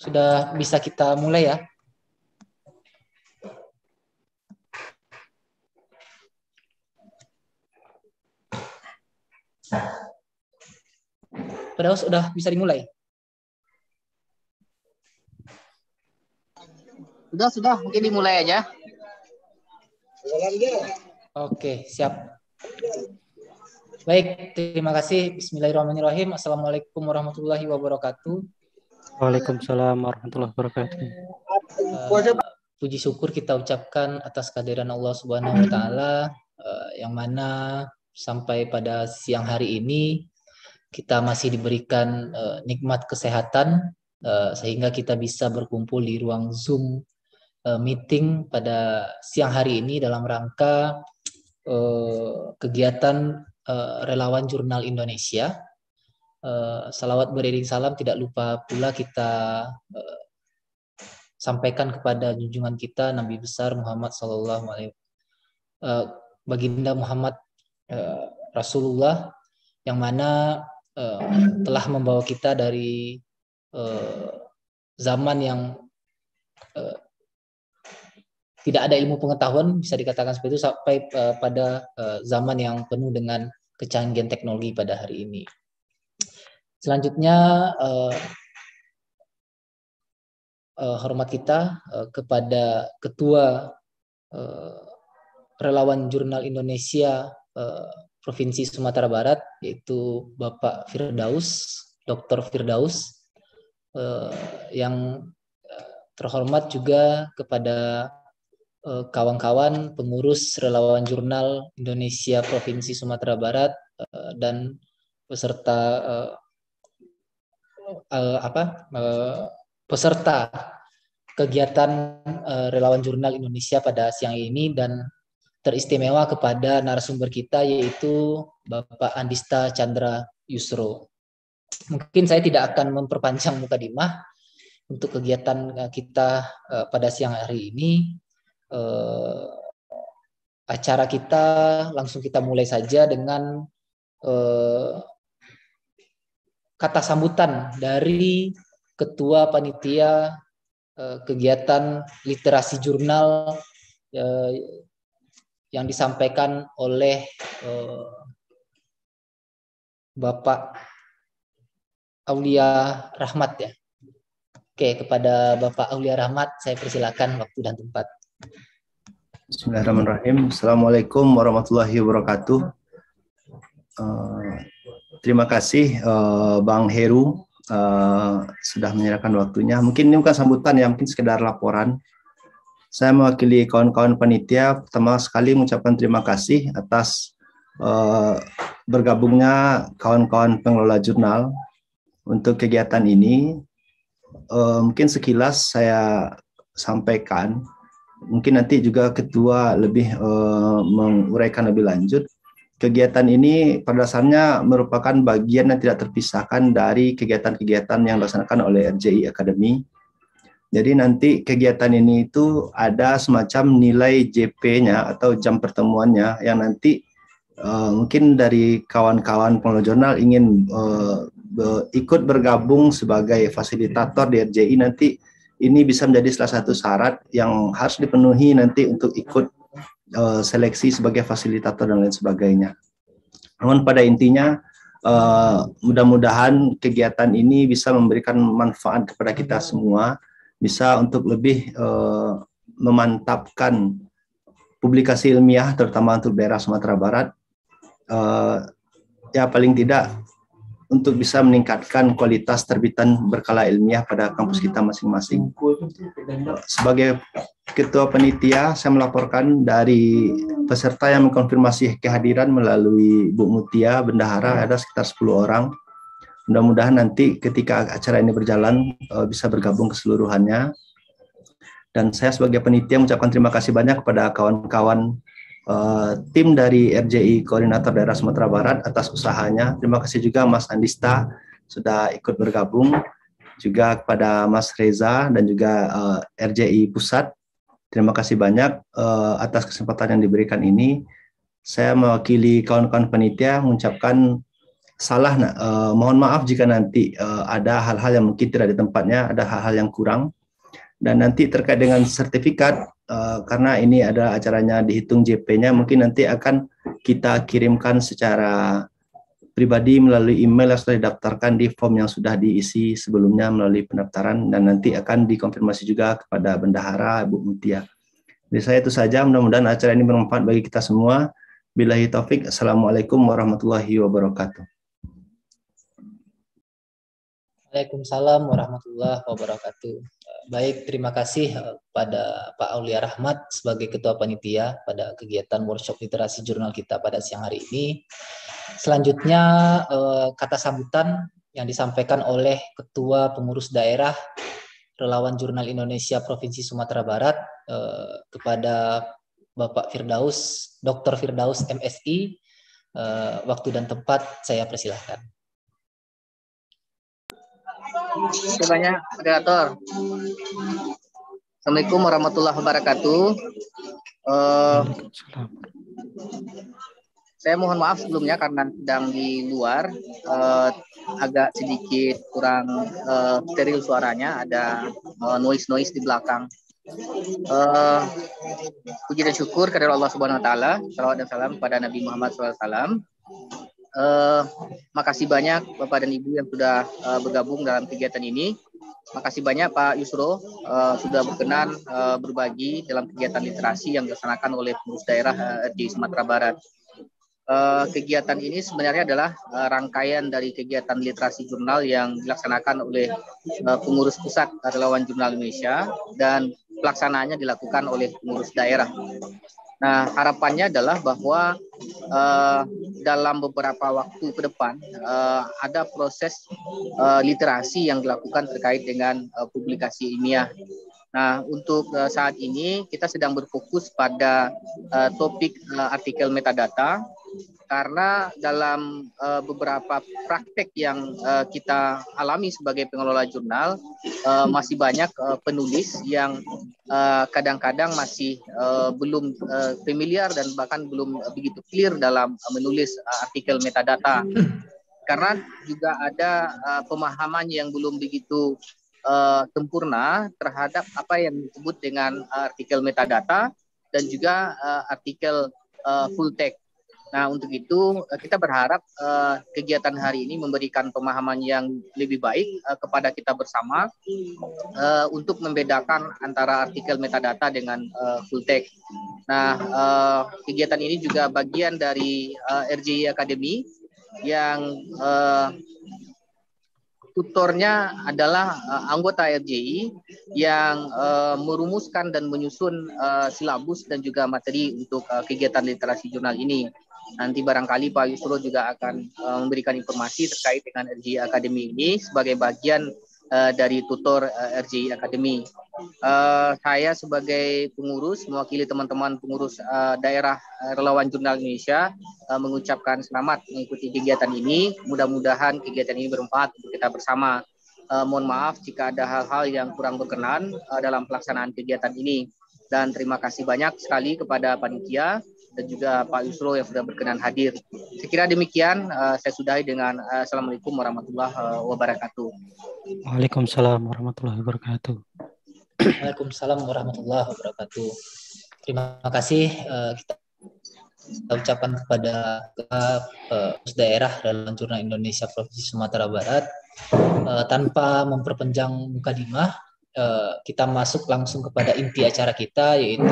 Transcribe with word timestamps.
sudah 0.00 0.56
bisa 0.56 0.80
kita 0.80 1.12
mulai 1.20 1.44
ya. 1.44 1.56
Padahal 11.76 11.96
sudah 12.00 12.32
bisa 12.32 12.48
dimulai. 12.48 12.88
Sudah, 17.30 17.48
sudah. 17.48 17.76
Mungkin 17.80 18.02
dimulai 18.04 18.44
aja. 18.44 18.68
Oke, 21.36 21.88
siap. 21.88 22.40
Baik, 24.04 24.56
terima 24.56 24.92
kasih. 24.96 25.38
Bismillahirrahmanirrahim. 25.38 26.34
Assalamualaikum 26.36 27.00
warahmatullahi 27.04 27.64
wabarakatuh. 27.64 28.59
Waalaikumsalam 29.20 30.00
warahmatullahi 30.00 30.48
wabarakatuh. 30.56 30.96
Uh, 31.76 32.32
puji 32.80 32.96
syukur 32.96 33.28
kita 33.28 33.52
ucapkan 33.52 34.16
atas 34.24 34.48
kehadiran 34.48 34.88
Allah 34.88 35.12
Subhanahu 35.12 35.60
wa 35.60 35.66
taala 35.68 36.12
uh, 36.56 36.88
yang 36.96 37.12
mana 37.12 37.84
sampai 38.16 38.72
pada 38.72 39.04
siang 39.04 39.44
hari 39.44 39.76
ini 39.76 40.24
kita 40.88 41.20
masih 41.20 41.52
diberikan 41.52 42.32
uh, 42.32 42.64
nikmat 42.64 43.04
kesehatan 43.04 43.92
uh, 44.24 44.56
sehingga 44.56 44.88
kita 44.88 45.20
bisa 45.20 45.52
berkumpul 45.52 46.00
di 46.00 46.16
ruang 46.16 46.56
Zoom 46.56 47.04
uh, 47.68 47.76
meeting 47.76 48.48
pada 48.48 49.04
siang 49.20 49.52
hari 49.52 49.84
ini 49.84 50.00
dalam 50.00 50.24
rangka 50.24 50.96
uh, 51.68 52.56
kegiatan 52.56 53.36
uh, 53.68 54.00
relawan 54.08 54.48
jurnal 54.48 54.80
Indonesia. 54.80 55.60
Uh, 56.40 56.88
salawat 56.88 57.36
beriring 57.36 57.68
salam 57.68 57.92
tidak 57.92 58.16
lupa 58.16 58.64
pula 58.64 58.96
kita 58.96 59.28
uh, 59.76 60.20
sampaikan 61.36 61.92
kepada 61.92 62.32
junjungan 62.32 62.80
kita 62.80 63.12
Nabi 63.12 63.36
besar 63.36 63.76
Muhammad 63.76 64.16
Sallallahu 64.16 64.64
Alaihi 64.72 64.96
uh, 65.84 66.08
Baginda 66.48 66.96
Muhammad 66.96 67.36
uh, 67.92 68.32
Rasulullah 68.56 69.36
yang 69.84 70.00
mana 70.00 70.64
telah 71.64 71.84
membawa 71.88 72.20
kita 72.20 72.52
dari 72.52 73.16
zaman 75.00 75.38
yang 75.40 75.60
tidak 78.60 78.82
ada 78.84 79.00
ilmu 79.00 79.16
pengetahuan 79.16 79.80
bisa 79.80 79.96
dikatakan 79.96 80.36
seperti 80.36 80.60
itu 80.60 80.60
sampai 80.60 81.08
pada 81.40 81.88
zaman 82.20 82.60
yang 82.60 82.84
penuh 82.84 83.08
dengan 83.16 83.48
kecanggihan 83.80 84.28
teknologi 84.28 84.76
pada 84.76 85.00
hari 85.00 85.24
ini. 85.24 85.48
Selanjutnya 86.80 87.36
uh, 87.76 88.16
uh, 90.80 90.96
hormat 91.04 91.28
kita 91.28 91.76
uh, 91.92 92.08
kepada 92.08 92.88
Ketua 93.04 93.68
uh, 94.32 94.80
Relawan 95.60 96.08
Jurnal 96.08 96.48
Indonesia 96.48 97.28
uh, 97.52 97.88
Provinsi 98.24 98.64
Sumatera 98.64 99.12
Barat 99.12 99.44
yaitu 99.60 100.32
Bapak 100.40 100.88
Firdaus, 100.88 101.76
Dr. 102.08 102.40
Firdaus 102.48 103.28
uh, 103.92 104.32
yang 104.72 105.28
terhormat 106.16 106.68
juga 106.68 107.32
kepada 107.32 108.08
kawan-kawan 108.84 109.96
pengurus 109.96 110.56
relawan 110.60 111.04
jurnal 111.04 111.72
Indonesia 111.80 112.44
Provinsi 112.44 112.92
Sumatera 112.92 113.40
Barat 113.40 113.72
dan 114.36 114.76
peserta 115.24 115.80
uh, 118.10 118.38
apa 118.42 118.62
uh, 118.94 119.50
peserta 119.86 120.50
kegiatan 121.34 122.20
uh, 122.24 122.68
relawan 122.70 123.00
jurnal 123.00 123.34
Indonesia 123.34 123.80
pada 123.80 124.12
siang 124.12 124.36
ini 124.36 124.70
dan 124.76 125.02
teristimewa 125.60 126.24
kepada 126.28 126.80
narasumber 126.80 127.28
kita 127.28 127.64
yaitu 127.64 128.44
Bapak 128.64 129.12
Andista 129.16 129.68
Chandra 129.72 130.24
Yusro. 130.48 131.12
Mungkin 131.92 132.24
saya 132.26 132.40
tidak 132.42 132.74
akan 132.74 132.96
memperpanjang 132.96 133.60
muka 133.60 133.76
dimah 133.76 134.20
untuk 134.90 135.20
kegiatan 135.20 135.90
kita 135.92 136.44
uh, 136.70 136.86
pada 136.90 137.08
siang 137.12 137.36
hari 137.36 137.70
ini. 137.70 138.16
Uh, 138.70 139.50
acara 140.70 141.10
kita 141.10 141.44
langsung 141.90 142.22
kita 142.22 142.38
mulai 142.38 142.62
saja 142.62 143.10
dengan 143.10 143.66
uh, 144.22 145.02
kata 146.80 147.04
sambutan 147.04 147.68
dari 147.76 148.56
ketua 148.96 149.52
panitia 149.52 150.32
eh, 150.96 151.18
kegiatan 151.28 152.00
literasi 152.24 152.80
jurnal 152.80 153.52
eh, 154.16 154.80
yang 155.76 155.84
disampaikan 155.84 156.64
oleh 156.80 157.28
eh, 157.68 158.04
Bapak 160.16 160.74
Aulia 162.32 162.98
Rahmat 163.12 163.52
ya. 163.60 163.70
Oke, 164.72 165.04
kepada 165.04 165.60
Bapak 165.60 165.92
Aulia 165.92 166.16
Rahmat 166.16 166.64
saya 166.64 166.80
persilakan 166.80 167.44
waktu 167.44 167.60
dan 167.60 167.76
tempat. 167.76 168.08
Bismillahirrahmanirrahim. 169.52 170.48
Assalamualaikum 170.48 171.26
warahmatullahi 171.36 172.00
wabarakatuh. 172.00 172.72
Uh, 174.00 174.56
Terima 175.20 175.44
kasih 175.44 176.00
uh, 176.00 176.64
Bang 176.64 176.88
Heru 176.88 177.44
uh, 177.68 178.48
sudah 178.64 178.96
menyerahkan 178.96 179.28
waktunya. 179.36 179.76
Mungkin 179.84 180.08
ini 180.08 180.16
bukan 180.16 180.32
sambutan 180.32 180.80
ya, 180.80 180.88
mungkin 180.88 181.04
sekedar 181.04 181.44
laporan. 181.44 182.00
Saya 182.88 183.12
mewakili 183.12 183.68
kawan-kawan 183.68 184.16
panitia 184.16 184.80
pertama 184.80 185.20
sekali 185.20 185.52
mengucapkan 185.52 185.92
terima 185.94 186.24
kasih 186.24 186.72
atas 186.72 187.36
uh, 187.84 188.40
bergabungnya 188.88 189.86
kawan-kawan 190.00 190.58
pengelola 190.64 190.96
jurnal 190.96 191.52
untuk 192.24 192.56
kegiatan 192.56 193.04
ini. 193.04 193.60
Uh, 194.48 194.88
mungkin 194.88 195.04
sekilas 195.04 195.68
saya 195.68 196.32
sampaikan, 196.72 197.60
mungkin 198.24 198.56
nanti 198.56 198.80
juga 198.80 199.12
ketua 199.12 199.76
lebih 199.76 200.16
uh, 200.16 200.80
menguraikan 200.80 201.68
lebih 201.68 201.84
lanjut 201.84 202.24
kegiatan 202.80 203.28
ini 203.28 203.84
pada 203.84 204.08
dasarnya 204.08 204.64
merupakan 204.64 205.12
bagian 205.12 205.68
yang 205.68 205.78
tidak 205.78 206.00
terpisahkan 206.08 206.72
dari 206.72 207.12
kegiatan-kegiatan 207.12 208.00
yang 208.08 208.16
dilaksanakan 208.16 208.58
oleh 208.64 208.88
RJI 208.96 209.28
Academy. 209.28 209.84
Jadi 210.72 210.90
nanti 210.96 211.30
kegiatan 211.44 211.92
ini 211.92 212.30
itu 212.30 212.72
ada 212.72 213.20
semacam 213.20 213.76
nilai 213.76 214.32
JP-nya 214.32 215.12
atau 215.12 215.36
jam 215.36 215.60
pertemuannya 215.60 216.40
yang 216.40 216.62
nanti 216.62 217.04
uh, 217.60 217.92
mungkin 217.92 218.38
dari 218.38 218.80
kawan-kawan 218.88 219.60
pengelola 219.60 219.84
jurnal 219.84 220.14
ingin 220.16 220.64
uh, 220.72 221.28
ikut 221.92 222.24
bergabung 222.24 222.94
sebagai 222.94 223.50
fasilitator 223.50 224.30
di 224.30 224.40
RJI 224.46 224.74
nanti 224.80 225.18
ini 225.60 225.84
bisa 225.84 226.08
menjadi 226.08 226.40
salah 226.40 226.62
satu 226.62 226.72
syarat 226.72 227.20
yang 227.34 227.74
harus 227.76 228.00
dipenuhi 228.00 228.56
nanti 228.56 228.88
untuk 228.88 229.12
ikut 229.12 229.52
uh, 230.14 230.40
seleksi 230.40 230.94
sebagai 230.94 231.26
fasilitator 231.26 231.90
dan 231.90 232.02
lain 232.02 232.14
sebagainya. 232.14 232.78
Namun 233.60 233.84
pada 233.84 234.00
intinya 234.00 234.58
uh, 235.04 235.68
mudah-mudahan 235.84 236.78
kegiatan 236.80 237.30
ini 237.34 237.68
bisa 237.68 237.92
memberikan 237.92 238.38
manfaat 238.38 239.10
kepada 239.10 239.36
kita 239.36 239.58
semua, 239.60 240.16
bisa 240.56 240.96
untuk 240.96 241.28
lebih 241.28 241.72
uh, 241.76 242.40
memantapkan 242.80 244.00
publikasi 244.80 245.36
ilmiah 245.36 245.76
terutama 245.76 246.16
untuk 246.16 246.32
daerah 246.32 246.56
Sumatera 246.56 246.96
Barat. 246.96 247.28
Ya 249.30 249.46
paling 249.46 249.70
tidak 249.78 250.10
untuk 250.90 251.14
bisa 251.14 251.38
meningkatkan 251.38 252.18
kualitas 252.18 252.66
terbitan 252.66 253.14
berkala 253.30 253.70
ilmiah 253.70 254.02
pada 254.02 254.34
kampus 254.34 254.58
kita 254.58 254.82
masing-masing. 254.82 255.54
Sebagai 256.66 257.22
ketua 257.78 258.10
penitia, 258.10 258.74
saya 258.74 258.90
melaporkan 258.90 259.62
dari 259.62 260.34
peserta 260.66 261.14
yang 261.14 261.30
mengkonfirmasi 261.30 262.02
kehadiran 262.02 262.50
melalui 262.50 263.30
Bu 263.30 263.46
Mutia 263.46 264.02
Bendahara 264.02 264.66
ada 264.66 264.74
sekitar 264.74 265.06
10 265.06 265.30
orang. 265.30 265.64
Mudah-mudahan 266.50 266.98
nanti 266.98 267.38
ketika 267.38 267.86
acara 267.86 268.18
ini 268.18 268.34
berjalan 268.34 268.90
eh, 268.98 269.26
bisa 269.30 269.46
bergabung 269.46 269.94
keseluruhannya. 269.94 270.74
Dan 271.94 272.14
saya 272.14 272.34
sebagai 272.34 272.62
penitia 272.62 272.98
mengucapkan 272.98 273.30
terima 273.30 273.50
kasih 273.50 273.74
banyak 273.74 274.02
kepada 274.02 274.30
kawan-kawan 274.34 275.18
uh, 275.70 276.18
tim 276.34 276.58
dari 276.58 276.90
RJI 276.90 277.46
Koordinator 277.46 277.94
Daerah 277.94 278.18
Sumatera 278.18 278.50
Barat 278.50 278.78
atas 278.82 279.06
usahanya. 279.14 279.78
Terima 279.78 280.02
kasih 280.02 280.18
juga 280.18 280.42
Mas 280.44 280.66
Andista 280.66 281.30
sudah 281.70 282.10
ikut 282.10 282.34
bergabung, 282.34 282.98
juga 283.62 284.02
kepada 284.02 284.50
Mas 284.50 284.74
Reza 284.74 285.30
dan 285.30 285.46
juga 285.46 285.72
uh, 285.92 286.18
eh, 286.34 286.50
RJI 286.50 286.90
Pusat. 286.90 287.30
Terima 287.90 288.10
kasih 288.10 288.34
banyak 288.34 288.82
uh, 288.98 289.38
atas 289.38 289.66
kesempatan 289.66 290.18
yang 290.18 290.22
diberikan 290.26 290.58
ini. 290.62 291.06
Saya 291.60 291.94
mewakili 291.94 292.66
kawan-kawan 292.66 293.12
penitia 293.12 293.62
mengucapkan 293.62 294.40
salah. 294.96 295.36
Uh, 295.58 295.92
mohon 295.92 296.18
maaf 296.18 296.46
jika 296.46 296.66
nanti 296.66 297.14
uh, 297.18 297.46
ada 297.46 297.82
hal-hal 297.82 298.18
yang 298.18 298.26
mungkin 298.32 298.48
tidak 298.48 298.74
di 298.74 298.76
tempatnya, 298.78 299.30
ada 299.30 299.44
hal-hal 299.46 299.86
yang 299.86 299.90
kurang. 299.92 300.34
Dan 301.00 301.24
nanti 301.24 301.48
terkait 301.48 301.80
dengan 301.80 302.04
sertifikat, 302.04 302.84
uh, 303.10 303.42
karena 303.42 303.76
ini 303.82 304.06
ada 304.06 304.38
acaranya 304.38 304.86
dihitung 304.86 305.26
JP-nya, 305.26 305.74
mungkin 305.74 306.06
nanti 306.06 306.24
akan 306.30 306.70
kita 307.02 307.42
kirimkan 307.44 307.98
secara 307.98 308.86
pribadi 309.50 310.00
melalui 310.00 310.40
email 310.40 310.72
yang 310.72 310.80
sudah 310.80 310.96
didaftarkan 310.96 311.58
di 311.58 311.66
form 311.74 312.00
yang 312.00 312.08
sudah 312.08 312.38
diisi 312.38 312.96
sebelumnya 312.96 313.50
melalui 313.52 313.84
pendaftaran 313.84 314.48
dan 314.48 314.70
nanti 314.70 314.96
akan 314.96 315.28
dikonfirmasi 315.28 315.84
juga 315.84 316.16
kepada 316.16 316.56
bendahara 316.56 317.26
Bu 317.26 317.42
Mutia. 317.42 317.84
Jadi 318.50 318.60
saya 318.64 318.78
itu 318.80 318.90
saja, 318.90 319.22
mudah-mudahan 319.22 319.66
acara 319.68 319.92
ini 319.92 320.02
bermanfaat 320.02 320.42
bagi 320.42 320.64
kita 320.64 320.80
semua. 320.80 321.30
Bilahi 321.70 322.10
taufik, 322.10 322.50
Assalamualaikum 322.50 323.20
warahmatullahi 323.22 323.94
wabarakatuh. 324.02 324.64
Waalaikumsalam 327.70 328.50
warahmatullahi 328.50 329.22
wabarakatuh. 329.30 330.19
Baik, 330.48 330.88
terima 330.88 331.12
kasih 331.12 331.52
eh, 331.52 331.74
pada 331.92 332.54
Pak 332.56 332.70
Aulia 332.72 333.04
Rahmat 333.04 333.52
sebagai 333.52 333.92
Ketua 333.92 334.16
Panitia 334.16 334.80
pada 334.88 335.12
kegiatan 335.18 335.60
workshop 335.68 336.00
literasi 336.00 336.40
jurnal 336.40 336.72
kita 336.72 336.96
pada 337.02 337.20
siang 337.20 337.44
hari 337.44 337.60
ini. 337.68 338.00
Selanjutnya 338.80 339.42
eh, 339.84 340.28
kata 340.32 340.56
sambutan 340.56 341.28
yang 341.52 341.68
disampaikan 341.68 342.24
oleh 342.24 342.56
Ketua 342.72 343.36
Pengurus 343.36 343.68
Daerah 343.68 344.16
Relawan 344.96 345.36
Jurnal 345.36 345.68
Indonesia 345.68 346.24
Provinsi 346.24 346.64
Sumatera 346.64 347.04
Barat 347.04 347.36
eh, 347.68 348.24
kepada 348.32 349.04
Bapak 349.52 349.92
Firdaus, 349.92 350.72
Dr. 350.80 351.20
Firdaus 351.20 351.68
MSI. 351.68 352.40
Waktu 353.46 353.70
dan 353.70 353.86
tempat 353.86 354.42
saya 354.42 354.66
persilahkan. 354.66 355.22
Terima 358.20 358.66
banyak, 358.68 358.96
moderator. 359.16 359.66
Assalamualaikum 361.56 362.00
warahmatullahi 362.04 362.56
wabarakatuh. 362.60 363.22
Uh, 364.28 364.82
saya 367.40 367.56
mohon 367.56 367.80
maaf 367.80 368.04
sebelumnya 368.04 368.36
karena 368.36 368.68
sedang 368.68 369.08
di 369.08 369.48
luar. 369.48 369.88
Uh, 370.28 370.68
agak 371.24 371.56
sedikit 371.56 372.20
kurang 372.28 372.68
uh, 373.08 373.40
steril 373.56 373.80
suaranya. 373.80 374.44
Ada 374.44 374.92
uh, 375.24 375.40
noise 375.40 375.72
noise 375.72 375.88
di 375.88 376.04
belakang. 376.04 376.44
Uh, 377.48 378.04
puji 379.08 379.24
dan 379.24 379.32
syukur 379.32 379.72
kepada 379.72 379.96
Allah 379.96 380.12
Subhanahu 380.12 380.44
Wa 380.44 380.44
Taala. 380.44 380.72
Salawat 380.92 381.24
dan 381.24 381.28
salam 381.32 381.56
kepada 381.56 381.80
Nabi 381.80 382.04
Muhammad 382.04 382.36
SAW 382.36 383.00
uh, 383.96 384.42
makasih 384.94 385.26
banyak 385.26 385.64
Bapak 385.78 386.04
dan 386.04 386.10
Ibu 386.10 386.30
yang 386.36 386.48
sudah 386.50 386.86
uh, 387.06 387.20
bergabung 387.22 387.64
dalam 387.64 387.86
kegiatan 387.86 388.22
ini 388.22 388.58
Makasih 389.10 389.42
banyak 389.42 389.74
Pak 389.74 389.98
Yusro 389.98 390.38
uh, 390.70 390.94
sudah 390.94 391.26
berkenan 391.26 391.74
uh, 391.90 392.14
berbagi 392.22 392.86
dalam 392.86 393.10
kegiatan 393.10 393.42
literasi 393.42 393.98
yang 393.98 394.06
dilaksanakan 394.06 394.54
oleh 394.54 394.70
pengurus 394.78 395.02
daerah 395.02 395.34
uh, 395.34 395.66
di 395.74 395.90
Sumatera 395.90 396.22
Barat 396.22 396.54
uh, 397.50 397.84
kegiatan 397.90 398.38
ini 398.38 398.62
sebenarnya 398.62 399.02
adalah 399.02 399.34
uh, 399.50 399.66
rangkaian 399.66 400.30
dari 400.30 400.54
kegiatan 400.54 400.94
literasi 400.94 401.50
jurnal 401.50 401.82
yang 401.82 402.14
dilaksanakan 402.22 402.86
oleh 402.86 403.10
uh, 403.66 403.78
pengurus 403.82 404.14
pusat 404.22 404.46
relawan 404.62 405.02
jurnal 405.02 405.34
Indonesia 405.34 405.90
dan 406.14 406.54
pelaksanaannya 406.78 407.36
dilakukan 407.36 407.90
oleh 407.90 408.14
pengurus 408.22 408.54
daerah. 408.54 408.86
Nah, 409.80 410.12
harapannya 410.12 410.68
adalah 410.68 411.00
bahwa 411.00 411.56
uh, 412.12 412.62
dalam 413.00 413.40
beberapa 413.40 413.88
waktu 413.96 414.28
ke 414.36 414.44
depan 414.44 414.76
uh, 415.00 415.48
ada 415.64 415.88
proses 415.88 416.36
uh, 417.00 417.24
literasi 417.24 417.88
yang 417.88 418.04
dilakukan 418.04 418.44
terkait 418.52 418.84
dengan 418.84 419.24
uh, 419.40 419.48
publikasi 419.48 420.12
ilmiah. 420.16 420.52
Nah, 421.16 421.42
untuk 421.48 421.88
uh, 421.96 422.12
saat 422.12 422.36
ini 422.36 422.84
kita 422.92 423.08
sedang 423.08 423.32
berfokus 423.32 423.88
pada 423.96 424.52
uh, 424.92 425.10
topik 425.16 425.56
uh, 425.72 425.96
artikel 425.96 426.28
metadata 426.28 427.00
karena 427.70 428.34
dalam 428.42 429.06
uh, 429.22 429.38
beberapa 429.46 430.02
praktek 430.26 430.74
yang 430.74 431.14
uh, 431.22 431.46
kita 431.46 432.02
alami 432.18 432.50
sebagai 432.50 432.90
pengelola 432.90 433.22
jurnal 433.30 433.78
uh, 434.26 434.50
masih 434.50 434.74
banyak 434.74 435.06
uh, 435.22 435.38
penulis 435.46 436.02
yang 436.02 436.42
kadang-kadang 437.30 437.94
uh, 437.94 437.98
masih 438.02 438.42
uh, 438.58 438.90
belum 438.90 439.38
uh, 439.46 439.78
familiar 439.86 440.26
dan 440.34 440.50
bahkan 440.58 440.90
belum 440.90 441.22
begitu 441.38 441.62
clear 441.70 441.94
dalam 441.94 442.34
uh, 442.34 442.50
menulis 442.50 442.90
uh, 443.06 443.30
artikel 443.30 443.62
metadata. 443.62 444.26
Karena 445.06 445.38
juga 445.62 445.94
ada 446.02 446.50
uh, 446.66 446.82
pemahaman 446.90 447.46
yang 447.46 447.70
belum 447.70 448.02
begitu 448.02 448.58
uh, 449.06 449.46
sempurna 449.54 450.26
terhadap 450.42 450.82
apa 450.98 451.22
yang 451.22 451.38
disebut 451.38 451.78
dengan 451.78 452.26
artikel 452.34 452.82
metadata 452.82 453.54
dan 453.94 454.02
juga 454.10 454.58
uh, 454.58 454.82
artikel 454.90 455.54
uh, 455.86 456.06
full 456.18 456.34
text 456.34 456.59
Nah, 457.10 457.26
untuk 457.26 457.50
itu 457.50 458.06
eh, 458.06 458.20
kita 458.22 458.38
berharap 458.38 458.82
uh, 459.02 459.42
kegiatan 459.50 459.94
hari 459.98 460.26
ini 460.26 460.38
memberikan 460.38 460.94
pemahaman 460.94 461.42
yang 461.42 461.66
lebih 461.98 462.22
baik 462.22 462.62
uh, 462.66 462.78
kepada 462.78 463.10
kita 463.10 463.34
bersama 463.34 463.90
uh, 464.78 465.06
untuk 465.10 465.42
membedakan 465.42 466.14
antara 466.22 466.70
artikel 466.70 467.02
metadata 467.02 467.50
dengan 467.50 467.82
uh, 467.98 468.22
full 468.30 468.46
text. 468.46 468.78
Nah, 469.26 469.58
uh, 469.58 470.22
kegiatan 470.46 470.78
ini 470.78 471.02
juga 471.02 471.26
bagian 471.26 471.74
dari 471.74 472.34
uh, 472.46 472.70
RJI 472.70 473.10
Academy 473.10 473.66
yang 474.22 474.62
uh, 475.02 475.50
tutornya 477.14 478.06
adalah 478.06 478.54
uh, 478.54 478.82
anggota 478.94 479.26
RJI 479.26 479.90
yang 480.38 480.86
uh, 480.94 481.34
merumuskan 481.42 482.14
dan 482.14 482.30
menyusun 482.30 482.86
uh, 482.94 483.28
silabus 483.34 483.86
dan 483.90 483.98
juga 483.98 484.30
materi 484.30 484.78
untuk 484.78 485.02
uh, 485.10 485.26
kegiatan 485.26 485.62
literasi 485.66 486.06
jurnal 486.10 486.38
ini. 486.38 486.70
Nanti 487.18 487.40
barangkali 487.42 487.90
Pak 487.90 488.06
Yusro 488.14 488.36
juga 488.38 488.70
akan 488.70 488.94
uh, 489.18 489.38
memberikan 489.42 489.74
informasi 489.74 490.30
terkait 490.30 490.62
dengan 490.62 490.90
RJI 490.92 491.18
Academy 491.24 491.74
ini 491.74 491.96
sebagai 491.98 492.36
bagian 492.38 492.86
uh, 493.32 493.50
dari 493.54 493.82
tutor 493.86 494.26
uh, 494.28 494.50
eh, 494.54 494.62
RJI 494.62 494.94
Academy. 494.94 495.42
Uh, 496.04 496.52
saya 496.60 496.92
sebagai 496.92 497.72
pengurus 497.72 498.28
mewakili 498.28 498.68
teman-teman 498.68 499.16
pengurus 499.16 499.56
uh, 499.64 499.96
daerah 499.96 500.36
relawan 500.76 501.08
jurnal 501.08 501.40
Indonesia 501.40 501.88
uh, 502.28 502.36
mengucapkan 502.36 503.00
selamat 503.00 503.46
mengikuti 503.48 503.88
kegiatan 503.88 504.28
ini. 504.28 504.76
Mudah-mudahan 504.84 505.62
kegiatan 505.64 505.96
ini 505.96 506.12
bermanfaat 506.12 506.52
untuk 506.60 506.70
kita 506.76 506.92
bersama. 506.92 507.40
Uh, 507.90 508.06
mohon 508.06 508.22
maaf 508.22 508.62
jika 508.62 508.94
ada 508.94 509.02
hal-hal 509.02 509.50
yang 509.50 509.68
kurang 509.74 509.98
berkenan 509.98 510.54
uh, 510.70 510.78
dalam 510.78 511.10
pelaksanaan 511.10 511.50
kegiatan 511.50 511.90
ini. 511.96 512.30
Dan 512.70 512.94
terima 512.94 513.18
kasih 513.18 513.42
banyak 513.42 513.82
sekali 513.82 514.14
kepada 514.14 514.54
panitia 514.54 515.18
dan 515.54 515.64
juga 515.66 515.90
Pak 516.06 516.20
Yusro 516.26 516.54
yang 516.54 516.66
sudah 516.66 516.82
berkenan 516.86 517.18
hadir. 517.18 517.54
Saya 517.98 518.08
kira 518.08 518.24
demikian, 518.30 518.90
uh, 518.90 519.18
saya 519.18 519.32
sudahi 519.34 519.62
dengan 519.66 519.98
uh, 519.98 520.22
Assalamualaikum 520.22 520.70
warahmatullahi 520.74 521.34
wabarakatuh. 521.66 522.28
Waalaikumsalam 523.06 523.80
warahmatullahi 523.82 524.38
wabarakatuh. 524.40 524.96
Waalaikumsalam 525.80 526.58
warahmatullahi 526.62 527.26
wabarakatuh. 527.34 527.88
Terima 528.62 529.00
kasih 529.02 529.50
uh, 529.66 529.92
kita 529.96 530.14
kita 531.10 531.32
ucapkan 531.42 531.74
kepada 531.74 532.14
uh, 532.70 533.58
daerah 533.74 534.12
dalam 534.22 534.54
Jurnal 534.54 534.84
Indonesia 534.84 535.26
Provinsi 535.26 535.74
Sumatera 535.74 536.06
Barat 536.06 536.46
uh, 536.94 537.44
tanpa 537.50 538.06
memperpanjang 538.06 538.70
muka 538.70 539.10
dimah 539.10 539.50
uh, 539.98 540.38
kita 540.46 540.70
masuk 540.70 541.10
langsung 541.10 541.42
kepada 541.42 541.74
inti 541.74 542.06
acara 542.06 542.30
kita 542.30 542.78
yaitu 542.78 543.10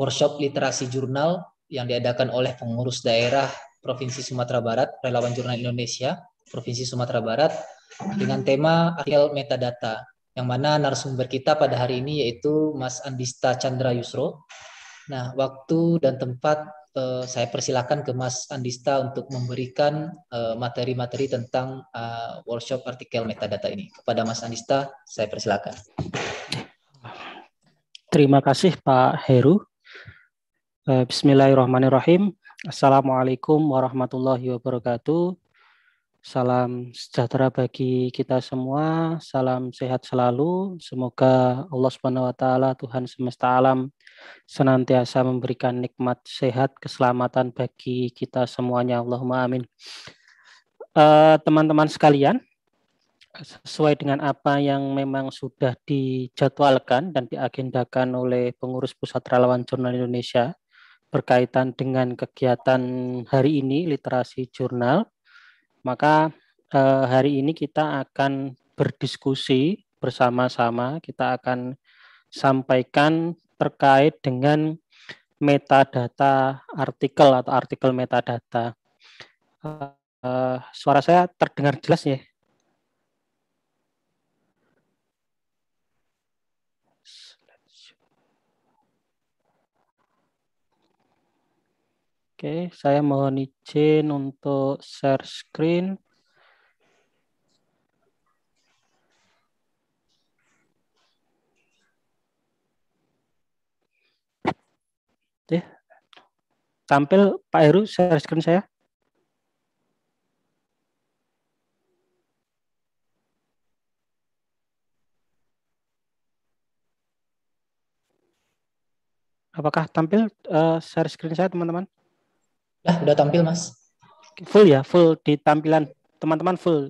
workshop 0.00 0.40
literasi 0.40 0.88
jurnal 0.88 1.44
yang 1.68 1.84
diadakan 1.84 2.32
oleh 2.32 2.56
pengurus 2.56 3.04
daerah 3.04 3.44
Provinsi 3.84 4.24
Sumatera 4.24 4.64
Barat, 4.64 4.88
Relawan 5.04 5.36
Jurnal 5.36 5.60
Indonesia, 5.60 6.16
Provinsi 6.48 6.88
Sumatera 6.88 7.20
Barat, 7.20 7.52
dengan 8.16 8.40
tema 8.40 8.96
artikel 8.96 9.32
metadata, 9.36 10.08
yang 10.32 10.48
mana 10.48 10.80
narasumber 10.80 11.28
kita 11.28 11.56
pada 11.60 11.76
hari 11.76 12.00
ini 12.00 12.24
yaitu 12.24 12.72
Mas 12.76 13.04
Andista 13.04 13.56
Chandra 13.60 13.92
Yusro. 13.92 14.48
Nah, 15.12 15.36
waktu 15.36 16.00
dan 16.00 16.16
tempat 16.16 16.64
eh, 16.96 17.24
saya 17.24 17.48
persilakan 17.48 18.04
ke 18.04 18.12
Mas 18.12 18.48
Andista 18.52 19.00
untuk 19.00 19.28
memberikan 19.32 20.12
eh, 20.32 20.54
materi-materi 20.56 21.28
eh, 21.28 21.32
tentang 21.40 21.84
eh, 21.92 22.40
workshop 22.44 22.84
artikel 22.88 23.24
metadata 23.28 23.68
ini. 23.68 23.88
Kepada 23.92 24.24
Mas 24.24 24.44
Andista, 24.44 24.92
saya 25.04 25.28
persilakan. 25.28 25.76
Terima 28.10 28.42
kasih 28.42 28.74
Pak 28.80 29.24
Heru. 29.28 29.69
Eh, 30.90 31.06
bismillahirrahmanirrahim. 31.06 32.34
Assalamualaikum 32.66 33.62
warahmatullahi 33.62 34.50
wabarakatuh. 34.58 35.38
Salam 36.18 36.90
sejahtera 36.90 37.46
bagi 37.46 38.10
kita 38.10 38.42
semua. 38.42 39.14
Salam 39.22 39.70
sehat 39.70 40.02
selalu. 40.02 40.82
Semoga 40.82 41.62
Allah 41.70 41.90
Subhanahu 41.94 42.26
wa 42.26 42.34
taala 42.34 42.74
Tuhan 42.74 43.06
semesta 43.06 43.54
alam 43.54 43.94
senantiasa 44.50 45.22
memberikan 45.22 45.78
nikmat 45.78 46.18
sehat 46.26 46.74
keselamatan 46.82 47.54
bagi 47.54 48.10
kita 48.10 48.50
semuanya. 48.50 48.98
Allahumma 48.98 49.46
amin. 49.46 49.62
eh, 50.98 51.36
teman-teman 51.46 51.86
uh, 51.86 51.94
sekalian, 51.94 52.42
sesuai 53.62 53.94
dengan 53.94 54.18
apa 54.26 54.58
yang 54.58 54.90
memang 54.90 55.30
sudah 55.30 55.78
dijadwalkan 55.86 57.14
dan 57.14 57.30
diagendakan 57.30 58.10
oleh 58.18 58.50
pengurus 58.58 58.90
Pusat 58.90 59.38
Relawan 59.38 59.62
Jurnal 59.62 59.94
Indonesia 59.94 60.58
berkaitan 61.10 61.74
dengan 61.74 62.14
kegiatan 62.14 62.82
hari 63.26 63.60
ini 63.60 63.90
literasi 63.90 64.46
jurnal, 64.48 65.10
maka 65.82 66.30
uh, 66.70 67.04
hari 67.10 67.42
ini 67.42 67.50
kita 67.50 68.06
akan 68.06 68.54
berdiskusi 68.78 69.82
bersama-sama, 69.98 71.02
kita 71.02 71.36
akan 71.36 71.76
sampaikan 72.30 73.34
terkait 73.58 74.16
dengan 74.22 74.78
metadata 75.42 76.64
artikel 76.72 77.28
atau 77.36 77.52
artikel 77.52 77.90
metadata. 77.92 78.78
Uh, 79.60 80.56
suara 80.72 81.02
saya 81.04 81.28
terdengar 81.28 81.76
jelas 81.82 82.06
ya? 82.06 82.29
Oke, 92.40 92.72
saya 92.72 93.04
mohon 93.04 93.36
izin 93.36 94.08
untuk 94.08 94.80
share 94.80 95.20
screen. 95.28 96.00
Oke. 105.44 105.60
Tampil 106.88 107.36
Pak 107.52 107.60
Heru 107.60 107.84
share 107.84 108.16
screen 108.24 108.40
saya. 108.40 108.64
Apakah 119.52 119.84
tampil 119.92 120.32
uh, 120.48 120.80
share 120.80 121.12
screen 121.12 121.36
saya, 121.36 121.52
teman-teman? 121.52 121.99
Ya, 122.80 122.96
udah 123.04 123.12
tampil, 123.12 123.44
Mas. 123.44 123.76
Full 124.48 124.72
ya, 124.72 124.80
full 124.80 125.20
di 125.20 125.36
tampilan 125.36 125.84
teman-teman 126.16 126.56
full. 126.56 126.88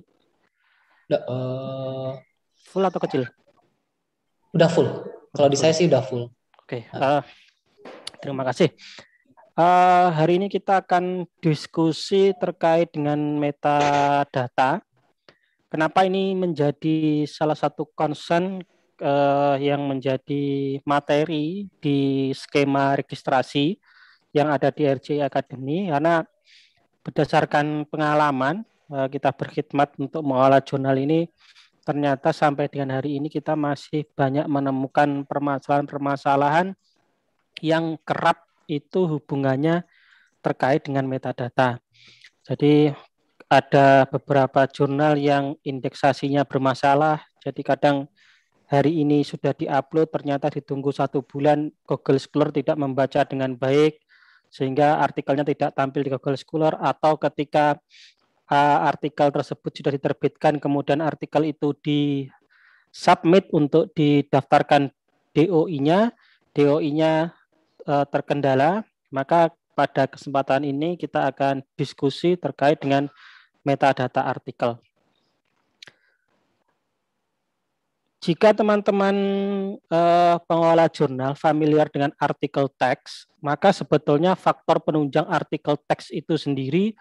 Udah, 1.11 1.21
uh... 1.27 2.11
Full 2.71 2.87
atau 2.87 2.99
kecil? 3.03 3.27
Udah 4.55 4.71
full. 4.71 4.87
Kalau 5.35 5.51
di 5.51 5.59
saya 5.59 5.75
sih 5.75 5.91
udah 5.91 5.99
full. 5.99 6.31
Oke, 6.63 6.87
okay. 6.87 6.95
uh, 6.95 7.19
eh, 7.19 7.21
terima 8.23 8.47
kasih. 8.47 8.71
Uh, 9.59 10.07
hari 10.15 10.39
ini 10.39 10.47
kita 10.47 10.79
akan 10.79 11.27
diskusi 11.43 12.31
terkait 12.39 12.87
dengan 12.95 13.19
metadata. 13.35 14.79
Kenapa 15.67 16.07
ini 16.07 16.31
menjadi 16.35 17.27
salah 17.27 17.55
satu 17.55 17.83
concern 17.91 18.63
uh, 19.03 19.55
yang 19.59 19.83
menjadi 19.83 20.79
materi 20.87 21.67
di 21.83 22.31
skema 22.31 22.95
registrasi 22.95 23.75
yang 24.31 24.51
ada 24.51 24.71
di 24.71 24.87
RJ 24.87 25.27
Academy 25.27 25.91
karena 25.91 26.23
berdasarkan 27.03 27.87
pengalaman 27.87 28.63
eh, 28.91 29.07
kita 29.11 29.31
berkhidmat 29.35 29.95
untuk 29.99 30.23
mengolah 30.23 30.63
jurnal 30.63 30.95
ini 30.95 31.27
ternyata 31.81 32.29
sampai 32.29 32.69
dengan 32.69 33.01
hari 33.01 33.17
ini 33.17 33.27
kita 33.27 33.57
masih 33.57 34.05
banyak 34.13 34.45
menemukan 34.45 35.25
permasalahan-permasalahan 35.25 36.77
yang 37.59 37.97
kerap 38.05 38.45
itu 38.69 39.09
hubungannya 39.17 39.83
terkait 40.41 40.85
dengan 40.85 41.05
metadata. 41.09 41.81
Jadi 42.45 42.93
ada 43.51 44.07
beberapa 44.09 44.65
jurnal 44.69 45.19
yang 45.19 45.59
indeksasinya 45.61 46.47
bermasalah, 46.47 47.21
jadi 47.43 47.61
kadang 47.61 47.97
hari 48.71 49.03
ini 49.03 49.27
sudah 49.27 49.51
diupload, 49.51 50.07
ternyata 50.07 50.47
ditunggu 50.47 50.89
satu 50.95 51.19
bulan 51.19 51.69
Google 51.83 52.17
Scholar 52.17 52.49
tidak 52.55 52.79
membaca 52.79 53.21
dengan 53.27 53.53
baik, 53.59 53.99
sehingga 54.51 54.99
artikelnya 54.99 55.47
tidak 55.47 55.71
tampil 55.71 56.03
di 56.03 56.11
Google 56.11 56.35
Scholar 56.35 56.75
atau 56.75 57.15
ketika 57.15 57.79
artikel 58.83 59.31
tersebut 59.31 59.71
sudah 59.71 59.95
diterbitkan 59.95 60.59
kemudian 60.59 60.99
artikel 60.99 61.47
itu 61.47 61.71
di 61.79 62.27
submit 62.91 63.47
untuk 63.55 63.95
didaftarkan 63.95 64.91
DOI-nya, 65.31 66.11
DOI-nya 66.51 67.31
uh, 67.87 68.05
terkendala, 68.11 68.83
maka 69.07 69.55
pada 69.71 70.03
kesempatan 70.11 70.67
ini 70.67 70.99
kita 70.99 71.31
akan 71.31 71.63
diskusi 71.79 72.35
terkait 72.35 72.83
dengan 72.83 73.07
metadata 73.63 74.27
artikel. 74.27 74.75
Jika 78.21 78.53
teman-teman 78.53 79.17
uh, 79.89 80.37
pengelola 80.45 80.85
jurnal 80.93 81.33
familiar 81.33 81.89
dengan 81.89 82.13
artikel 82.21 82.69
teks, 82.69 83.25
maka 83.41 83.73
sebetulnya 83.73 84.37
faktor 84.37 84.77
penunjang 84.77 85.25
artikel 85.25 85.73
teks 85.89 86.13
itu 86.13 86.37
sendiri 86.37 86.93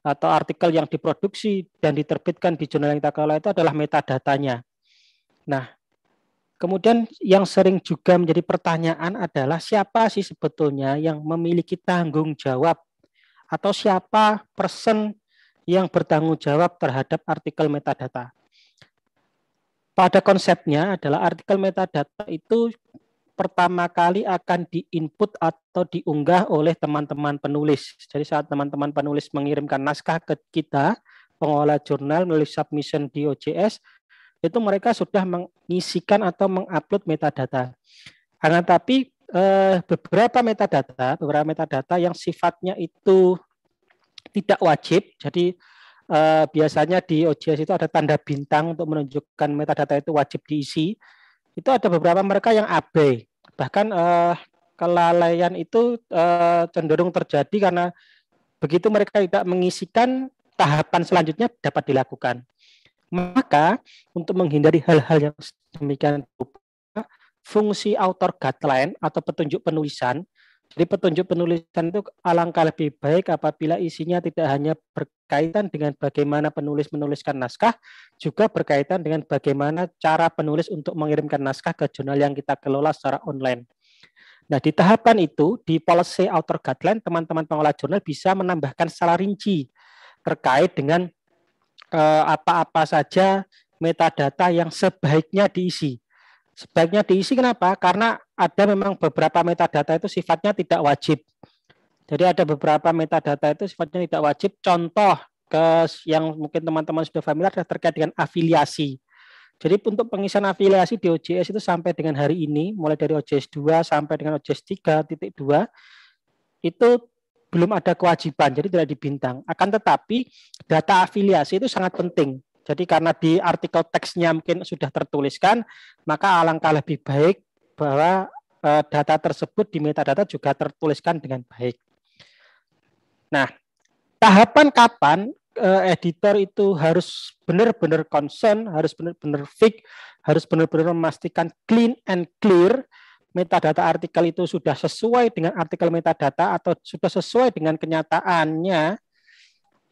atau 0.00 0.32
artikel 0.32 0.72
yang 0.72 0.88
diproduksi 0.88 1.68
dan 1.84 1.92
diterbitkan 1.92 2.56
di 2.56 2.64
jurnal 2.64 2.96
yang 2.96 3.00
kita 3.04 3.12
kelola 3.12 3.36
itu 3.36 3.52
adalah 3.52 3.76
metadatanya. 3.76 4.64
Nah, 5.44 5.68
kemudian 6.56 7.04
yang 7.20 7.44
sering 7.44 7.76
juga 7.84 8.16
menjadi 8.16 8.40
pertanyaan 8.40 9.20
adalah 9.20 9.60
siapa 9.60 10.08
sih 10.08 10.24
sebetulnya 10.24 10.96
yang 10.96 11.20
memiliki 11.20 11.76
tanggung 11.76 12.32
jawab 12.40 12.80
atau 13.52 13.68
siapa 13.68 14.48
person 14.56 15.12
yang 15.68 15.92
bertanggung 15.92 16.40
jawab 16.40 16.72
terhadap 16.80 17.20
artikel 17.28 17.68
metadata 17.68 18.32
pada 19.94 20.18
konsepnya 20.18 20.98
adalah 20.98 21.22
artikel 21.22 21.54
metadata 21.54 22.26
itu 22.26 22.74
pertama 23.34 23.86
kali 23.90 24.22
akan 24.26 24.66
diinput 24.66 25.34
atau 25.38 25.82
diunggah 25.86 26.50
oleh 26.50 26.74
teman-teman 26.74 27.38
penulis. 27.38 27.94
Jadi 28.06 28.26
saat 28.26 28.46
teman-teman 28.46 28.94
penulis 28.94 29.30
mengirimkan 29.34 29.78
naskah 29.82 30.22
ke 30.22 30.38
kita, 30.54 30.98
pengolah 31.38 31.78
jurnal 31.82 32.26
melalui 32.26 32.46
submission 32.46 33.10
di 33.10 33.26
OJS, 33.26 33.82
itu 34.38 34.58
mereka 34.62 34.94
sudah 34.94 35.26
mengisikan 35.26 36.22
atau 36.22 36.46
mengupload 36.46 37.02
metadata. 37.10 37.74
Karena 38.38 38.62
tapi 38.62 39.10
eh, 39.34 39.76
beberapa 39.82 40.42
metadata, 40.42 41.18
beberapa 41.18 41.46
metadata 41.46 41.98
yang 41.98 42.14
sifatnya 42.14 42.78
itu 42.78 43.34
tidak 44.30 44.58
wajib, 44.62 45.06
jadi 45.22 45.54
uh, 46.08 46.44
biasanya 46.50 47.00
di 47.04 47.24
OJS 47.24 47.68
itu 47.68 47.72
ada 47.72 47.88
tanda 47.88 48.16
bintang 48.20 48.76
untuk 48.76 48.88
menunjukkan 48.88 49.50
metadata 49.52 49.98
itu 49.98 50.12
wajib 50.14 50.44
diisi. 50.44 50.96
Itu 51.54 51.70
ada 51.70 51.86
beberapa 51.86 52.20
mereka 52.24 52.50
yang 52.50 52.66
abai. 52.66 53.24
Bahkan 53.54 53.86
uh, 53.94 54.34
kelalaian 54.74 55.54
itu 55.54 56.00
uh, 56.10 56.66
cenderung 56.74 57.14
terjadi 57.14 57.70
karena 57.70 57.94
begitu 58.58 58.90
mereka 58.90 59.22
tidak 59.22 59.44
mengisikan 59.46 60.26
tahapan 60.58 61.02
selanjutnya 61.06 61.48
dapat 61.62 61.82
dilakukan. 61.86 62.36
Maka 63.12 63.78
untuk 64.10 64.34
menghindari 64.34 64.82
hal-hal 64.82 65.30
yang 65.30 65.36
demikian 65.78 66.26
fungsi 67.44 67.94
author 67.94 68.32
guideline 68.34 68.96
atau 68.98 69.20
petunjuk 69.20 69.60
penulisan 69.60 70.24
jadi 70.74 70.90
petunjuk 70.90 71.30
penulisan 71.30 71.86
itu 71.86 72.02
alangkah 72.26 72.66
lebih 72.66 72.98
baik 72.98 73.30
apabila 73.30 73.78
isinya 73.78 74.18
tidak 74.18 74.42
hanya 74.50 74.74
berkaitan 74.90 75.70
dengan 75.70 75.94
bagaimana 75.94 76.50
penulis 76.50 76.90
menuliskan 76.90 77.38
naskah, 77.38 77.78
juga 78.18 78.50
berkaitan 78.50 78.98
dengan 78.98 79.22
bagaimana 79.22 79.86
cara 80.02 80.26
penulis 80.34 80.66
untuk 80.66 80.98
mengirimkan 80.98 81.38
naskah 81.38 81.78
ke 81.78 81.86
jurnal 81.94 82.18
yang 82.18 82.34
kita 82.34 82.58
kelola 82.58 82.90
secara 82.90 83.22
online. 83.22 83.70
Nah, 84.50 84.58
di 84.58 84.74
tahapan 84.74 85.22
itu, 85.22 85.62
di 85.62 85.78
policy 85.78 86.26
author 86.26 86.58
guideline, 86.58 86.98
teman-teman 86.98 87.46
pengolah 87.46 87.72
jurnal 87.72 88.02
bisa 88.02 88.34
menambahkan 88.34 88.90
secara 88.90 89.14
rinci 89.14 89.70
terkait 90.26 90.74
dengan 90.74 91.06
eh, 91.94 92.24
apa-apa 92.26 92.82
saja 92.82 93.46
metadata 93.78 94.50
yang 94.50 94.74
sebaiknya 94.74 95.46
diisi. 95.46 96.02
Sebaiknya 96.54 97.02
diisi 97.02 97.34
kenapa? 97.34 97.74
Karena 97.74 98.14
ada 98.38 98.62
memang 98.64 98.94
beberapa 98.94 99.42
metadata 99.42 99.98
itu 99.98 100.06
sifatnya 100.06 100.54
tidak 100.54 100.80
wajib. 100.86 101.18
Jadi 102.06 102.24
ada 102.24 102.42
beberapa 102.46 102.94
metadata 102.94 103.46
itu 103.50 103.66
sifatnya 103.66 104.06
tidak 104.06 104.22
wajib. 104.22 104.50
Contoh 104.62 105.18
ke 105.50 105.66
yang 106.06 106.34
mungkin 106.34 106.62
teman-teman 106.62 107.02
sudah 107.06 107.22
familiar 107.22 107.52
terkait 107.52 107.94
dengan 107.94 108.12
afiliasi. 108.14 109.02
Jadi 109.58 109.78
untuk 109.86 110.10
pengisian 110.10 110.42
afiliasi 110.46 110.98
di 110.98 111.06
OJS 111.06 111.54
itu 111.54 111.60
sampai 111.62 111.94
dengan 111.94 112.18
hari 112.18 112.42
ini, 112.42 112.74
mulai 112.74 112.98
dari 112.98 113.14
OJS 113.14 113.46
2 113.54 113.86
sampai 113.86 114.14
dengan 114.18 114.34
OJS 114.42 114.60
3.2, 114.66 115.30
itu 116.66 116.88
belum 117.54 117.70
ada 117.70 117.94
kewajiban, 117.94 118.50
jadi 118.50 118.66
tidak 118.66 118.88
dibintang. 118.90 119.46
Akan 119.46 119.70
tetapi 119.70 120.26
data 120.66 121.06
afiliasi 121.06 121.62
itu 121.62 121.70
sangat 121.70 121.94
penting. 121.94 122.42
Jadi 122.64 122.88
karena 122.88 123.12
di 123.12 123.36
artikel 123.36 123.84
teksnya 123.84 124.32
mungkin 124.32 124.64
sudah 124.64 124.88
tertuliskan, 124.88 125.60
maka 126.08 126.40
alangkah 126.40 126.72
lebih 126.72 126.96
baik 127.04 127.44
bahwa 127.76 128.32
e, 128.64 128.70
data 128.88 129.20
tersebut 129.20 129.68
di 129.68 129.84
metadata 129.84 130.24
juga 130.24 130.56
tertuliskan 130.56 131.20
dengan 131.20 131.44
baik. 131.44 131.76
Nah, 133.28 133.52
tahapan 134.16 134.72
kapan 134.72 135.18
uh, 135.58 135.82
editor 135.90 136.38
itu 136.38 136.74
harus 136.74 137.34
benar-benar 137.46 138.06
concern, 138.06 138.66
harus 138.70 138.94
benar-benar 138.94 139.46
fix, 139.50 139.82
harus 140.22 140.44
benar-benar 140.46 140.94
memastikan 140.94 141.50
clean 141.66 141.94
and 142.08 142.26
clear 142.42 142.86
metadata 143.34 143.82
artikel 143.82 144.30
itu 144.30 144.46
sudah 144.46 144.78
sesuai 144.78 145.34
dengan 145.34 145.58
artikel 145.58 145.90
metadata 145.90 146.54
atau 146.54 146.78
sudah 146.78 147.10
sesuai 147.10 147.50
dengan 147.50 147.74
kenyataannya 147.74 148.94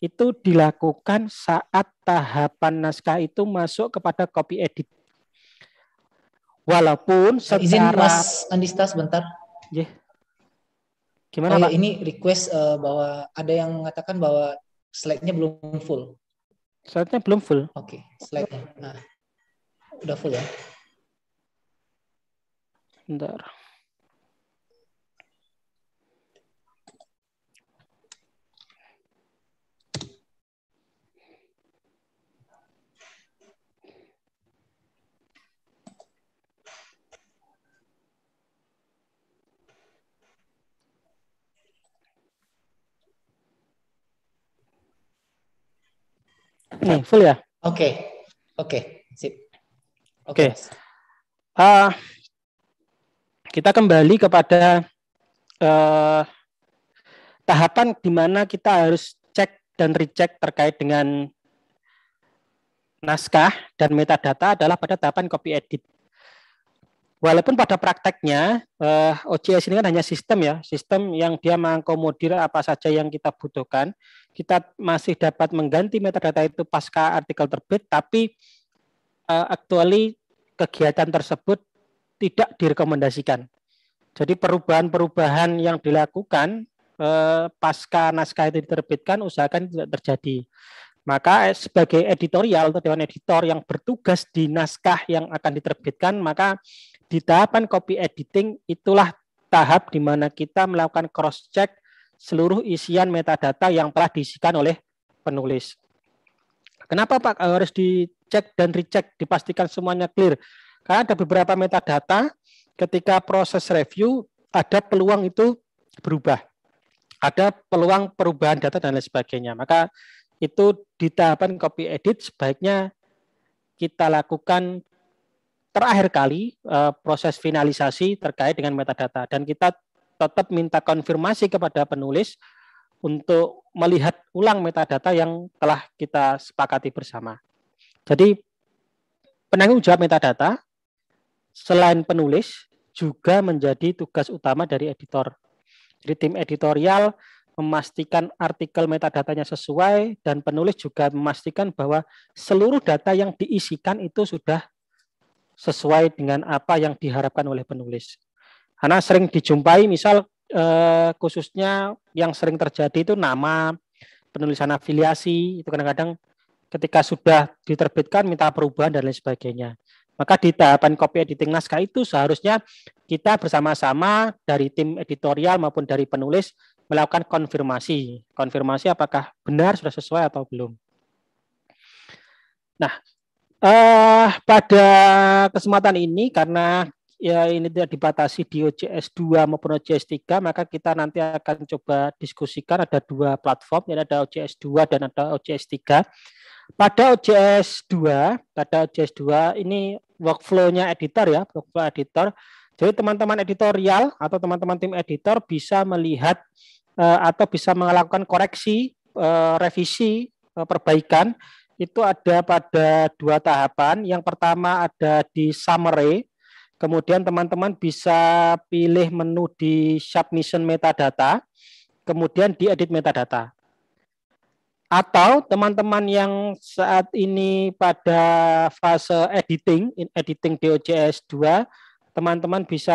itu 0.03 0.35
dilakukan 0.43 1.31
saat 1.31 1.87
tahapan 2.03 2.75
naskah 2.83 3.23
itu 3.23 3.47
masuk 3.47 3.95
kepada 3.95 4.27
copy 4.27 4.59
edit. 4.59 4.91
Walaupun 6.67 7.39
secara 7.39 7.63
izin 7.63 7.87
Mas 7.95 8.51
Andista 8.51 8.83
sebentar. 8.91 9.23
Yeah. 9.71 9.87
Gimana 11.31 11.55
oh, 11.55 11.59
Pak? 11.63 11.71
Ya, 11.71 11.79
ini 11.79 12.03
request 12.03 12.51
uh, 12.51 12.77
bahwa 12.83 13.31
ada 13.31 13.53
yang 13.55 13.71
mengatakan 13.79 14.19
bahwa 14.19 14.59
slide-nya 14.91 15.33
belum 15.33 15.79
full. 15.79 16.19
Slide-nya 16.83 17.23
belum 17.23 17.39
full. 17.39 17.71
Oke, 17.73 17.99
okay, 17.99 18.01
slide-nya. 18.19 18.59
Nah, 18.83 18.99
udah 20.03 20.17
full 20.19 20.35
ya. 20.35 20.43
Bentar. 23.07 23.62
Nih, 46.81 47.05
full 47.05 47.27
ya? 47.27 47.37
Oke. 47.61 47.77
Okay. 47.77 47.93
Oke, 48.53 48.69
okay. 48.69 48.83
sip. 49.17 49.35
Oke. 50.29 50.47
Okay. 50.47 50.51
Uh, 51.57 51.89
kita 53.53 53.73
kembali 53.73 54.17
kepada 54.17 54.85
uh, 55.61 56.23
tahapan 57.49 57.97
di 57.97 58.11
mana 58.13 58.45
kita 58.45 58.87
harus 58.87 59.17
cek 59.33 59.51
dan 59.77 59.97
recheck 59.97 60.37
terkait 60.41 60.77
dengan 60.77 61.29
naskah 63.03 63.51
dan 63.75 63.93
metadata 63.93 64.55
adalah 64.55 64.79
pada 64.79 64.95
tahapan 64.95 65.27
copy 65.27 65.57
edit. 65.57 65.83
Walaupun 67.23 67.55
pada 67.55 67.79
prakteknya 67.79 68.67
eh, 68.83 69.15
OCS 69.31 69.71
ini 69.71 69.79
kan 69.79 69.87
hanya 69.87 70.03
sistem 70.03 70.43
ya, 70.43 70.55
sistem 70.67 71.15
yang 71.15 71.39
dia 71.39 71.55
mengakomodir 71.55 72.35
apa 72.35 72.67
saja 72.67 72.91
yang 72.91 73.07
kita 73.07 73.31
butuhkan. 73.31 73.95
Kita 74.35 74.75
masih 74.75 75.15
dapat 75.15 75.55
mengganti 75.55 76.03
metadata 76.03 76.43
itu 76.43 76.67
pasca 76.67 77.15
artikel 77.15 77.47
terbit, 77.47 77.87
tapi 77.87 78.35
uh, 79.29 79.47
actually 79.53 80.17
kegiatan 80.57 81.09
tersebut 81.13 81.61
tidak 82.19 82.57
direkomendasikan. 82.57 83.45
Jadi 84.13 84.35
perubahan-perubahan 84.37 85.61
yang 85.61 85.77
dilakukan 85.79 86.65
uh, 86.97 87.53
pasca 87.61 88.09
naskah 88.09 88.53
itu 88.53 88.65
diterbitkan 88.65 89.21
usahakan 89.21 89.69
tidak 89.69 89.89
terjadi. 90.01 90.37
Maka 91.03 91.51
sebagai 91.51 92.07
editorial 92.07 92.71
atau 92.71 92.79
dewan 92.79 93.03
editor 93.03 93.43
yang 93.43 93.59
bertugas 93.67 94.23
di 94.31 94.47
naskah 94.47 95.03
yang 95.11 95.27
akan 95.35 95.53
diterbitkan, 95.59 96.15
maka 96.23 96.63
di 97.13 97.21
tahapan 97.21 97.69
copy 97.69 98.01
editing 98.01 98.57
itulah 98.65 99.13
tahap 99.53 99.93
di 99.93 100.01
mana 100.01 100.33
kita 100.33 100.65
melakukan 100.65 101.13
cross 101.13 101.45
check 101.53 101.77
seluruh 102.17 102.65
isian 102.65 103.13
metadata 103.13 103.69
yang 103.69 103.93
telah 103.93 104.09
diisikan 104.09 104.57
oleh 104.57 104.81
penulis. 105.21 105.77
Kenapa 106.89 107.21
Pak 107.21 107.37
harus 107.37 107.69
dicek 107.69 108.57
dan 108.57 108.73
recheck, 108.73 109.13
dipastikan 109.21 109.69
semuanya 109.69 110.09
clear? 110.09 110.41
Karena 110.89 111.05
ada 111.05 111.13
beberapa 111.13 111.53
metadata 111.53 112.33
ketika 112.81 113.21
proses 113.21 113.69
review 113.69 114.25
ada 114.49 114.81
peluang 114.81 115.29
itu 115.29 115.61
berubah. 116.01 116.41
Ada 117.21 117.53
peluang 117.69 118.17
perubahan 118.17 118.57
data 118.57 118.81
dan 118.81 118.97
lain 118.97 119.05
sebagainya. 119.05 119.53
Maka 119.53 119.93
itu 120.41 120.81
di 120.97 121.13
tahapan 121.13 121.61
copy 121.61 121.93
edit 121.93 122.25
sebaiknya 122.25 122.89
kita 123.77 124.09
lakukan 124.09 124.81
terakhir 125.73 126.13
kali 126.13 126.55
uh, 126.69 126.93
proses 127.01 127.41
finalisasi 127.41 128.21
terkait 128.21 128.55
dengan 128.55 128.77
metadata 128.77 129.25
dan 129.25 129.43
kita 129.43 129.73
tetap 130.21 130.47
minta 130.53 130.79
konfirmasi 130.79 131.49
kepada 131.49 131.89
penulis 131.89 132.37
untuk 133.03 133.67
melihat 133.75 134.15
ulang 134.31 134.63
metadata 134.63 135.11
yang 135.11 135.51
telah 135.59 135.83
kita 135.99 136.39
sepakati 136.39 136.95
bersama. 136.95 137.41
Jadi 138.07 138.39
penanggung 139.51 139.83
jawab 139.83 140.07
metadata 140.07 140.63
selain 141.51 142.07
penulis 142.07 142.71
juga 142.95 143.43
menjadi 143.43 143.97
tugas 143.97 144.31
utama 144.31 144.69
dari 144.69 144.87
editor. 144.93 145.35
Jadi 146.05 146.15
tim 146.15 146.35
editorial 146.39 147.11
memastikan 147.57 148.33
artikel 148.41 148.89
metadatanya 148.89 149.45
sesuai 149.45 150.21
dan 150.25 150.41
penulis 150.41 150.77
juga 150.79 151.13
memastikan 151.13 151.69
bahwa 151.69 152.01
seluruh 152.33 152.81
data 152.81 153.13
yang 153.13 153.37
diisikan 153.37 154.01
itu 154.01 154.25
sudah 154.25 154.72
sesuai 155.57 156.17
dengan 156.17 156.43
apa 156.49 156.79
yang 156.81 156.97
diharapkan 156.97 157.47
oleh 157.47 157.63
penulis. 157.63 158.19
Karena 158.79 158.99
sering 158.99 159.31
dijumpai 159.31 159.87
misal 159.87 160.27
eh, 160.51 161.11
khususnya 161.17 161.95
yang 162.13 162.35
sering 162.35 162.59
terjadi 162.59 163.13
itu 163.13 163.15
nama, 163.15 163.77
penulisan 164.35 164.73
afiliasi, 164.73 165.63
itu 165.63 165.69
kadang-kadang 165.69 166.19
ketika 166.73 167.05
sudah 167.05 167.53
diterbitkan 167.69 168.25
minta 168.25 168.49
perubahan 168.49 168.91
dan 168.91 169.05
lain 169.05 169.13
sebagainya. 169.13 169.77
Maka 170.17 170.41
di 170.41 170.53
tahapan 170.53 170.97
copy 170.97 171.25
editing 171.25 171.53
naskah 171.53 171.81
itu 171.85 172.05
seharusnya 172.05 172.61
kita 173.09 173.37
bersama-sama 173.37 174.33
dari 174.45 174.73
tim 174.73 174.97
editorial 175.01 175.61
maupun 175.61 175.85
dari 175.85 176.09
penulis 176.09 176.57
melakukan 176.89 177.25
konfirmasi. 177.25 178.25
Konfirmasi 178.37 178.93
apakah 178.93 179.33
benar 179.45 179.77
sudah 179.77 179.93
sesuai 179.93 180.29
atau 180.29 180.45
belum. 180.45 180.73
Nah, 182.81 182.93
Uh, 183.63 184.27
pada 184.43 184.87
kesempatan 185.55 185.95
ini 185.95 186.35
karena 186.35 186.91
ya 187.23 187.47
ini 187.47 187.71
tidak 187.71 187.95
dibatasi 187.95 188.43
di 188.43 188.67
OJS 188.67 189.15
2 189.15 189.47
maupun 189.47 189.79
OJS 189.79 190.03
3 190.19 190.43
maka 190.43 190.67
kita 190.67 190.99
nanti 190.99 191.23
akan 191.23 191.63
coba 191.71 192.11
diskusikan 192.19 192.83
ada 192.83 192.99
dua 192.99 193.39
platform 193.39 193.95
yang 193.95 194.03
ada 194.03 194.27
OJS 194.27 194.59
2 194.59 194.91
dan 194.91 195.07
ada 195.07 195.39
OJS 195.39 195.71
3. 195.79 196.03
Pada 196.75 197.15
OJS 197.15 197.87
2, 197.87 198.35
pada 198.51 198.77
OJS 198.91 199.15
2 199.15 199.63
ini 199.63 199.95
workflow-nya 200.19 200.91
editor 200.91 201.31
ya, 201.31 201.47
workflow 201.55 201.87
editor. 201.87 202.35
Jadi 202.75 202.99
teman-teman 202.99 203.47
editorial 203.47 204.11
atau 204.19 204.43
teman-teman 204.43 204.75
tim 204.75 204.91
editor 204.99 205.39
bisa 205.39 205.87
melihat 205.87 206.43
uh, 206.99 207.31
atau 207.31 207.47
bisa 207.47 207.79
melakukan 207.79 208.27
koreksi, 208.27 208.91
uh, 209.15 209.55
revisi, 209.63 210.35
perbaikan 210.51 211.39
itu 211.83 212.01
ada 212.01 212.41
pada 212.47 213.11
dua 213.19 213.43
tahapan. 213.43 214.07
Yang 214.07 214.23
pertama 214.23 214.87
ada 214.87 215.27
di 215.35 215.51
summary, 215.51 216.23
kemudian 216.79 217.27
teman-teman 217.27 217.75
bisa 217.75 218.55
pilih 218.71 219.11
menu 219.11 219.51
di 219.59 219.99
submission 219.99 220.63
metadata, 220.63 221.43
kemudian 222.07 222.55
di 222.55 222.71
edit 222.71 222.91
metadata. 222.91 223.51
Atau 224.93 225.41
teman-teman 225.49 226.05
yang 226.05 226.33
saat 226.61 227.09
ini 227.17 227.73
pada 227.75 228.69
fase 228.77 229.25
editing, 229.33 229.89
editing 230.13 230.61
DOJS 230.61 231.25
2, 231.33 231.65
teman-teman 232.13 232.61
bisa 232.69 232.93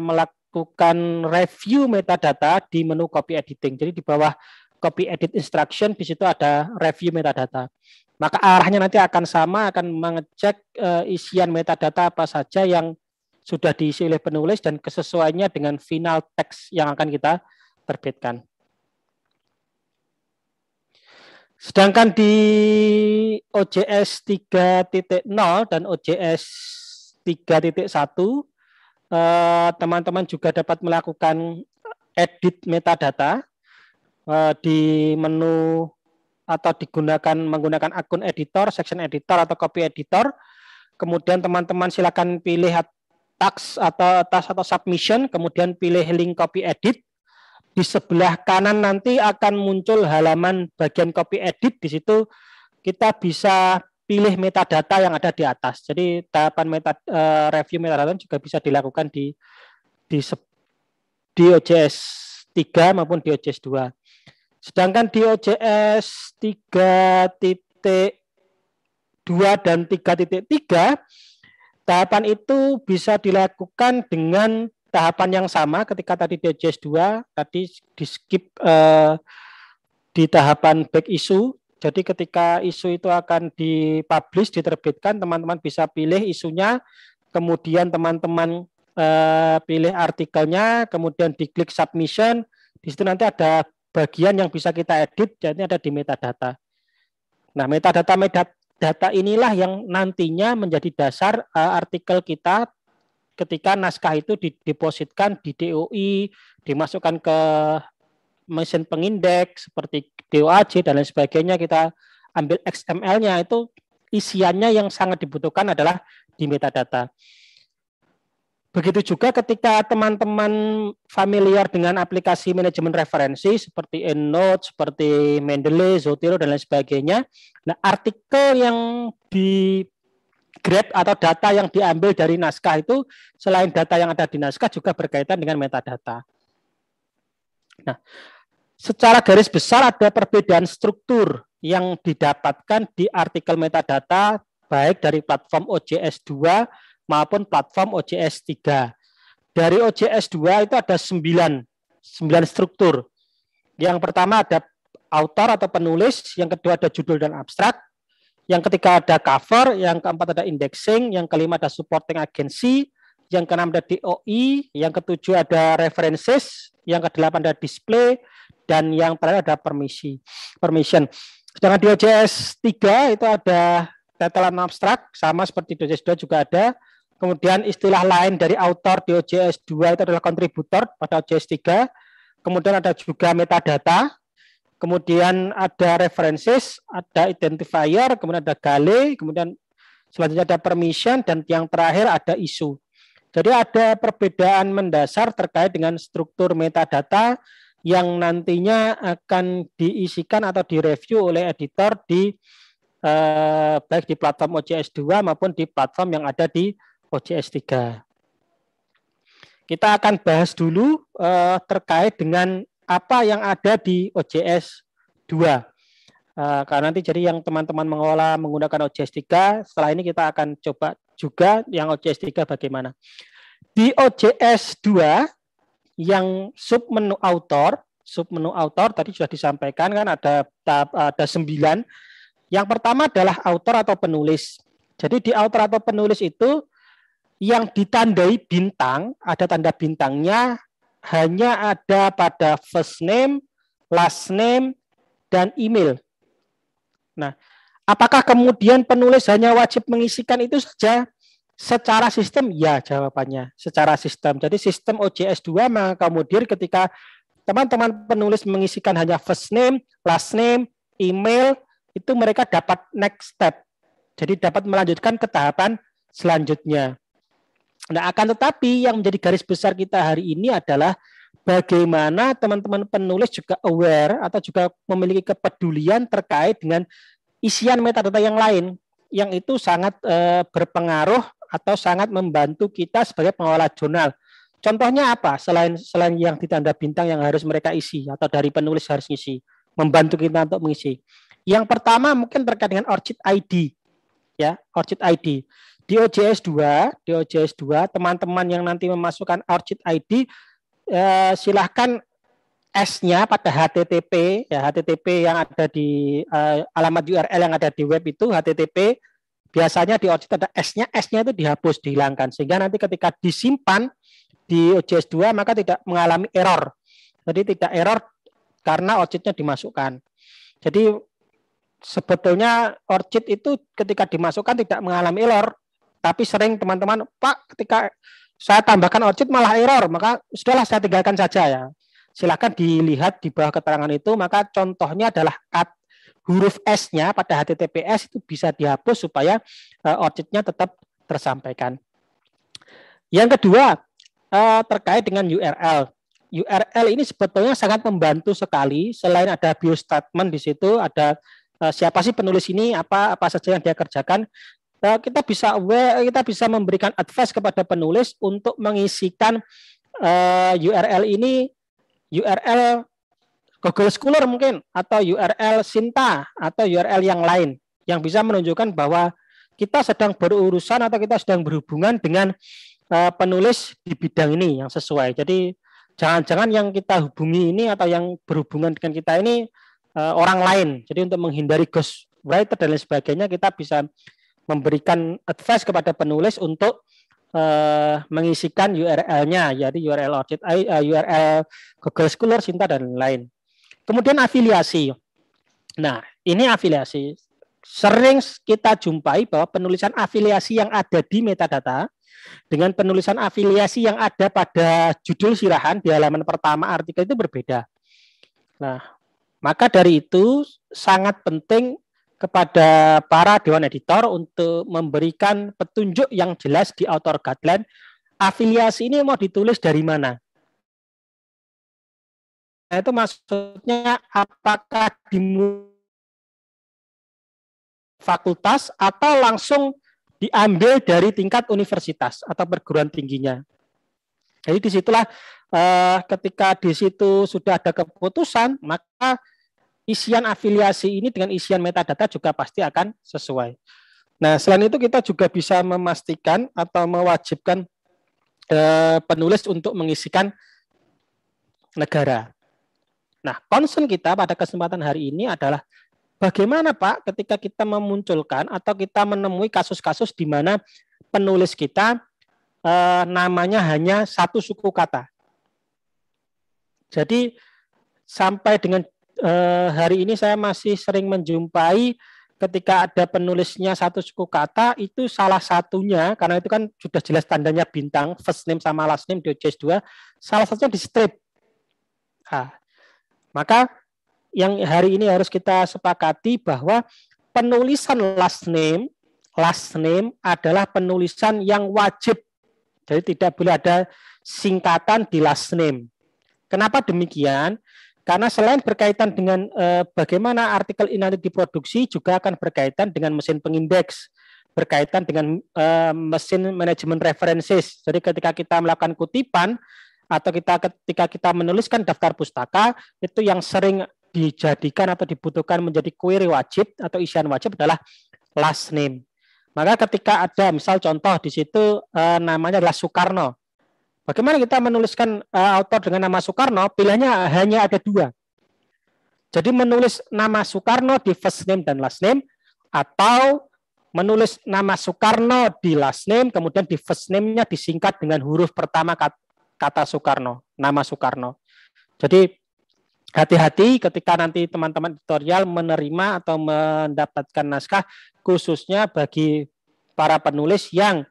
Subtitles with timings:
[0.00, 3.76] melakukan review metadata di menu copy editing.
[3.76, 4.32] Jadi di bawah
[4.80, 7.68] copy edit instruction di situ ada review metadata.
[8.16, 12.96] Maka arahnya nanti akan sama, akan mengecek uh, isian metadata apa saja yang
[13.46, 17.38] sudah diisi oleh penulis dan kesesuaiannya dengan final teks yang akan kita
[17.86, 18.42] terbitkan.
[21.56, 22.34] Sedangkan di
[23.48, 25.24] OJS 3.0
[25.70, 26.44] dan OJS
[27.24, 31.64] 3.1, eh, teman-teman juga dapat melakukan
[32.12, 33.46] edit metadata
[34.28, 34.80] eh, di
[35.16, 35.86] menu
[36.46, 40.30] atau digunakan menggunakan akun editor, section editor atau copy editor.
[40.96, 42.72] Kemudian teman-teman silakan pilih
[43.36, 47.02] task atau task atau submission, kemudian pilih link copy edit.
[47.76, 51.76] di sebelah kanan nanti akan muncul halaman bagian copy edit.
[51.76, 52.24] Di situ
[52.80, 55.84] kita bisa pilih metadata yang ada di atas.
[55.84, 59.36] Jadi tahapan meta uh, review metadata juga bisa dilakukan di
[60.08, 60.22] di
[61.36, 61.96] di OJS
[62.56, 63.92] 3 maupun di OJS 2.
[64.66, 67.30] Sedangkan di OJS 3.2
[69.62, 77.22] dan 3.3 tahapan itu bisa dilakukan dengan tahapan yang sama ketika tadi di OJS 2
[77.30, 79.14] tadi di skip uh,
[80.10, 81.54] di tahapan back issue.
[81.78, 86.80] Jadi ketika isu itu akan dipublish, diterbitkan, teman-teman bisa pilih isunya,
[87.30, 88.64] kemudian teman-teman
[88.98, 92.48] uh, pilih artikelnya, kemudian diklik submission,
[92.80, 96.60] di situ nanti ada bagian yang bisa kita edit, jadi ada di metadata.
[97.56, 102.68] Nah, metadata metadata inilah yang nantinya menjadi dasar uh, artikel kita
[103.36, 106.28] ketika naskah itu didepositkan di DOI,
[106.68, 107.38] dimasukkan ke
[108.44, 111.92] mesin pengindeks seperti DOAJ dan lain sebagainya, kita
[112.36, 113.68] ambil XML-nya itu
[114.12, 116.04] isiannya yang sangat dibutuhkan adalah
[116.36, 117.08] di metadata.
[118.76, 120.52] Begitu juga ketika teman-teman
[121.08, 127.24] familiar dengan aplikasi manajemen referensi seperti EndNote, seperti Mendeley, Zotero, dan lain sebagainya.
[127.64, 128.76] Nah, artikel yang
[129.32, 129.80] di
[130.60, 133.00] grab atau data yang diambil dari naskah itu
[133.40, 136.20] selain data yang ada di naskah juga berkaitan dengan metadata.
[137.80, 137.96] Nah,
[138.76, 146.20] secara garis besar ada perbedaan struktur yang didapatkan di artikel metadata baik dari platform OJS
[146.28, 148.92] 2 maupun platform OJS 3.
[149.56, 151.64] Dari OJS 2 itu ada 9,
[152.20, 153.08] 9 struktur.
[153.80, 154.60] Yang pertama ada
[155.08, 157.78] author atau penulis, yang kedua ada judul dan abstrak,
[158.46, 162.90] yang ketiga ada cover, yang keempat ada indexing, yang kelima ada supporting agency,
[163.30, 168.22] yang keenam ada DOI, yang ketujuh ada references, yang kedelapan ada display,
[168.66, 170.22] dan yang terakhir ada permisi,
[170.62, 171.10] permission.
[171.56, 176.76] Sedangkan di OJS 3 itu ada title abstrak, sama seperti di OJS 2 juga ada.
[177.16, 181.88] Kemudian istilah lain dari author di OJS 2 itu adalah kontributor pada OJS 3.
[182.44, 184.12] Kemudian ada juga metadata,
[184.76, 189.56] kemudian ada references, ada identifier, kemudian ada gale, kemudian
[190.12, 192.76] selanjutnya ada permission, dan yang terakhir ada isu.
[193.32, 197.40] Jadi ada perbedaan mendasar terkait dengan struktur metadata
[197.84, 202.32] yang nantinya akan diisikan atau direview oleh editor di
[203.04, 206.76] eh, baik di platform OJS 2 maupun di platform yang ada di
[207.10, 208.02] OJS 3.
[209.66, 214.86] Kita akan bahas dulu eh, terkait dengan apa yang ada di OJS
[215.26, 215.34] 2.
[215.34, 215.50] Uh,
[216.38, 220.94] eh, karena nanti jadi yang teman-teman mengolah menggunakan OJS 3, setelah ini kita akan coba
[221.18, 222.94] juga yang OJS 3 bagaimana.
[223.74, 225.26] Di OJS 2
[225.98, 230.46] yang sub menu author, sub menu author tadi sudah disampaikan kan ada
[230.94, 231.82] ada 9.
[232.52, 234.60] Yang pertama adalah author atau penulis.
[234.96, 236.62] Jadi di author atau penulis itu
[237.36, 240.56] yang ditandai bintang, ada tanda bintangnya
[241.12, 243.44] hanya ada pada first name,
[243.92, 244.74] last name,
[245.28, 246.00] dan email.
[247.14, 247.36] Nah,
[247.84, 251.06] apakah kemudian penulis hanya wajib mengisikan itu saja?
[251.56, 253.48] Secara sistem, ya jawabannya.
[253.56, 254.36] Secara sistem.
[254.36, 256.92] Jadi sistem OJS 2 mengakomodir ketika
[257.48, 260.68] teman-teman penulis mengisikan hanya first name, last name,
[261.00, 261.56] email,
[261.96, 263.64] itu mereka dapat next step.
[264.20, 265.80] Jadi dapat melanjutkan ke tahapan
[266.12, 267.00] selanjutnya.
[267.86, 270.98] Nah, akan tetapi yang menjadi garis besar kita hari ini adalah
[271.46, 276.82] bagaimana teman-teman penulis juga aware atau juga memiliki kepedulian terkait dengan
[277.38, 278.74] isian metadata yang lain
[279.14, 284.10] yang itu sangat e, berpengaruh atau sangat membantu kita sebagai pengelola jurnal.
[284.58, 285.38] Contohnya apa?
[285.38, 289.38] Selain selain yang ditanda bintang yang harus mereka isi atau dari penulis harus isi,
[289.78, 290.98] membantu kita untuk mengisi.
[291.46, 293.70] Yang pertama mungkin terkait dengan ORCID ID.
[294.34, 295.46] Ya, ORCID ID.
[295.86, 300.26] Di OJS 2, di OJS 2, teman-teman yang nanti memasukkan ORCID ID,
[300.90, 302.02] eh, silahkan
[302.76, 308.04] S-nya pada HTTP, ya HTTP yang ada di uh, alamat URL yang ada di web
[308.04, 309.00] itu HTTP,
[309.48, 312.36] biasanya di OJS ada S-nya, S-nya itu dihapus, dihilangkan.
[312.36, 313.88] Sehingga nanti ketika disimpan
[314.44, 316.76] di OJS 2 maka tidak mengalami error.
[317.24, 317.98] Jadi tidak error
[318.60, 319.96] karena OJS-nya dimasukkan.
[320.60, 320.92] Jadi
[321.80, 325.56] sebetulnya ORCID itu ketika dimasukkan tidak mengalami error
[326.00, 327.90] tapi sering teman-teman, Pak, ketika
[328.36, 331.62] saya tambahkan ORCID malah error, maka sudahlah saya tinggalkan saja ya.
[332.12, 335.68] Silakan dilihat di bawah keterangan itu, maka contohnya adalah kat,
[336.28, 339.40] huruf S-nya pada HTTPS itu bisa dihapus supaya
[339.84, 341.78] uh, ORCID-nya tetap tersampaikan.
[343.08, 343.78] Yang kedua,
[344.32, 345.88] uh, terkait dengan URL.
[346.34, 348.90] URL ini sebetulnya sangat membantu sekali.
[348.90, 351.14] Selain ada bio statement di situ, ada
[351.62, 354.26] uh, siapa sih penulis ini, apa apa saja yang dia kerjakan.
[354.76, 355.56] Uh, kita bisa
[356.04, 359.40] kita bisa memberikan advice kepada penulis untuk mengisikan
[360.04, 361.48] uh, URL ini
[362.12, 362.84] URL
[363.64, 367.56] Google Scholar mungkin atau URL Sinta atau URL yang lain
[367.88, 369.16] yang bisa menunjukkan bahwa
[369.56, 372.36] kita sedang berurusan atau kita sedang berhubungan dengan
[372.92, 375.16] uh, penulis di bidang ini yang sesuai.
[375.16, 375.56] Jadi
[375.96, 379.48] jangan-jangan yang kita hubungi ini atau yang berhubungan dengan kita ini
[379.96, 380.68] orang lain.
[380.84, 383.88] Jadi untuk menghindari ghostwriter dan lain sebagainya kita bisa
[384.46, 386.86] memberikan advice kepada penulis untuk
[387.34, 391.44] uh, mengisikan URL-nya, jadi URL audit, uh, URL
[391.82, 393.26] Google Scholar, Sinta dan lain.
[393.86, 394.94] Kemudian afiliasi.
[395.78, 397.14] Nah, ini afiliasi.
[397.66, 401.90] Sering kita jumpai bahwa penulisan afiliasi yang ada di metadata
[402.46, 407.66] dengan penulisan afiliasi yang ada pada judul sirahan di halaman pertama artikel itu berbeda.
[408.58, 408.82] Nah,
[409.42, 411.78] maka dari itu sangat penting
[412.16, 417.64] kepada para dewan editor untuk memberikan petunjuk yang jelas di author guideline
[418.16, 420.16] afiliasi ini mau ditulis dari mana.
[422.66, 425.20] Nah, itu maksudnya apakah di
[428.02, 429.62] fakultas atau langsung
[430.18, 433.44] diambil dari tingkat universitas atau perguruan tingginya.
[434.42, 435.04] Jadi di situlah
[435.52, 439.20] eh, ketika di situ sudah ada keputusan, maka
[439.86, 443.54] isian afiliasi ini dengan isian metadata juga pasti akan sesuai.
[444.18, 447.62] Nah, selain itu kita juga bisa memastikan atau mewajibkan
[448.50, 450.34] eh, penulis untuk mengisikan
[451.78, 452.34] negara.
[453.22, 455.62] Nah, concern kita pada kesempatan hari ini adalah
[456.18, 460.58] bagaimana Pak ketika kita memunculkan atau kita menemui kasus-kasus di mana
[461.14, 462.02] penulis kita
[462.66, 465.06] eh, namanya hanya satu suku kata.
[466.90, 467.36] Jadi
[468.06, 468.80] sampai dengan
[469.20, 471.96] eh, hari ini saya masih sering menjumpai
[472.36, 477.64] ketika ada penulisnya satu suku kata itu salah satunya karena itu kan sudah jelas tandanya
[477.64, 479.80] bintang first name sama last name di OJS 2
[480.20, 481.16] salah satunya di strip.
[482.28, 482.52] Nah,
[483.32, 483.72] maka
[484.36, 486.84] yang hari ini harus kita sepakati bahwa
[487.32, 488.92] penulisan last name
[489.36, 492.16] last name adalah penulisan yang wajib.
[492.88, 493.84] Jadi tidak boleh ada
[494.24, 495.92] singkatan di last name.
[496.48, 497.60] Kenapa demikian?
[498.06, 503.42] Karena selain berkaitan dengan eh, bagaimana artikel ini nanti diproduksi, juga akan berkaitan dengan mesin
[503.42, 504.14] pengindeks,
[504.54, 507.82] berkaitan dengan eh, mesin manajemen references.
[507.82, 509.58] Jadi ketika kita melakukan kutipan
[510.06, 513.82] atau kita ketika kita menuliskan daftar pustaka, itu yang sering
[514.14, 517.76] dijadikan atau dibutuhkan menjadi query wajib atau isian wajib adalah
[518.38, 519.02] last name.
[519.50, 523.34] Maka ketika ada misal contoh di situ eh, namanya adalah Soekarno,
[524.06, 526.62] Bagaimana kita menuliskan uh, autor dengan nama Soekarno?
[526.70, 528.14] Pilihannya hanya ada dua.
[529.34, 532.22] Jadi menulis nama Soekarno di first name dan last name,
[532.70, 533.50] atau
[533.90, 538.94] menulis nama Soekarno di last name, kemudian di first name-nya disingkat dengan huruf pertama
[539.58, 541.42] kata Soekarno, nama Soekarno.
[541.98, 542.30] Jadi
[543.10, 547.82] hati-hati ketika nanti teman-teman tutorial menerima atau mendapatkan naskah,
[548.22, 549.50] khususnya bagi
[549.98, 551.02] para penulis yang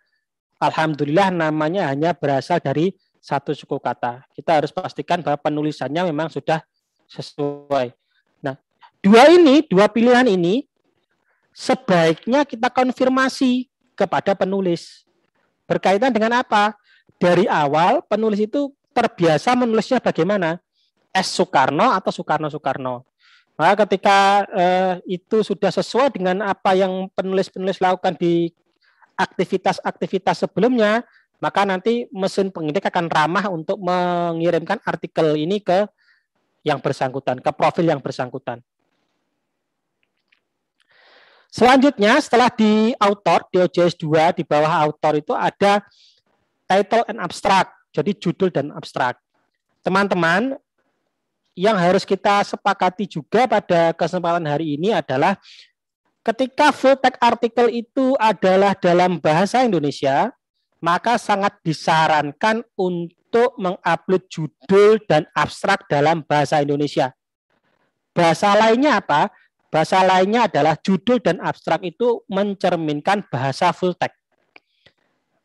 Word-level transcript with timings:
alhamdulillah 0.59 1.31
namanya 1.31 1.91
hanya 1.91 2.11
berasal 2.15 2.59
dari 2.59 2.95
satu 3.19 3.57
suku 3.57 3.81
kata. 3.81 4.21
Kita 4.37 4.61
harus 4.61 4.69
pastikan 4.69 5.25
bahwa 5.25 5.41
penulisannya 5.41 6.13
memang 6.13 6.29
sudah 6.29 6.61
sesuai. 7.09 7.89
Nah, 8.45 8.55
dua 9.01 9.33
ini, 9.33 9.65
dua 9.65 9.89
pilihan 9.89 10.25
ini 10.29 10.65
sebaiknya 11.49 12.45
kita 12.45 12.69
konfirmasi 12.69 13.65
kepada 13.97 14.37
penulis. 14.37 15.07
Berkaitan 15.65 16.13
dengan 16.13 16.45
apa? 16.45 16.77
Dari 17.17 17.49
awal 17.49 18.05
penulis 18.05 18.43
itu 18.43 18.69
terbiasa 18.93 19.57
menulisnya 19.57 19.97
bagaimana? 19.97 20.61
S 21.15 21.31
Soekarno 21.31 21.95
atau 21.95 22.11
Soekarno 22.11 22.51
Soekarno. 22.51 23.07
Maka 23.55 23.87
ketika 23.87 24.43
eh, 24.51 24.93
itu 25.07 25.39
sudah 25.39 25.71
sesuai 25.71 26.11
dengan 26.11 26.43
apa 26.43 26.75
yang 26.75 27.07
penulis-penulis 27.15 27.79
lakukan 27.79 28.19
di 28.19 28.51
aktivitas-aktivitas 29.15 30.47
sebelumnya, 30.47 31.03
maka 31.39 31.67
nanti 31.67 32.07
mesin 32.11 32.51
pengindeks 32.51 32.87
akan 32.87 33.11
ramah 33.11 33.45
untuk 33.51 33.79
mengirimkan 33.79 34.79
artikel 34.83 35.35
ini 35.35 35.59
ke 35.59 35.87
yang 36.65 36.79
bersangkutan, 36.79 37.39
ke 37.39 37.51
profil 37.53 37.85
yang 37.85 38.01
bersangkutan. 38.01 38.63
Selanjutnya, 41.51 42.19
setelah 42.19 42.51
di 42.51 42.91
author, 42.99 43.47
di 43.47 43.63
OJS 43.63 43.95
2, 43.95 44.35
di 44.35 44.43
bawah 44.43 44.83
author 44.83 45.15
itu 45.15 45.31
ada 45.31 45.79
title 46.67 47.07
and 47.07 47.23
abstract, 47.23 47.71
jadi 47.95 48.11
judul 48.11 48.51
dan 48.51 48.75
abstrak. 48.75 49.15
Teman-teman, 49.79 50.59
yang 51.55 51.79
harus 51.79 52.03
kita 52.03 52.43
sepakati 52.43 53.07
juga 53.07 53.47
pada 53.47 53.95
kesempatan 53.95 54.43
hari 54.43 54.75
ini 54.75 54.91
adalah 54.91 55.39
Ketika 56.25 56.73
full 56.73 56.97
text 56.97 57.21
artikel 57.21 57.69
itu 57.69 58.17
adalah 58.17 58.73
dalam 58.73 59.21
bahasa 59.21 59.61
Indonesia, 59.61 60.33
maka 60.81 61.21
sangat 61.21 61.53
disarankan 61.61 62.65
untuk 62.73 63.53
mengupload 63.61 64.25
judul 64.25 64.97
dan 65.05 65.29
abstrak 65.37 65.85
dalam 65.85 66.25
bahasa 66.25 66.65
Indonesia. 66.65 67.13
Bahasa 68.09 68.57
lainnya 68.57 68.97
apa? 68.97 69.29
Bahasa 69.69 70.01
lainnya 70.01 70.49
adalah 70.49 70.73
judul 70.81 71.21
dan 71.21 71.37
abstrak 71.43 71.85
itu 71.85 72.25
mencerminkan 72.25 73.21
bahasa 73.29 73.69
full 73.69 73.93
text. 73.93 74.17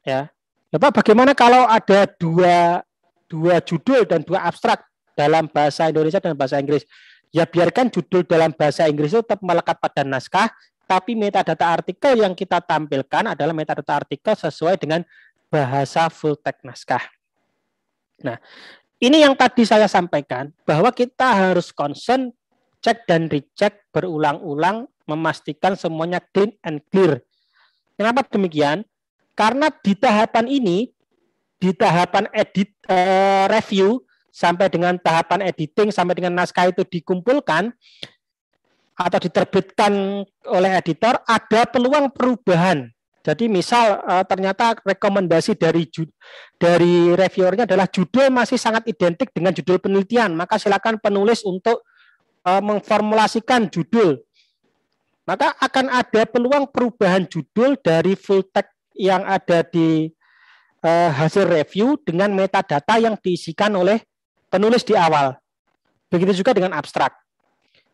Ya. 0.00 0.32
Bapak, 0.70 1.02
bagaimana 1.02 1.34
kalau 1.34 1.66
ada 1.66 2.06
dua 2.16 2.80
dua 3.26 3.58
judul 3.60 4.06
dan 4.06 4.22
dua 4.22 4.46
abstrak 4.46 4.86
dalam 5.18 5.50
bahasa 5.50 5.90
Indonesia 5.90 6.22
dan 6.22 6.38
bahasa 6.38 6.56
Inggris? 6.62 6.86
Ya 7.34 7.42
biarkan 7.46 7.90
judul 7.90 8.22
dalam 8.22 8.54
bahasa 8.54 8.86
Inggris 8.86 9.10
itu 9.10 9.22
tetap 9.22 9.42
melekat 9.42 9.78
pada 9.82 10.02
naskah, 10.06 10.50
tapi 10.90 11.14
metadata 11.14 11.70
artikel 11.70 12.18
yang 12.18 12.34
kita 12.34 12.58
tampilkan 12.58 13.30
adalah 13.30 13.54
metadata 13.54 14.02
artikel 14.02 14.34
sesuai 14.34 14.74
dengan 14.74 15.06
bahasa 15.46 16.10
full 16.10 16.34
text 16.34 16.66
naskah. 16.66 17.04
Nah, 18.26 18.42
ini 18.98 19.22
yang 19.22 19.38
tadi 19.38 19.62
saya 19.62 19.86
sampaikan 19.86 20.50
bahwa 20.66 20.90
kita 20.90 21.30
harus 21.30 21.70
concern 21.70 22.34
cek 22.82 23.06
dan 23.06 23.30
recheck 23.30 23.86
berulang-ulang 23.94 24.90
memastikan 25.06 25.78
semuanya 25.78 26.18
clean 26.34 26.58
and 26.66 26.82
clear. 26.90 27.22
Kenapa 27.94 28.26
demikian? 28.26 28.82
Karena 29.38 29.70
di 29.70 29.94
tahapan 29.94 30.50
ini, 30.50 30.90
di 31.54 31.70
tahapan 31.70 32.26
edit 32.34 32.74
uh, 32.90 33.46
review 33.46 34.02
sampai 34.34 34.66
dengan 34.66 34.98
tahapan 34.98 35.54
editing 35.54 35.94
sampai 35.94 36.18
dengan 36.18 36.34
naskah 36.34 36.66
itu 36.66 36.82
dikumpulkan 36.82 37.70
atau 39.00 39.16
diterbitkan 39.16 39.92
oleh 40.52 40.70
editor 40.76 41.16
ada 41.24 41.64
peluang 41.64 42.12
perubahan. 42.12 42.84
Jadi 43.20 43.52
misal 43.52 44.00
uh, 44.00 44.24
ternyata 44.24 44.76
rekomendasi 44.80 45.56
dari 45.56 45.88
dari 46.56 47.12
reviewernya 47.12 47.68
adalah 47.68 47.88
judul 47.88 48.32
masih 48.32 48.56
sangat 48.56 48.88
identik 48.88 49.32
dengan 49.32 49.52
judul 49.52 49.76
penelitian, 49.76 50.32
maka 50.36 50.56
silakan 50.56 50.96
penulis 51.00 51.44
untuk 51.44 51.84
uh, 52.44 52.60
memformulasikan 52.64 53.68
judul. 53.68 54.20
Maka 55.28 55.52
akan 55.60 55.92
ada 55.92 56.24
peluang 56.24 56.72
perubahan 56.72 57.28
judul 57.28 57.76
dari 57.80 58.16
full 58.16 58.44
text 58.48 58.72
yang 58.96 59.20
ada 59.28 59.68
di 59.68 60.08
uh, 60.80 61.12
hasil 61.12 61.44
review 61.44 62.00
dengan 62.00 62.32
metadata 62.32 62.96
yang 62.96 63.20
diisikan 63.20 63.76
oleh 63.76 64.00
penulis 64.48 64.80
di 64.80 64.96
awal. 64.96 65.36
Begitu 66.08 66.40
juga 66.40 66.56
dengan 66.56 66.72
abstrak. 66.72 67.29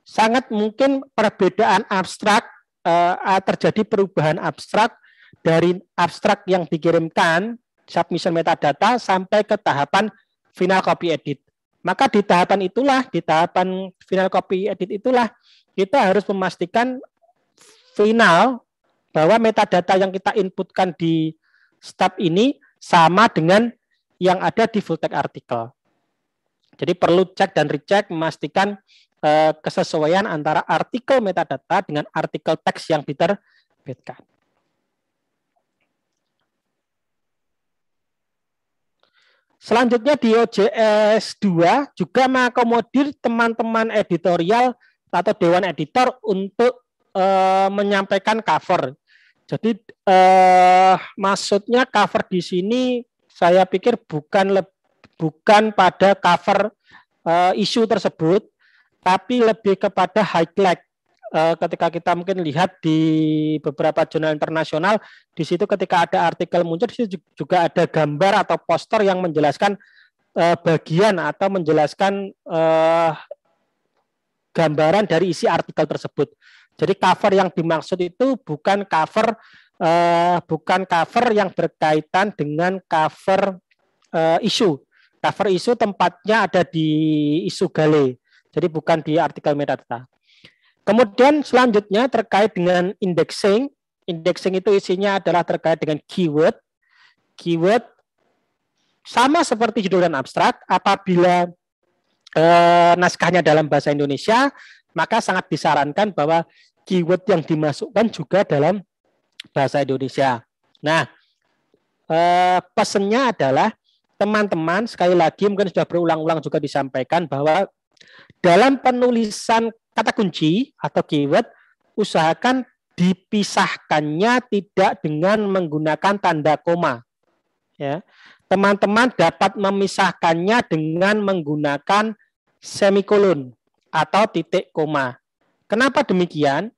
Sangat 0.06 0.54
mungkin 0.54 1.02
perbedaan 1.18 1.82
abstrak 1.90 2.46
uh, 2.86 3.18
terjadi 3.42 3.82
perubahan 3.82 4.38
abstrak 4.38 4.94
dari 5.42 5.82
abstrak 5.98 6.46
yang 6.46 6.62
dikirimkan 6.62 7.58
submission 7.90 8.30
metadata 8.30 9.02
sampai 9.02 9.42
ke 9.42 9.58
tahapan 9.58 10.06
final 10.54 10.78
copy 10.78 11.10
edit. 11.10 11.38
Maka 11.82 12.10
di 12.10 12.22
tahapan 12.22 12.66
itulah, 12.66 13.06
di 13.10 13.22
tahapan 13.22 13.90
final 14.06 14.30
copy 14.30 14.66
edit 14.66 14.90
itulah, 15.02 15.30
kita 15.74 16.02
harus 16.02 16.26
memastikan 16.26 16.98
final 17.94 18.62
bahwa 19.14 19.38
metadata 19.38 19.94
yang 19.94 20.10
kita 20.10 20.34
inputkan 20.34 20.90
di 20.98 21.34
step 21.78 22.18
ini 22.18 22.58
sama 22.82 23.30
dengan 23.30 23.70
yang 24.18 24.42
ada 24.42 24.66
di 24.66 24.82
full 24.82 24.98
text 24.98 25.14
artikel. 25.14 25.70
Jadi 26.76 26.92
perlu 26.92 27.24
cek 27.32 27.56
dan 27.56 27.70
recheck 27.72 28.12
memastikan 28.12 28.76
eh, 28.76 29.05
kesesuaian 29.64 30.22
antara 30.22 30.62
artikel 30.62 31.18
metadata 31.18 31.82
dengan 31.82 32.06
artikel 32.14 32.54
teks 32.62 32.94
yang 32.94 33.02
diterbitkan. 33.02 34.20
Selanjutnya 39.66 40.14
di 40.14 40.30
OJS 40.30 41.42
2 41.42 41.98
juga 41.98 42.30
mengakomodir 42.30 43.10
teman-teman 43.18 43.90
editorial 43.90 44.78
atau 45.10 45.34
dewan 45.34 45.66
editor 45.66 46.14
untuk 46.22 46.86
uh, 47.10 47.66
menyampaikan 47.74 48.38
cover. 48.44 48.94
Jadi 49.42 49.74
uh, 50.06 50.94
maksudnya 51.18 51.82
cover 51.82 52.22
di 52.30 52.38
sini 52.38 52.82
saya 53.26 53.66
pikir 53.66 53.98
bukan 54.06 54.62
bukan 55.18 55.74
pada 55.74 56.14
cover 56.14 56.70
uh, 57.26 57.50
isu 57.58 57.90
tersebut, 57.90 58.46
tapi 59.06 59.38
lebih 59.38 59.78
kepada 59.78 60.26
highlight 60.26 60.82
Eh, 61.34 61.54
ketika 61.58 61.90
kita 61.90 62.14
mungkin 62.14 62.38
lihat 62.38 62.78
di 62.78 62.98
beberapa 63.58 64.06
jurnal 64.06 64.30
internasional, 64.32 65.02
di 65.34 65.42
situ 65.42 65.66
ketika 65.66 66.06
ada 66.06 66.18
artikel 66.30 66.62
muncul, 66.62 66.86
di 66.86 67.02
situ 67.02 67.18
juga 67.34 67.66
ada 67.66 67.82
gambar 67.82 68.46
atau 68.46 68.56
poster 68.62 69.02
yang 69.02 69.18
menjelaskan 69.18 69.74
uh, 70.38 70.54
bagian 70.62 71.18
atau 71.18 71.50
menjelaskan 71.50 72.30
uh, 72.46 73.10
gambaran 74.54 75.10
dari 75.10 75.34
isi 75.34 75.50
artikel 75.50 75.82
tersebut. 75.84 76.30
Jadi 76.78 76.94
cover 76.94 77.32
yang 77.34 77.50
dimaksud 77.50 77.98
itu 77.98 78.38
bukan 78.40 78.86
cover 78.86 79.34
bukan 80.48 80.88
cover 80.88 81.24
yang 81.36 81.52
berkaitan 81.52 82.32
dengan 82.32 82.80
cover 82.88 83.60
isu. 84.40 84.80
Cover 85.20 85.52
isu 85.52 85.76
tempatnya 85.76 86.48
ada 86.48 86.64
di 86.64 86.88
isu 87.44 87.68
gale. 87.68 88.16
Jadi 88.56 88.72
bukan 88.72 89.04
di 89.04 89.20
artikel 89.20 89.52
metadata. 89.52 90.08
Kemudian 90.80 91.44
selanjutnya 91.44 92.08
terkait 92.08 92.56
dengan 92.56 92.96
indexing. 93.04 93.68
Indexing 94.08 94.56
itu 94.56 94.72
isinya 94.72 95.20
adalah 95.20 95.44
terkait 95.44 95.76
dengan 95.76 96.00
keyword. 96.08 96.56
Keyword 97.36 97.84
sama 99.04 99.44
seperti 99.44 99.84
judul 99.84 100.08
dan 100.08 100.16
abstrak. 100.16 100.56
Apabila 100.64 101.52
eh, 102.32 102.92
naskahnya 102.96 103.44
dalam 103.44 103.68
bahasa 103.68 103.92
Indonesia, 103.92 104.48
maka 104.96 105.20
sangat 105.20 105.52
disarankan 105.52 106.16
bahwa 106.16 106.48
keyword 106.88 107.28
yang 107.28 107.44
dimasukkan 107.44 108.08
juga 108.08 108.40
dalam 108.48 108.80
bahasa 109.52 109.84
Indonesia. 109.84 110.40
Nah, 110.80 111.04
eh, 112.08 112.58
pesannya 112.72 113.36
adalah 113.36 113.74
teman-teman 114.16 114.88
sekali 114.88 115.12
lagi 115.12 115.44
mungkin 115.44 115.68
sudah 115.68 115.84
berulang-ulang 115.84 116.40
juga 116.40 116.56
disampaikan 116.56 117.28
bahwa 117.28 117.68
dalam 118.46 118.78
penulisan 118.78 119.74
kata 119.90 120.14
kunci 120.14 120.70
atau 120.78 121.02
keyword 121.02 121.50
usahakan 121.98 122.62
dipisahkannya 122.94 124.38
tidak 124.46 125.02
dengan 125.02 125.42
menggunakan 125.50 126.14
tanda 126.14 126.54
koma. 126.54 127.02
Ya. 127.74 128.06
Teman-teman 128.46 129.10
dapat 129.10 129.58
memisahkannya 129.58 130.62
dengan 130.70 131.18
menggunakan 131.26 132.14
semikolon 132.62 133.50
atau 133.90 134.30
titik 134.30 134.70
koma. 134.70 135.18
Kenapa 135.66 136.06
demikian? 136.06 136.70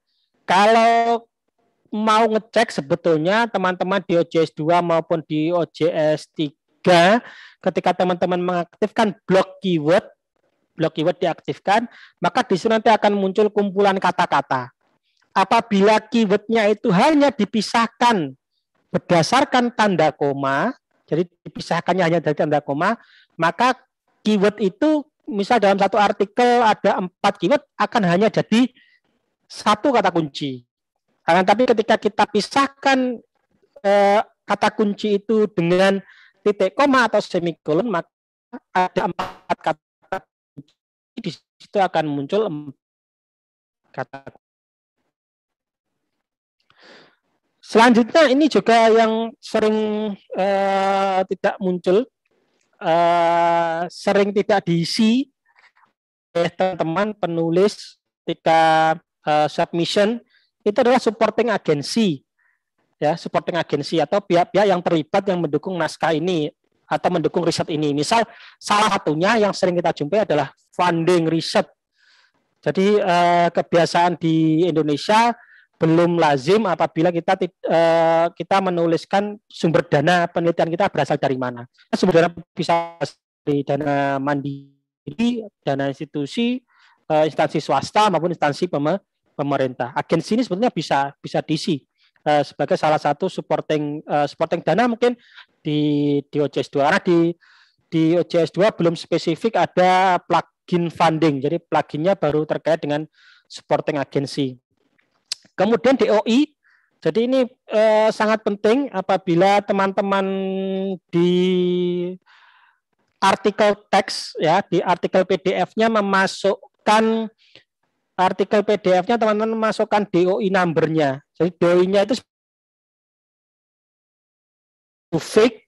Kalau 0.49 1.29
mau 1.93 2.25
ngecek 2.33 2.73
sebetulnya 2.73 3.45
teman-teman 3.45 4.01
di 4.09 4.17
OJS 4.17 4.57
2 4.57 4.81
maupun 4.81 5.21
di 5.29 5.53
OJS 5.53 6.33
3 6.33 7.21
ketika 7.61 7.93
teman-teman 7.93 8.41
mengaktifkan 8.41 9.13
blok 9.29 9.61
keyword 9.61 10.09
blok 10.79 10.95
keyword 10.95 11.19
diaktifkan, 11.19 11.91
maka 12.23 12.47
di 12.47 12.55
sini 12.55 12.79
nanti 12.79 12.95
akan 12.95 13.19
muncul 13.19 13.51
kumpulan 13.51 13.99
kata-kata. 13.99 14.71
Apabila 15.35 15.99
keywordnya 15.99 16.71
itu 16.71 16.95
hanya 16.95 17.35
dipisahkan 17.35 18.39
berdasarkan 18.95 19.75
tanda 19.75 20.15
koma, 20.15 20.79
jadi 21.11 21.27
dipisahkannya 21.43 22.05
hanya 22.07 22.19
dari 22.23 22.39
tanda 22.39 22.63
koma, 22.63 22.95
maka 23.35 23.75
keyword 24.23 24.63
itu 24.63 25.03
misal 25.27 25.59
dalam 25.59 25.77
satu 25.77 25.99
artikel 25.99 26.63
ada 26.63 27.03
empat 27.03 27.35
keyword 27.37 27.63
akan 27.77 28.03
hanya 28.07 28.31
jadi 28.31 28.71
satu 29.51 29.91
kata 29.91 30.15
kunci. 30.15 30.63
Akan 31.29 31.45
tapi 31.45 31.69
ketika 31.69 32.01
kita 32.01 32.25
pisahkan 32.25 33.21
eh, 33.85 34.21
kata 34.49 34.69
kunci 34.73 35.21
itu 35.21 35.45
dengan 35.53 36.01
titik 36.41 36.73
koma 36.73 37.05
atau 37.05 37.21
semikolon, 37.21 37.85
maka 37.85 38.09
ada 38.73 39.13
empat 39.13 39.48
di 41.21 41.31
situ 41.35 41.79
akan 41.79 42.05
muncul 42.07 42.47
kata 43.93 44.33
Selanjutnya 47.69 48.33
ini 48.33 48.49
juga 48.49 48.89
yang 48.89 49.29
sering 49.45 49.77
uh, 50.17 51.21
tidak 51.29 51.55
muncul, 51.61 52.09
uh, 52.81 53.85
sering 53.93 54.33
tidak 54.33 54.65
diisi 54.65 55.29
oleh 56.33 56.49
teman-teman 56.49 57.13
penulis 57.13 58.01
ketika 58.25 58.97
uh, 59.29 59.45
submission 59.53 60.17
itu 60.65 60.81
adalah 60.81 60.97
supporting 60.97 61.53
agency, 61.53 62.25
ya 62.97 63.21
supporting 63.21 63.61
agency 63.61 64.01
atau 64.01 64.17
pihak-pihak 64.25 64.65
yang 64.65 64.81
terlibat 64.81 65.29
yang 65.29 65.37
mendukung 65.37 65.77
naskah 65.77 66.17
ini 66.17 66.49
atau 66.89 67.13
mendukung 67.13 67.45
riset 67.45 67.69
ini. 67.69 67.93
Misal 67.93 68.25
salah 68.57 68.89
satunya 68.97 69.45
yang 69.45 69.53
sering 69.53 69.77
kita 69.77 69.93
jumpai 69.93 70.25
adalah 70.25 70.57
funding 70.79 71.27
riset. 71.27 71.67
Jadi 72.63 73.03
eh, 73.03 73.49
kebiasaan 73.51 74.15
di 74.15 74.63
Indonesia 74.71 75.35
belum 75.79 76.19
lazim 76.19 76.67
apabila 76.67 77.11
kita 77.11 77.35
eh, 77.43 78.27
kita 78.35 78.57
menuliskan 78.63 79.39
sumber 79.51 79.83
dana 79.87 80.31
penelitian 80.31 80.71
kita 80.71 80.87
berasal 80.87 81.19
dari 81.19 81.35
mana. 81.35 81.67
Sumber 81.95 82.23
dana 82.23 82.31
bisa 82.55 82.99
dari 83.43 83.67
dana 83.67 84.23
mandiri, 84.23 85.43
dana 85.67 85.91
institusi, 85.91 86.63
eh, 87.11 87.25
instansi 87.27 87.59
swasta 87.59 88.11
maupun 88.11 88.31
instansi 88.35 88.71
pemerintah. 89.35 89.95
Agensi 89.95 90.39
ini 90.39 90.43
sebetulnya 90.47 90.71
bisa 90.71 91.11
bisa 91.19 91.43
diisi 91.43 91.83
sebagai 92.29 92.77
salah 92.77 93.01
satu 93.01 93.25
supporting 93.31 94.05
supporting 94.29 94.61
dana 94.61 94.85
mungkin 94.85 95.17
di 95.65 96.21
di 96.29 96.37
OJS 96.37 96.69
2 96.69 96.85
karena 96.85 97.01
di 97.01 97.33
di 97.89 98.17
OJS 98.17 98.53
2 98.53 98.73
belum 98.77 98.95
spesifik 98.95 99.57
ada 99.57 100.21
plugin 100.25 100.93
funding. 100.93 101.41
Jadi 101.41 101.57
pluginnya 101.61 102.15
baru 102.15 102.45
terkait 102.45 102.81
dengan 102.85 103.09
supporting 103.49 103.97
agency. 103.97 104.61
Kemudian 105.57 105.99
DOI 105.99 106.59
jadi 106.99 107.31
ini 107.31 107.47
eh, 107.71 108.11
sangat 108.11 108.43
penting 108.43 108.91
apabila 108.91 109.63
teman-teman 109.63 110.27
di 111.15 111.33
artikel 113.23 113.75
teks 113.87 114.35
ya 114.39 114.63
di 114.67 114.83
artikel 114.83 115.23
PDF-nya 115.23 115.87
memasukkan 115.91 117.31
artikel 118.19 118.61
PDF-nya 118.67 119.15
teman-teman 119.15 119.55
memasukkan 119.55 120.11
DOI 120.11 120.51
number-nya. 120.51 121.23
Jadi 121.39 121.51
DOI-nya 121.55 122.03
itu 122.03 122.19
fake 125.15 125.68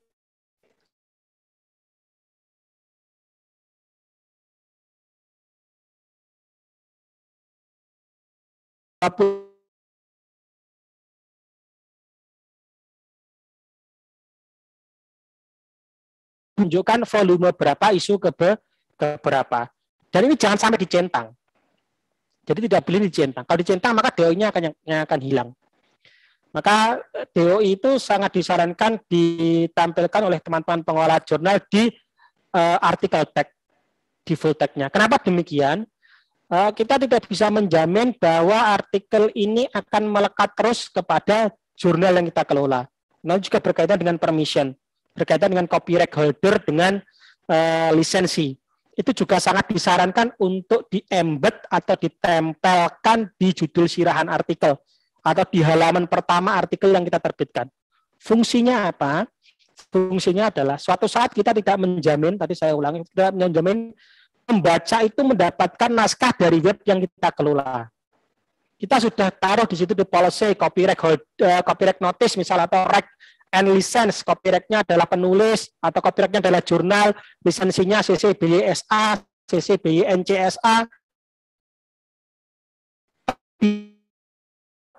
tunjukkan 16.60 17.08
volume 17.08 17.48
berapa 17.56 17.86
isu 17.96 18.20
ke, 18.20 18.30
be, 18.36 18.50
ke 19.00 19.16
berapa. 19.24 19.72
Dan 20.12 20.28
ini 20.28 20.36
jangan 20.36 20.60
sampai 20.60 20.76
dicentang. 20.76 21.32
Jadi 22.44 22.68
tidak 22.68 22.84
boleh 22.84 23.08
dicentang. 23.08 23.44
Kalau 23.48 23.58
dicentang 23.64 23.92
maka 23.96 24.12
DOI-nya 24.12 24.52
akan 24.52 24.62
yang 24.84 25.00
akan 25.08 25.20
hilang. 25.24 25.48
Maka 26.52 27.00
DOI 27.32 27.78
itu 27.78 27.96
sangat 27.96 28.36
disarankan 28.36 29.00
ditampilkan 29.08 30.22
oleh 30.28 30.42
teman-teman 30.42 30.84
pengolah 30.84 31.22
jurnal 31.24 31.62
di 31.70 31.88
uh, 32.52 32.78
artikel 32.82 33.22
tag, 33.32 33.48
di 34.26 34.34
full 34.36 34.52
tag-nya. 34.52 34.92
Kenapa 34.92 35.22
demikian? 35.22 35.86
Uh, 36.50 36.74
kita 36.74 36.98
tidak 36.98 37.30
bisa 37.30 37.46
menjamin 37.46 38.10
bahwa 38.18 38.74
artikel 38.74 39.30
ini 39.38 39.70
akan 39.70 40.10
melekat 40.10 40.50
terus 40.58 40.90
kepada 40.90 41.54
jurnal 41.78 42.18
yang 42.18 42.26
kita 42.26 42.42
kelola. 42.42 42.90
Nah, 43.22 43.38
juga 43.38 43.62
berkaitan 43.62 44.02
dengan 44.02 44.18
permission 44.18 44.74
berkaitan 45.14 45.52
dengan 45.52 45.66
copyright 45.66 46.12
holder 46.14 46.54
dengan 46.62 46.92
uh, 47.50 47.90
lisensi. 47.94 48.54
Itu 48.94 49.16
juga 49.16 49.40
sangat 49.40 49.70
disarankan 49.70 50.36
untuk 50.42 50.90
di-embed 50.92 51.68
atau 51.72 51.94
ditempelkan 51.96 53.32
di 53.38 53.48
judul 53.54 53.88
sirahan 53.88 54.28
artikel 54.28 54.76
atau 55.20 55.44
di 55.48 55.60
halaman 55.64 56.04
pertama 56.04 56.56
artikel 56.56 56.92
yang 56.92 57.04
kita 57.06 57.20
terbitkan. 57.20 57.66
Fungsinya 58.20 58.92
apa? 58.92 59.24
Fungsinya 59.88 60.52
adalah 60.52 60.76
suatu 60.76 61.08
saat 61.08 61.32
kita 61.32 61.56
tidak 61.56 61.80
menjamin, 61.80 62.36
tadi 62.36 62.52
saya 62.52 62.76
ulangi, 62.76 63.00
tidak 63.08 63.32
menjamin 63.32 63.96
membaca 64.50 64.98
itu 65.06 65.20
mendapatkan 65.22 65.90
naskah 65.90 66.34
dari 66.34 66.58
web 66.58 66.78
yang 66.82 66.98
kita 66.98 67.30
kelola. 67.32 67.86
Kita 68.80 68.96
sudah 68.96 69.28
taruh 69.30 69.68
di 69.68 69.76
situ 69.76 69.92
di 69.92 70.08
policy 70.08 70.56
copyright 70.56 70.98
hold, 70.98 71.20
uh, 71.44 71.60
copyright 71.60 72.00
notice 72.00 72.34
misalnya 72.40 72.64
atau 72.66 72.88
reg 72.88 73.06
and 73.52 73.66
license. 73.70 74.24
Copyrightnya 74.24 74.82
adalah 74.82 75.04
penulis 75.04 75.68
atau 75.78 76.00
copyrightnya 76.00 76.40
adalah 76.40 76.64
jurnal. 76.64 77.12
Lisensinya 77.44 78.00
CC 78.00 78.32
BYSA 78.32 79.20
CC 79.50 79.76
BYNCSA 79.76 80.88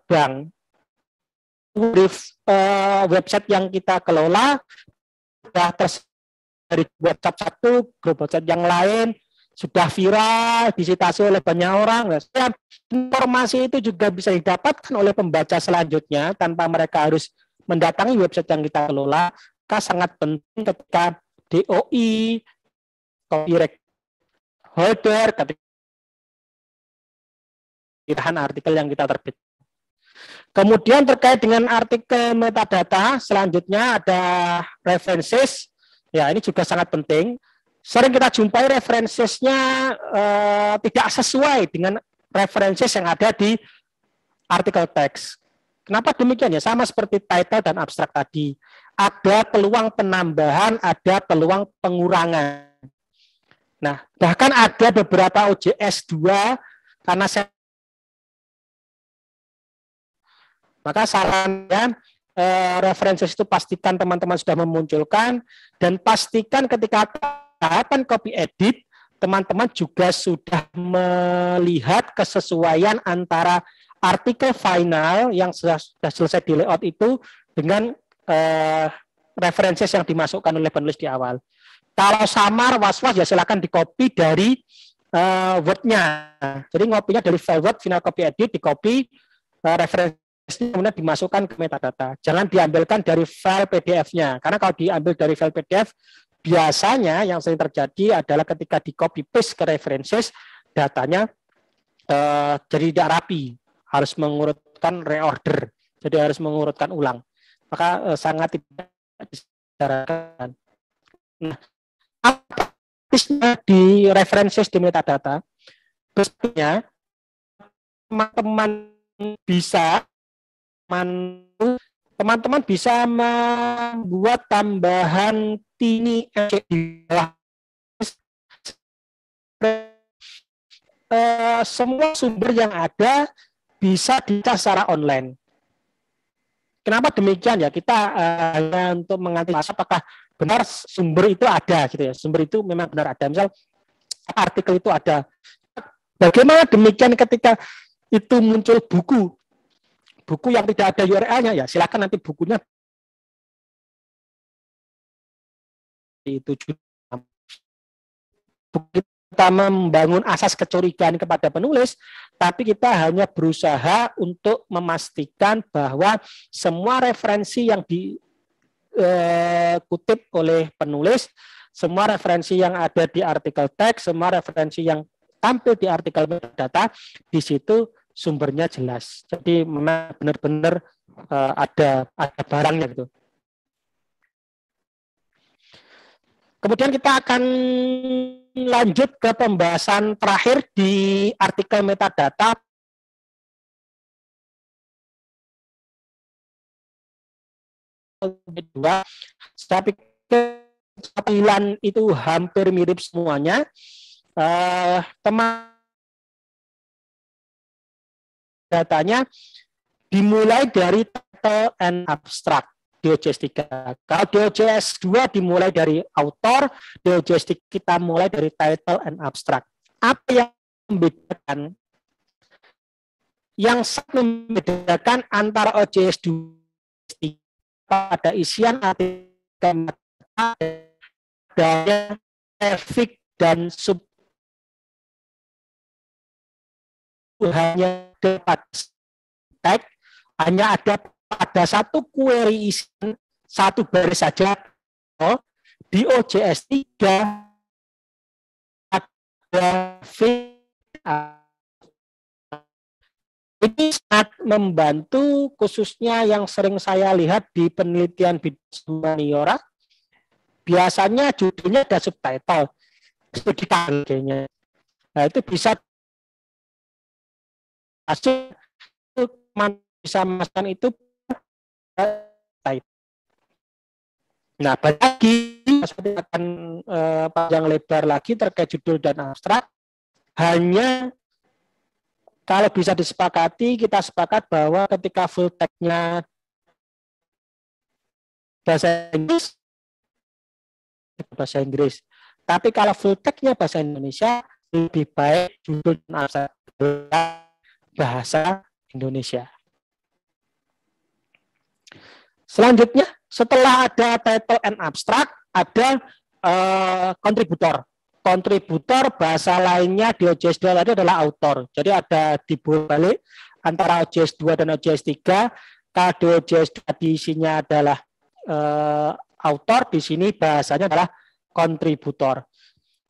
bank. 0.06 0.34
Di 1.72 2.06
uh, 2.52 3.04
website 3.10 3.48
yang 3.50 3.72
kita 3.74 3.98
kelola. 4.04 4.62
Sudah 5.42 5.74
dari 6.72 6.84
WhatsApp 7.02 7.36
satu 7.36 7.92
grup 8.00 8.24
WhatsApp 8.24 8.48
yang 8.48 8.64
lain 8.64 9.12
sudah 9.62 9.94
viral 9.94 10.74
disitasi 10.74 11.22
oleh 11.22 11.38
banyak 11.38 11.70
orang 11.70 12.18
nah, 12.34 12.50
informasi 12.90 13.70
itu 13.70 13.78
juga 13.94 14.10
bisa 14.10 14.34
didapatkan 14.34 14.90
oleh 14.98 15.14
pembaca 15.14 15.62
selanjutnya 15.62 16.34
tanpa 16.34 16.66
mereka 16.66 17.06
harus 17.06 17.30
mendatangi 17.70 18.20
website 18.20 18.50
yang 18.50 18.62
kita 18.68 18.92
kelola, 18.92 19.32
maka 19.32 19.78
sangat 19.80 20.12
penting 20.20 20.62
ketika 20.68 21.16
DOI, 21.48 22.44
copyright 23.32 23.80
holder, 24.76 25.28
ketika 25.32 25.60
artikel 28.36 28.74
yang 28.76 28.92
kita 28.92 29.08
terbit. 29.08 29.36
Kemudian 30.52 31.08
terkait 31.08 31.40
dengan 31.40 31.64
artikel 31.72 32.36
metadata, 32.36 33.16
selanjutnya 33.24 34.04
ada 34.04 34.22
references. 34.84 35.72
Ya, 36.12 36.28
ini 36.28 36.44
juga 36.44 36.68
sangat 36.68 36.92
penting. 36.92 37.40
Sering 37.82 38.14
kita 38.14 38.30
jumpai 38.30 38.70
referensinya 38.70 39.60
eh, 40.14 40.76
tidak 40.86 41.08
sesuai 41.18 41.60
dengan 41.74 41.98
references 42.30 42.94
yang 42.94 43.10
ada 43.10 43.34
di 43.34 43.58
artikel 44.46 44.86
teks. 44.86 45.42
Kenapa 45.82 46.14
demikian 46.14 46.54
ya? 46.54 46.62
Sama 46.62 46.86
seperti 46.86 47.18
title 47.20 47.66
dan 47.66 47.82
abstrak 47.82 48.14
tadi. 48.14 48.54
Ada 48.94 49.50
peluang 49.50 49.90
penambahan, 49.98 50.78
ada 50.78 51.18
peluang 51.26 51.66
pengurangan. 51.82 52.70
Nah, 53.82 53.98
bahkan 54.22 54.54
ada 54.54 54.94
beberapa 54.94 55.50
OJS 55.50 56.06
2 56.06 57.02
karena 57.02 57.26
saya 57.26 57.50
maka 60.86 61.06
sarannya 61.06 61.98
eh, 62.38 62.78
referensi 62.82 63.26
itu 63.26 63.46
pastikan 63.46 63.98
teman-teman 63.98 64.38
sudah 64.38 64.58
memunculkan 64.58 65.42
dan 65.82 65.98
pastikan 65.98 66.66
ketika 66.70 67.10
tahapan 67.62 68.02
copy 68.02 68.34
edit 68.34 68.82
teman-teman 69.22 69.70
juga 69.70 70.10
sudah 70.10 70.66
melihat 70.74 72.10
kesesuaian 72.18 72.98
antara 73.06 73.62
artikel 74.02 74.50
final 74.58 75.30
yang 75.30 75.54
sudah, 75.54 75.78
sudah 75.78 76.10
selesai 76.10 76.42
di 76.42 76.58
layout 76.58 76.82
itu 76.82 77.22
dengan 77.54 77.94
uh, 78.26 78.88
referensi 79.38 79.86
yang 79.86 80.02
dimasukkan 80.02 80.50
oleh 80.58 80.74
penulis 80.74 80.98
di 80.98 81.06
awal. 81.06 81.38
Kalau 81.94 82.26
samar 82.26 82.82
was-was 82.82 83.14
ya 83.14 83.22
silakan 83.22 83.62
di 83.62 83.70
copy 83.70 84.10
dari 84.10 84.58
uh, 85.14 85.62
Word-nya. 85.62 86.34
Jadi 86.74 86.84
ngopinya 86.90 87.22
dari 87.22 87.38
file 87.38 87.62
Word, 87.62 87.78
final 87.78 88.02
copy 88.02 88.26
edit, 88.26 88.50
di 88.58 88.60
copy 88.60 89.06
uh, 89.62 89.78
referensi 89.78 90.18
kemudian 90.50 90.96
dimasukkan 90.96 91.46
ke 91.46 91.56
metadata. 91.62 92.18
Jangan 92.26 92.50
diambilkan 92.50 93.06
dari 93.06 93.24
file 93.28 93.70
PDF-nya. 93.70 94.42
Karena 94.42 94.58
kalau 94.58 94.74
diambil 94.74 95.14
dari 95.14 95.36
file 95.38 95.54
PDF, 95.54 95.94
biasanya 96.42 97.22
yang 97.24 97.38
sering 97.40 97.58
terjadi 97.58 98.26
adalah 98.26 98.44
ketika 98.44 98.82
di 98.82 98.92
copy 98.98 99.22
paste 99.22 99.54
ke 99.54 99.64
references, 99.70 100.34
datanya 100.74 101.30
uh, 102.10 102.58
jadi 102.66 102.92
tidak 102.92 103.08
rapi 103.22 103.54
harus 103.94 104.12
mengurutkan 104.18 105.06
reorder, 105.06 105.70
jadi 106.02 106.28
harus 106.30 106.42
mengurutkan 106.42 106.90
ulang. 106.90 107.22
Maka 107.72 108.12
eh, 108.12 108.18
sangat 108.20 108.60
tidak 108.60 108.92
disarankan. 109.32 110.50
Nah, 111.40 111.58
di 113.64 114.08
references 114.12 114.68
di 114.68 114.80
metadata? 114.80 115.40
Biasanya 116.12 116.84
teman-teman 118.12 118.92
bisa 119.48 120.04
teman-teman 122.22 122.62
bisa 122.62 123.10
membuat 123.10 124.46
tambahan 124.46 125.58
tini 125.74 126.30
uh, 126.30 127.34
semua 131.66 132.14
sumber 132.14 132.54
yang 132.54 132.70
ada 132.70 133.26
bisa 133.82 134.22
dicas 134.22 134.62
secara 134.62 134.86
online. 134.94 135.34
Kenapa 136.86 137.10
demikian 137.10 137.58
ya? 137.58 137.74
Kita 137.74 138.14
uh, 138.14 138.54
hanya 138.54 139.02
untuk 139.02 139.18
mengantisipasi 139.18 139.74
apakah 139.74 140.06
benar 140.38 140.62
sumber 140.62 141.26
itu 141.26 141.50
ada 141.50 141.90
gitu 141.90 142.06
ya. 142.06 142.14
Sumber 142.14 142.46
itu 142.46 142.62
memang 142.62 142.86
benar 142.86 143.18
ada. 143.18 143.26
Misal 143.34 143.50
artikel 144.38 144.78
itu 144.78 144.94
ada. 144.94 145.26
Bagaimana 146.22 146.70
demikian 146.70 147.18
ketika 147.18 147.58
itu 148.14 148.38
muncul 148.38 148.78
buku 148.86 149.41
buku 150.32 150.56
yang 150.56 150.64
tidak 150.72 150.96
ada 150.96 151.04
URL-nya 151.04 151.52
ya 151.52 151.68
silakan 151.68 152.08
nanti 152.08 152.16
bukunya. 152.16 152.56
Itu 156.24 156.56
kita 156.56 156.80
membangun 159.52 160.24
asas 160.24 160.56
kecurigaan 160.56 161.20
kepada 161.20 161.52
penulis, 161.52 162.00
tapi 162.40 162.72
kita 162.72 162.88
hanya 162.88 163.28
berusaha 163.28 164.16
untuk 164.16 164.64
memastikan 164.72 165.60
bahwa 165.68 166.16
semua 166.48 167.04
referensi 167.04 167.68
yang 167.68 167.84
dikutip 167.84 168.16
eh, 170.24 170.40
oleh 170.40 170.72
penulis, 170.80 171.28
semua 171.76 172.16
referensi 172.16 172.56
yang 172.56 172.80
ada 172.80 173.04
di 173.04 173.20
artikel 173.20 173.68
teks, 173.68 174.08
semua 174.08 174.40
referensi 174.40 174.88
yang 174.88 175.04
tampil 175.42 175.74
di 175.76 175.90
artikel 175.90 176.30
metadata, 176.30 176.94
di 177.28 177.42
situ 177.42 177.90
sumbernya 178.22 178.70
jelas. 178.70 179.26
Jadi 179.26 179.66
memang 179.66 180.14
benar-benar 180.22 180.74
eh, 181.26 181.52
ada 181.58 182.06
ada 182.14 182.42
barangnya 182.46 182.86
gitu. 182.94 183.06
Kemudian 186.62 186.94
kita 186.94 187.18
akan 187.26 187.42
lanjut 188.54 189.18
ke 189.18 189.34
pembahasan 189.34 190.14
terakhir 190.14 190.62
di 190.78 190.94
artikel 191.42 191.82
metadata 191.82 192.54
kedua 198.22 199.02
saya 199.58 199.82
pikir 199.82 200.06
itu 201.82 202.04
hampir 202.14 202.70
mirip 202.70 203.02
semuanya. 203.02 203.66
Uh, 204.32 205.04
teman 205.20 205.71
datanya 208.72 209.28
dimulai 210.08 210.72
dari 210.72 211.04
title 211.04 211.76
and 211.84 212.08
abstract 212.08 212.72
DOJS 213.02 213.38
3. 213.52 213.98
Kalau 214.06 214.26
DOJS 214.30 215.02
2 215.02 215.36
dimulai 215.36 215.74
dari 215.74 216.00
author, 216.16 216.70
DOJS 217.02 217.58
kita 217.68 217.98
mulai 217.98 218.30
dari 218.30 218.54
title 218.54 219.02
and 219.04 219.18
abstract. 219.20 219.66
Apa 220.00 220.30
yang 220.30 220.50
membedakan? 220.88 221.74
Yang 223.58 223.80
membedakan 224.14 225.26
antara 225.34 225.76
OJS 225.82 226.22
2 226.24 226.62
pada 227.90 228.32
isian 228.32 228.80
artikel 228.80 229.92
daya 231.58 232.16
efek 232.62 233.20
dan 233.36 233.68
sub 233.68 234.00
hanya 237.50 238.14
dapat 238.22 238.62
tag 239.66 239.82
hanya 240.38 240.78
ada 240.78 241.02
pada 241.26 241.64
satu 241.66 242.06
query 242.14 242.70
isian 242.70 243.18
satu 243.50 243.84
baris 243.84 244.22
saja. 244.22 244.56
Oh, 245.22 245.38
di 245.92 246.08
OJS 246.08 246.66
3 246.70 247.52
ada 248.90 249.68
ini 253.62 253.94
sangat 253.94 254.34
membantu 254.42 255.54
khususnya 255.54 256.26
yang 256.26 256.50
sering 256.50 256.82
saya 256.82 257.14
lihat 257.14 257.46
di 257.54 257.70
penelitian 257.70 258.42
Bidmaniora 258.42 259.62
biasanya 260.66 261.30
judulnya 261.36 261.86
ada 261.86 262.02
subtitle 262.02 262.74
studi 263.30 263.66
kayaknya 263.70 264.50
nah 265.14 265.24
itu 265.30 265.40
bisa 265.46 265.78
hasil 268.06 268.54
bisa 270.02 270.26
memasukkan 270.26 270.68
itu 270.72 270.88
Nah, 274.62 274.78
lagi 274.78 275.66
akan 276.22 276.44
eh, 276.86 277.28
panjang 277.34 277.66
lebar 277.66 278.04
lagi 278.06 278.38
terkait 278.38 278.70
judul 278.70 279.02
dan 279.02 279.18
abstrak. 279.18 279.66
Hanya 280.38 281.10
kalau 282.46 282.70
bisa 282.70 282.94
disepakati, 282.94 283.74
kita 283.74 284.06
sepakat 284.06 284.46
bahwa 284.46 284.86
ketika 284.86 285.26
full 285.26 285.50
text-nya 285.50 286.22
bahasa 288.62 289.10
Inggris, 289.18 289.58
bahasa 291.34 291.58
Inggris. 291.66 292.06
Tapi 292.46 292.70
kalau 292.70 292.94
full 292.94 293.18
text-nya 293.18 293.58
bahasa 293.58 293.82
Indonesia, 293.82 294.46
lebih 294.70 295.10
baik 295.10 295.58
judul 295.66 295.98
dan 296.06 296.30
abstrak 296.30 297.41
bahasa 297.96 298.64
Indonesia. 298.92 299.48
Selanjutnya, 302.48 303.08
setelah 303.32 303.88
ada 303.88 304.20
title 304.20 304.60
and 304.68 304.76
abstract, 304.84 305.32
ada 305.56 306.04
uh, 306.44 307.12
kontributor. 307.24 307.88
Kontributor 308.22 309.08
bahasa 309.16 309.56
lainnya 309.58 310.12
di 310.14 310.28
OJS 310.28 310.60
2 310.60 310.78
tadi 310.84 310.92
adalah 310.94 311.24
author. 311.24 311.66
Jadi 311.72 311.90
ada 311.90 312.36
dibalik 312.44 313.24
antara 313.64 314.04
OJS 314.04 314.36
2 314.36 314.60
dan 314.62 314.68
OJS 314.76 315.02
3. 315.24 315.48
Kalau 315.92 316.44
OJS 316.44 316.70
2 316.86 317.02
di 317.02 317.08
isinya 317.16 317.64
adalah 317.64 317.98
uh, 318.52 319.16
author, 319.48 319.88
di 319.90 320.00
sini 320.04 320.36
bahasanya 320.36 320.92
adalah 320.92 321.08
kontributor. 321.56 322.46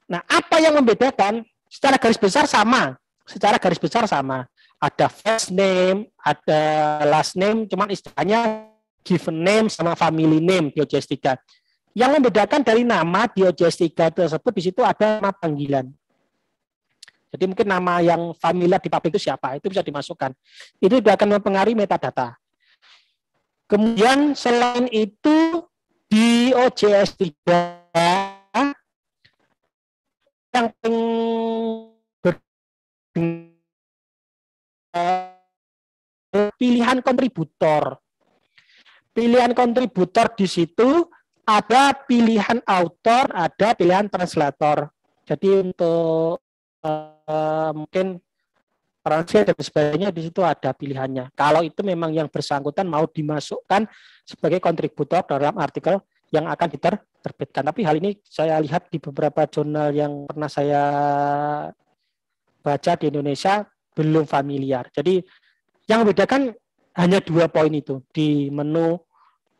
Nah, 0.05 0.21
apa 0.27 0.61
yang 0.61 0.77
membedakan? 0.77 1.45
Secara 1.71 1.95
garis 1.95 2.19
besar 2.19 2.45
sama. 2.45 2.99
Secara 3.23 3.55
garis 3.55 3.79
besar 3.79 4.03
sama. 4.05 4.43
Ada 4.81 5.13
first 5.13 5.53
name, 5.53 6.09
ada 6.17 6.61
last 7.05 7.37
name, 7.37 7.69
cuman 7.69 7.93
istilahnya 7.93 8.65
given 9.05 9.37
name 9.45 9.67
sama 9.69 9.93
family 9.93 10.41
name 10.41 10.73
di 10.73 10.81
OJS 10.81 11.05
3. 11.05 11.37
Yang 11.93 12.11
membedakan 12.17 12.65
dari 12.65 12.81
nama 12.81 13.29
di 13.29 13.45
OJS 13.45 13.77
3 13.77 14.09
tersebut 14.09 14.51
di 14.57 14.61
situ 14.65 14.81
ada 14.81 15.21
nama 15.21 15.29
panggilan. 15.29 15.85
Jadi 17.31 17.43
mungkin 17.47 17.67
nama 17.69 18.01
yang 18.01 18.33
familiar 18.35 18.81
di 18.81 18.89
publik 18.91 19.15
itu 19.15 19.29
siapa, 19.29 19.55
itu 19.55 19.69
bisa 19.69 19.85
dimasukkan. 19.85 20.33
Itu 20.81 20.99
juga 20.99 21.15
akan 21.15 21.39
mempengaruhi 21.39 21.77
metadata. 21.77 22.35
Kemudian 23.69 24.35
selain 24.35 24.89
itu 24.91 25.63
di 26.11 26.51
OJS 26.51 27.15
3 27.15 28.11
yang 30.51 30.67
pilihan 36.61 37.01
kontributor 37.01 37.97
pilihan 39.11 39.51
kontributor 39.51 40.31
di 40.35 40.47
situ 40.47 41.07
ada 41.43 41.91
pilihan 42.07 42.63
author, 42.63 43.27
ada 43.33 43.75
pilihan 43.75 44.07
translator. 44.07 44.87
Jadi 45.27 45.71
untuk 45.71 46.39
uh, 46.83 47.71
mungkin 47.75 48.19
translate 49.01 49.51
dan 49.51 49.57
sebagainya 49.57 50.09
di 50.13 50.29
situ 50.29 50.45
ada 50.45 50.71
pilihannya. 50.71 51.33
Kalau 51.33 51.65
itu 51.65 51.81
memang 51.81 52.13
yang 52.13 52.29
bersangkutan 52.29 52.85
mau 52.85 53.09
dimasukkan 53.09 53.89
sebagai 54.23 54.61
kontributor 54.61 55.25
dalam 55.25 55.57
artikel 55.57 55.99
yang 56.31 56.47
akan 56.47 56.67
diterbitkan. 56.71 57.65
Tapi 57.67 57.81
hal 57.83 57.97
ini 57.99 58.15
saya 58.23 58.61
lihat 58.61 58.87
di 58.87 59.01
beberapa 59.01 59.43
jurnal 59.49 59.91
yang 59.91 60.29
pernah 60.29 60.47
saya 60.47 60.83
baca 62.61 62.91
di 62.95 63.09
Indonesia 63.09 63.65
belum 63.97 64.29
familiar. 64.29 64.87
Jadi 64.93 65.19
yang 65.89 66.03
membedakan 66.05 66.53
hanya 66.97 67.23
dua 67.23 67.47
poin 67.47 67.71
itu 67.71 68.03
di 68.11 68.51
menu 68.51 68.99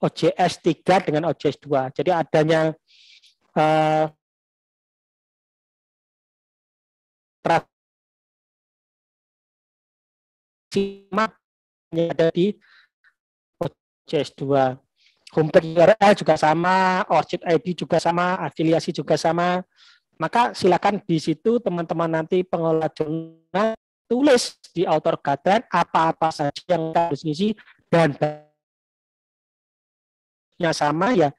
OJS 0.02 0.60
3 0.66 1.08
dengan 1.08 1.30
OJS 1.30 1.62
2. 1.62 1.96
Jadi 1.96 2.10
adanya 2.10 2.74
uh, 3.56 4.06
ada 11.92 12.28
di 12.34 12.56
OJS 13.62 14.34
2. 14.40 14.80
Homepage 15.32 15.64
URL 15.64 16.14
juga 16.18 16.36
sama, 16.36 17.08
ORCID 17.08 17.42
ID 17.48 17.88
juga 17.88 18.04
sama, 18.04 18.36
afiliasi 18.44 18.92
juga 18.92 19.16
sama. 19.16 19.64
Maka 20.20 20.52
silakan 20.52 21.00
di 21.00 21.18
situ 21.24 21.58
teman-teman 21.64 22.20
nanti 22.20 22.44
pengelola 22.44 22.92
jurnal 22.92 23.74
tulis 24.12 24.60
di 24.76 24.84
author 24.84 25.16
guideline 25.24 25.64
apa-apa 25.72 26.28
saja 26.36 26.62
yang 26.68 26.92
harus 26.92 27.24
diisi 27.24 27.56
dan 27.88 28.12
sama 30.76 31.16
ya 31.16 31.32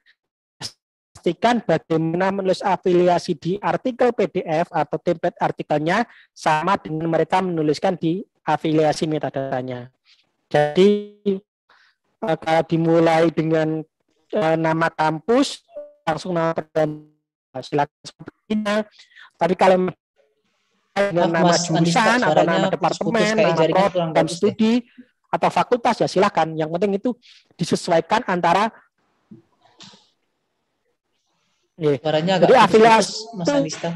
pastikan 1.22 1.62
bagaimana 1.62 2.34
menulis 2.34 2.64
afiliasi 2.64 3.38
di 3.38 3.52
artikel 3.60 4.10
PDF 4.10 4.66
atau 4.72 4.98
template 4.98 5.38
artikelnya 5.38 6.02
sama 6.34 6.74
dengan 6.80 7.06
mereka 7.12 7.38
menuliskan 7.38 7.94
di 7.94 8.24
afiliasi 8.42 9.06
metadatanya. 9.06 9.86
Jadi 10.50 11.14
eh, 12.26 12.36
kalau 12.42 12.62
dimulai 12.66 13.30
dengan 13.30 13.86
uh, 14.34 14.56
nama 14.58 14.90
kampus 14.90 15.62
langsung 16.02 16.34
nama 16.34 16.58
silakan 17.62 18.02
sepertinya. 18.02 18.82
Tapi 19.38 19.54
kalau 19.54 19.94
dengan 20.92 21.28
nama 21.32 21.52
Mas 21.52 21.64
jurusan 21.64 22.18
atau 22.20 22.44
nama 22.44 22.68
departemen, 22.68 23.32
nama 23.40 23.88
program 23.88 24.28
studi 24.28 24.84
deh. 24.84 25.32
atau 25.32 25.48
fakultas 25.48 25.96
ya 26.04 26.08
silakan. 26.08 26.54
Yang 26.56 26.70
penting 26.76 26.92
itu 27.00 27.10
disesuaikan 27.56 28.22
antara 28.28 28.68
Yeah. 31.82 31.98
Suaranya 31.98 32.32
agak 32.38 32.46
Jadi 32.52 32.58
afiliasi 32.62 33.14
Mas 33.32 33.48
Anista. 33.48 33.90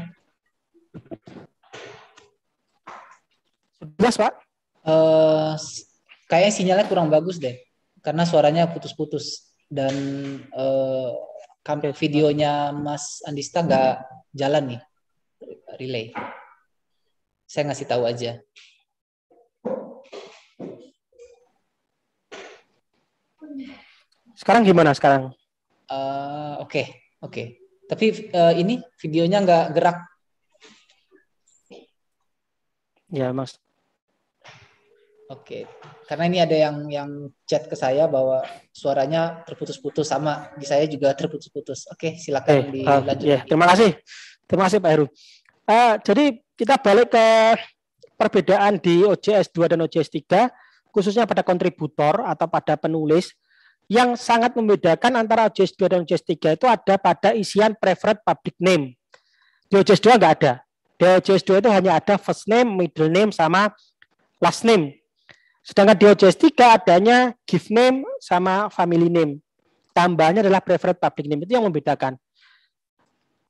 Jelas, 3.95 4.15
Pak? 4.17 4.33
Uh, 4.81 5.53
kayaknya 6.27 6.51
sinyalnya 6.51 6.85
kurang 6.89 7.07
bagus 7.07 7.37
deh. 7.37 7.55
Karena 8.01 8.25
suaranya 8.25 8.67
putus-putus 8.67 9.53
dan 9.69 9.93
uh, 10.51 11.15
videonya 11.95 12.73
Mas 12.73 13.23
Andista 13.23 13.61
nggak 13.63 13.93
jalan 14.35 14.63
nih 14.75 14.81
relay. 15.77 16.11
Saya 17.47 17.71
ngasih 17.71 17.87
tahu 17.87 18.03
aja. 18.03 18.43
Sekarang 24.37 24.67
gimana 24.67 24.91
sekarang? 24.93 25.33
Uh, 25.87 26.59
Oke, 26.61 26.83
okay, 26.83 26.85
oke. 27.23 27.31
Okay. 27.31 27.47
Tapi 27.87 28.05
uh, 28.35 28.53
ini 28.53 28.83
videonya 28.99 29.39
nggak 29.41 29.65
gerak. 29.71 29.97
Ya, 33.07 33.31
Mas. 33.31 33.55
Oke, 35.27 35.67
karena 36.07 36.23
ini 36.27 36.39
ada 36.39 36.55
yang 36.55 36.87
yang 36.87 37.09
chat 37.43 37.67
ke 37.67 37.75
saya 37.75 38.07
bahwa 38.07 38.43
suaranya 38.71 39.43
terputus-putus 39.43 40.07
sama 40.07 40.51
di 40.55 40.63
saya 40.63 40.87
juga 40.87 41.11
terputus-putus. 41.11 41.87
Oke, 41.91 42.15
silakan 42.15 42.51
eh, 42.55 42.63
uh, 42.63 42.71
dilanjut. 43.03 43.27
Yeah, 43.27 43.41
terima 43.43 43.67
kasih, 43.67 43.99
terima 44.47 44.71
kasih 44.71 44.79
Pak 44.79 44.91
Heru. 44.91 45.07
Uh, 45.67 45.99
jadi 45.99 46.39
kita 46.55 46.79
balik 46.79 47.11
ke 47.11 47.27
perbedaan 48.15 48.79
di 48.79 49.03
OJS 49.03 49.51
2 49.51 49.75
dan 49.75 49.83
OJS 49.83 50.09
3 50.09 50.47
khususnya 50.95 51.27
pada 51.27 51.43
kontributor 51.43 52.23
atau 52.23 52.47
pada 52.47 52.79
penulis 52.79 53.35
yang 53.91 54.15
sangat 54.15 54.55
membedakan 54.55 55.19
antara 55.19 55.51
OJS 55.51 55.75
2 55.75 55.91
dan 55.91 55.99
OJS 56.07 56.23
3 56.23 56.55
itu 56.55 56.65
ada 56.71 56.95
pada 56.95 57.35
isian 57.35 57.75
preferred 57.75 58.23
public 58.23 58.55
name. 58.63 58.95
Di 59.67 59.75
OJS 59.75 59.99
2 59.99 60.15
enggak 60.15 60.33
ada. 60.39 60.53
Di 60.95 61.03
OJS 61.03 61.43
2 61.43 61.59
itu 61.59 61.69
hanya 61.69 61.99
ada 61.99 62.15
first 62.15 62.47
name, 62.47 62.67
middle 62.71 63.11
name, 63.11 63.35
sama 63.35 63.69
last 64.39 64.63
name. 64.63 64.97
Sedangkan 65.67 65.99
di 65.99 66.07
OJS 66.07 66.39
3 66.47 66.79
adanya 66.79 67.35
gift 67.43 67.67
name 67.75 68.07
sama 68.23 68.71
family 68.71 69.11
name. 69.11 69.43
Tambahnya 69.91 70.47
adalah 70.47 70.63
preferred 70.63 70.95
public 70.95 71.27
name. 71.27 71.43
Itu 71.43 71.59
yang 71.59 71.67
membedakan. 71.67 72.15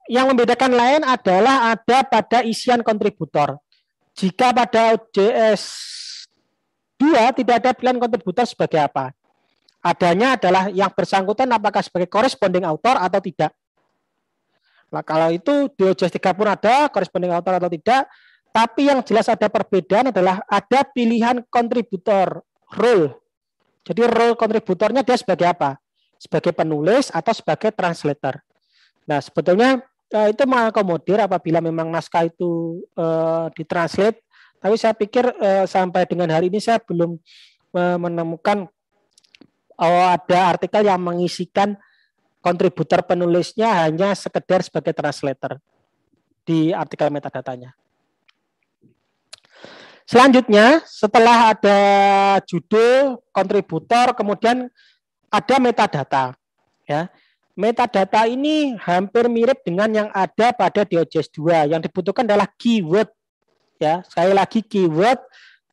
Yang 0.08 0.26
membedakan 0.32 0.72
lain 0.72 1.02
adalah 1.04 1.76
ada 1.76 2.00
pada 2.08 2.40
isian 2.48 2.80
kontributor. 2.80 3.60
Jika 4.16 4.56
pada 4.56 4.96
OJS 4.96 5.64
2 6.98 7.38
tidak 7.44 7.56
ada 7.62 7.72
pilihan 7.76 8.00
kontributor 8.00 8.48
sebagai 8.48 8.82
apa? 8.82 9.12
Adanya 9.84 10.40
adalah 10.40 10.72
yang 10.74 10.90
bersangkutan 10.90 11.46
apakah 11.54 11.84
sebagai 11.86 12.10
corresponding 12.10 12.66
author 12.66 12.98
atau 12.98 13.20
tidak. 13.22 13.52
Nah, 14.88 15.04
kalau 15.04 15.28
itu 15.30 15.68
di 15.76 15.84
OJS 15.86 16.16
3 16.16 16.34
pun 16.34 16.48
ada 16.48 16.88
corresponding 16.88 17.36
author 17.36 17.60
atau 17.60 17.68
tidak, 17.68 18.08
tapi 18.56 18.88
yang 18.88 19.04
jelas 19.04 19.28
ada 19.28 19.52
perbedaan 19.52 20.10
adalah 20.10 20.42
ada 20.48 20.88
pilihan 20.88 21.44
kontributor 21.52 22.42
role. 22.80 23.12
Jadi 23.84 24.02
role 24.08 24.40
kontributornya 24.40 25.04
dia 25.04 25.20
sebagai 25.20 25.52
apa? 25.52 25.78
Sebagai 26.18 26.56
penulis 26.56 27.12
atau 27.14 27.36
sebagai 27.36 27.70
translator. 27.76 28.42
Nah, 29.06 29.22
sebetulnya 29.22 29.84
eh, 30.14 30.28
itu 30.32 30.44
mengakomodir 30.48 31.20
apabila 31.24 31.60
memang 31.60 31.92
naskah 31.92 32.28
itu 32.28 32.84
eh, 32.96 33.46
ditranslate. 33.56 34.24
Tapi 34.58 34.76
saya 34.76 34.94
pikir 34.98 35.26
eh, 35.38 35.66
sampai 35.70 36.10
dengan 36.10 36.34
hari 36.34 36.50
ini 36.50 36.58
saya 36.58 36.82
belum 36.82 37.18
eh, 37.78 37.98
menemukan 37.98 38.68
oh, 39.78 40.08
ada 40.10 40.58
artikel 40.58 40.82
yang 40.86 41.00
mengisikan 41.00 41.78
kontributor 42.42 43.04
penulisnya 43.04 43.86
hanya 43.86 44.16
sekedar 44.16 44.64
sebagai 44.64 44.96
translator 44.96 45.60
di 46.48 46.72
artikel 46.72 47.12
metadatanya. 47.12 47.76
Selanjutnya, 50.08 50.80
setelah 50.88 51.52
ada 51.52 51.80
judul, 52.48 53.20
kontributor, 53.36 54.16
kemudian 54.16 54.72
ada 55.28 55.56
metadata. 55.60 56.32
Ya. 56.88 57.12
Metadata 57.58 58.30
ini 58.30 58.78
hampir 58.78 59.26
mirip 59.26 59.66
dengan 59.66 59.90
yang 59.90 60.10
ada 60.14 60.54
pada 60.54 60.86
DOJS 60.86 61.34
2. 61.34 61.74
Yang 61.74 61.90
dibutuhkan 61.90 62.30
adalah 62.30 62.46
keyword. 62.54 63.10
Ya, 63.82 64.06
sekali 64.06 64.34
lagi 64.38 64.62
keyword 64.62 65.18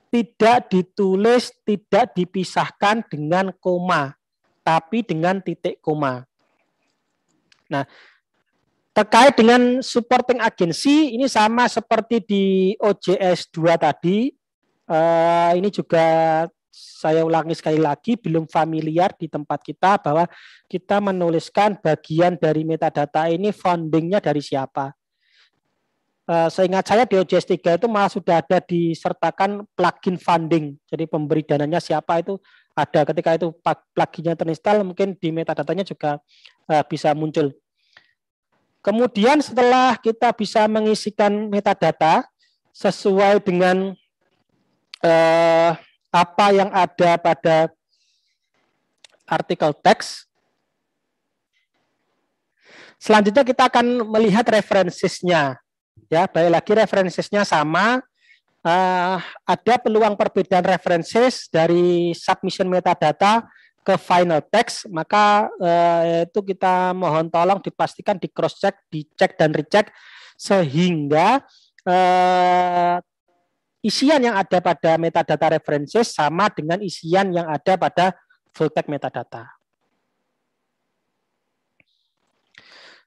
tidak 0.08 0.72
ditulis, 0.72 1.52
tidak 1.66 2.16
dipisahkan 2.16 3.04
dengan 3.12 3.52
koma, 3.60 4.16
tapi 4.64 5.04
dengan 5.04 5.44
titik 5.44 5.82
koma. 5.84 6.24
Nah, 7.68 7.84
Terkait 8.94 9.34
dengan 9.34 9.82
supporting 9.82 10.38
agency, 10.38 11.18
ini 11.18 11.26
sama 11.26 11.66
seperti 11.66 12.22
di 12.22 12.44
OJS 12.78 13.50
2 13.50 13.74
tadi. 13.74 14.30
Uh, 14.86 15.50
ini 15.58 15.66
juga 15.66 16.06
saya 16.74 17.22
ulangi 17.22 17.54
sekali 17.54 17.78
lagi, 17.78 18.18
belum 18.18 18.50
familiar 18.50 19.14
di 19.14 19.30
tempat 19.30 19.62
kita 19.62 20.02
bahwa 20.02 20.26
kita 20.66 20.98
menuliskan 20.98 21.78
bagian 21.78 22.34
dari 22.34 22.66
metadata 22.66 23.30
ini 23.30 23.54
foundingnya 23.54 24.18
dari 24.18 24.42
siapa. 24.42 24.90
Uh, 26.24 26.48
seingat 26.48 26.88
saya 26.88 27.04
di 27.04 27.20
OJS 27.20 27.44
3 27.44 27.78
itu 27.78 27.86
malah 27.86 28.08
sudah 28.08 28.40
ada 28.40 28.58
disertakan 28.58 29.68
plugin 29.76 30.16
funding. 30.16 30.74
Jadi 30.88 31.04
pemberi 31.04 31.44
dananya 31.44 31.78
siapa 31.78 32.18
itu 32.18 32.40
ada 32.74 33.06
ketika 33.06 33.36
itu 33.38 33.52
pluginnya 33.94 34.34
terinstall 34.34 34.82
mungkin 34.82 35.14
di 35.14 35.30
metadatanya 35.30 35.84
juga 35.86 36.18
uh, 36.66 36.82
bisa 36.88 37.14
muncul. 37.14 37.52
Kemudian 38.84 39.40
setelah 39.40 39.96
kita 39.96 40.32
bisa 40.36 40.68
mengisikan 40.68 41.48
metadata 41.48 42.28
sesuai 42.74 43.40
dengan 43.40 43.96
eh, 45.00 45.72
apa 46.14 46.46
yang 46.54 46.70
ada 46.70 47.18
pada 47.18 47.56
artikel 49.26 49.74
teks, 49.82 50.30
selanjutnya 53.02 53.42
kita 53.42 53.66
akan 53.66 54.06
melihat 54.06 54.46
referensinya. 54.46 55.58
Ya, 56.06 56.30
baik 56.30 56.54
lagi 56.54 56.72
referensinya 56.78 57.42
sama. 57.42 57.98
Uh, 58.64 59.20
ada 59.44 59.74
peluang 59.76 60.16
perbedaan 60.16 60.64
references 60.64 61.50
dari 61.52 62.14
submission 62.16 62.64
metadata 62.70 63.44
ke 63.84 64.00
final 64.00 64.40
text, 64.48 64.88
maka 64.88 65.52
eh, 65.60 66.24
itu 66.24 66.40
kita 66.40 66.96
mohon 66.96 67.28
tolong 67.28 67.60
dipastikan 67.60 68.16
di 68.16 68.32
cross 68.32 68.56
check, 68.56 68.80
dicek 68.88 69.36
dan 69.36 69.52
recheck 69.52 69.92
sehingga 70.40 71.44
eh, 71.84 72.96
isian 73.84 74.24
yang 74.24 74.36
ada 74.40 74.64
pada 74.64 74.96
metadata 74.96 75.46
references 75.52 76.16
sama 76.16 76.48
dengan 76.48 76.80
isian 76.80 77.28
yang 77.36 77.44
ada 77.44 77.76
pada 77.76 78.16
full 78.56 78.72
text 78.72 78.88
metadata. 78.88 79.44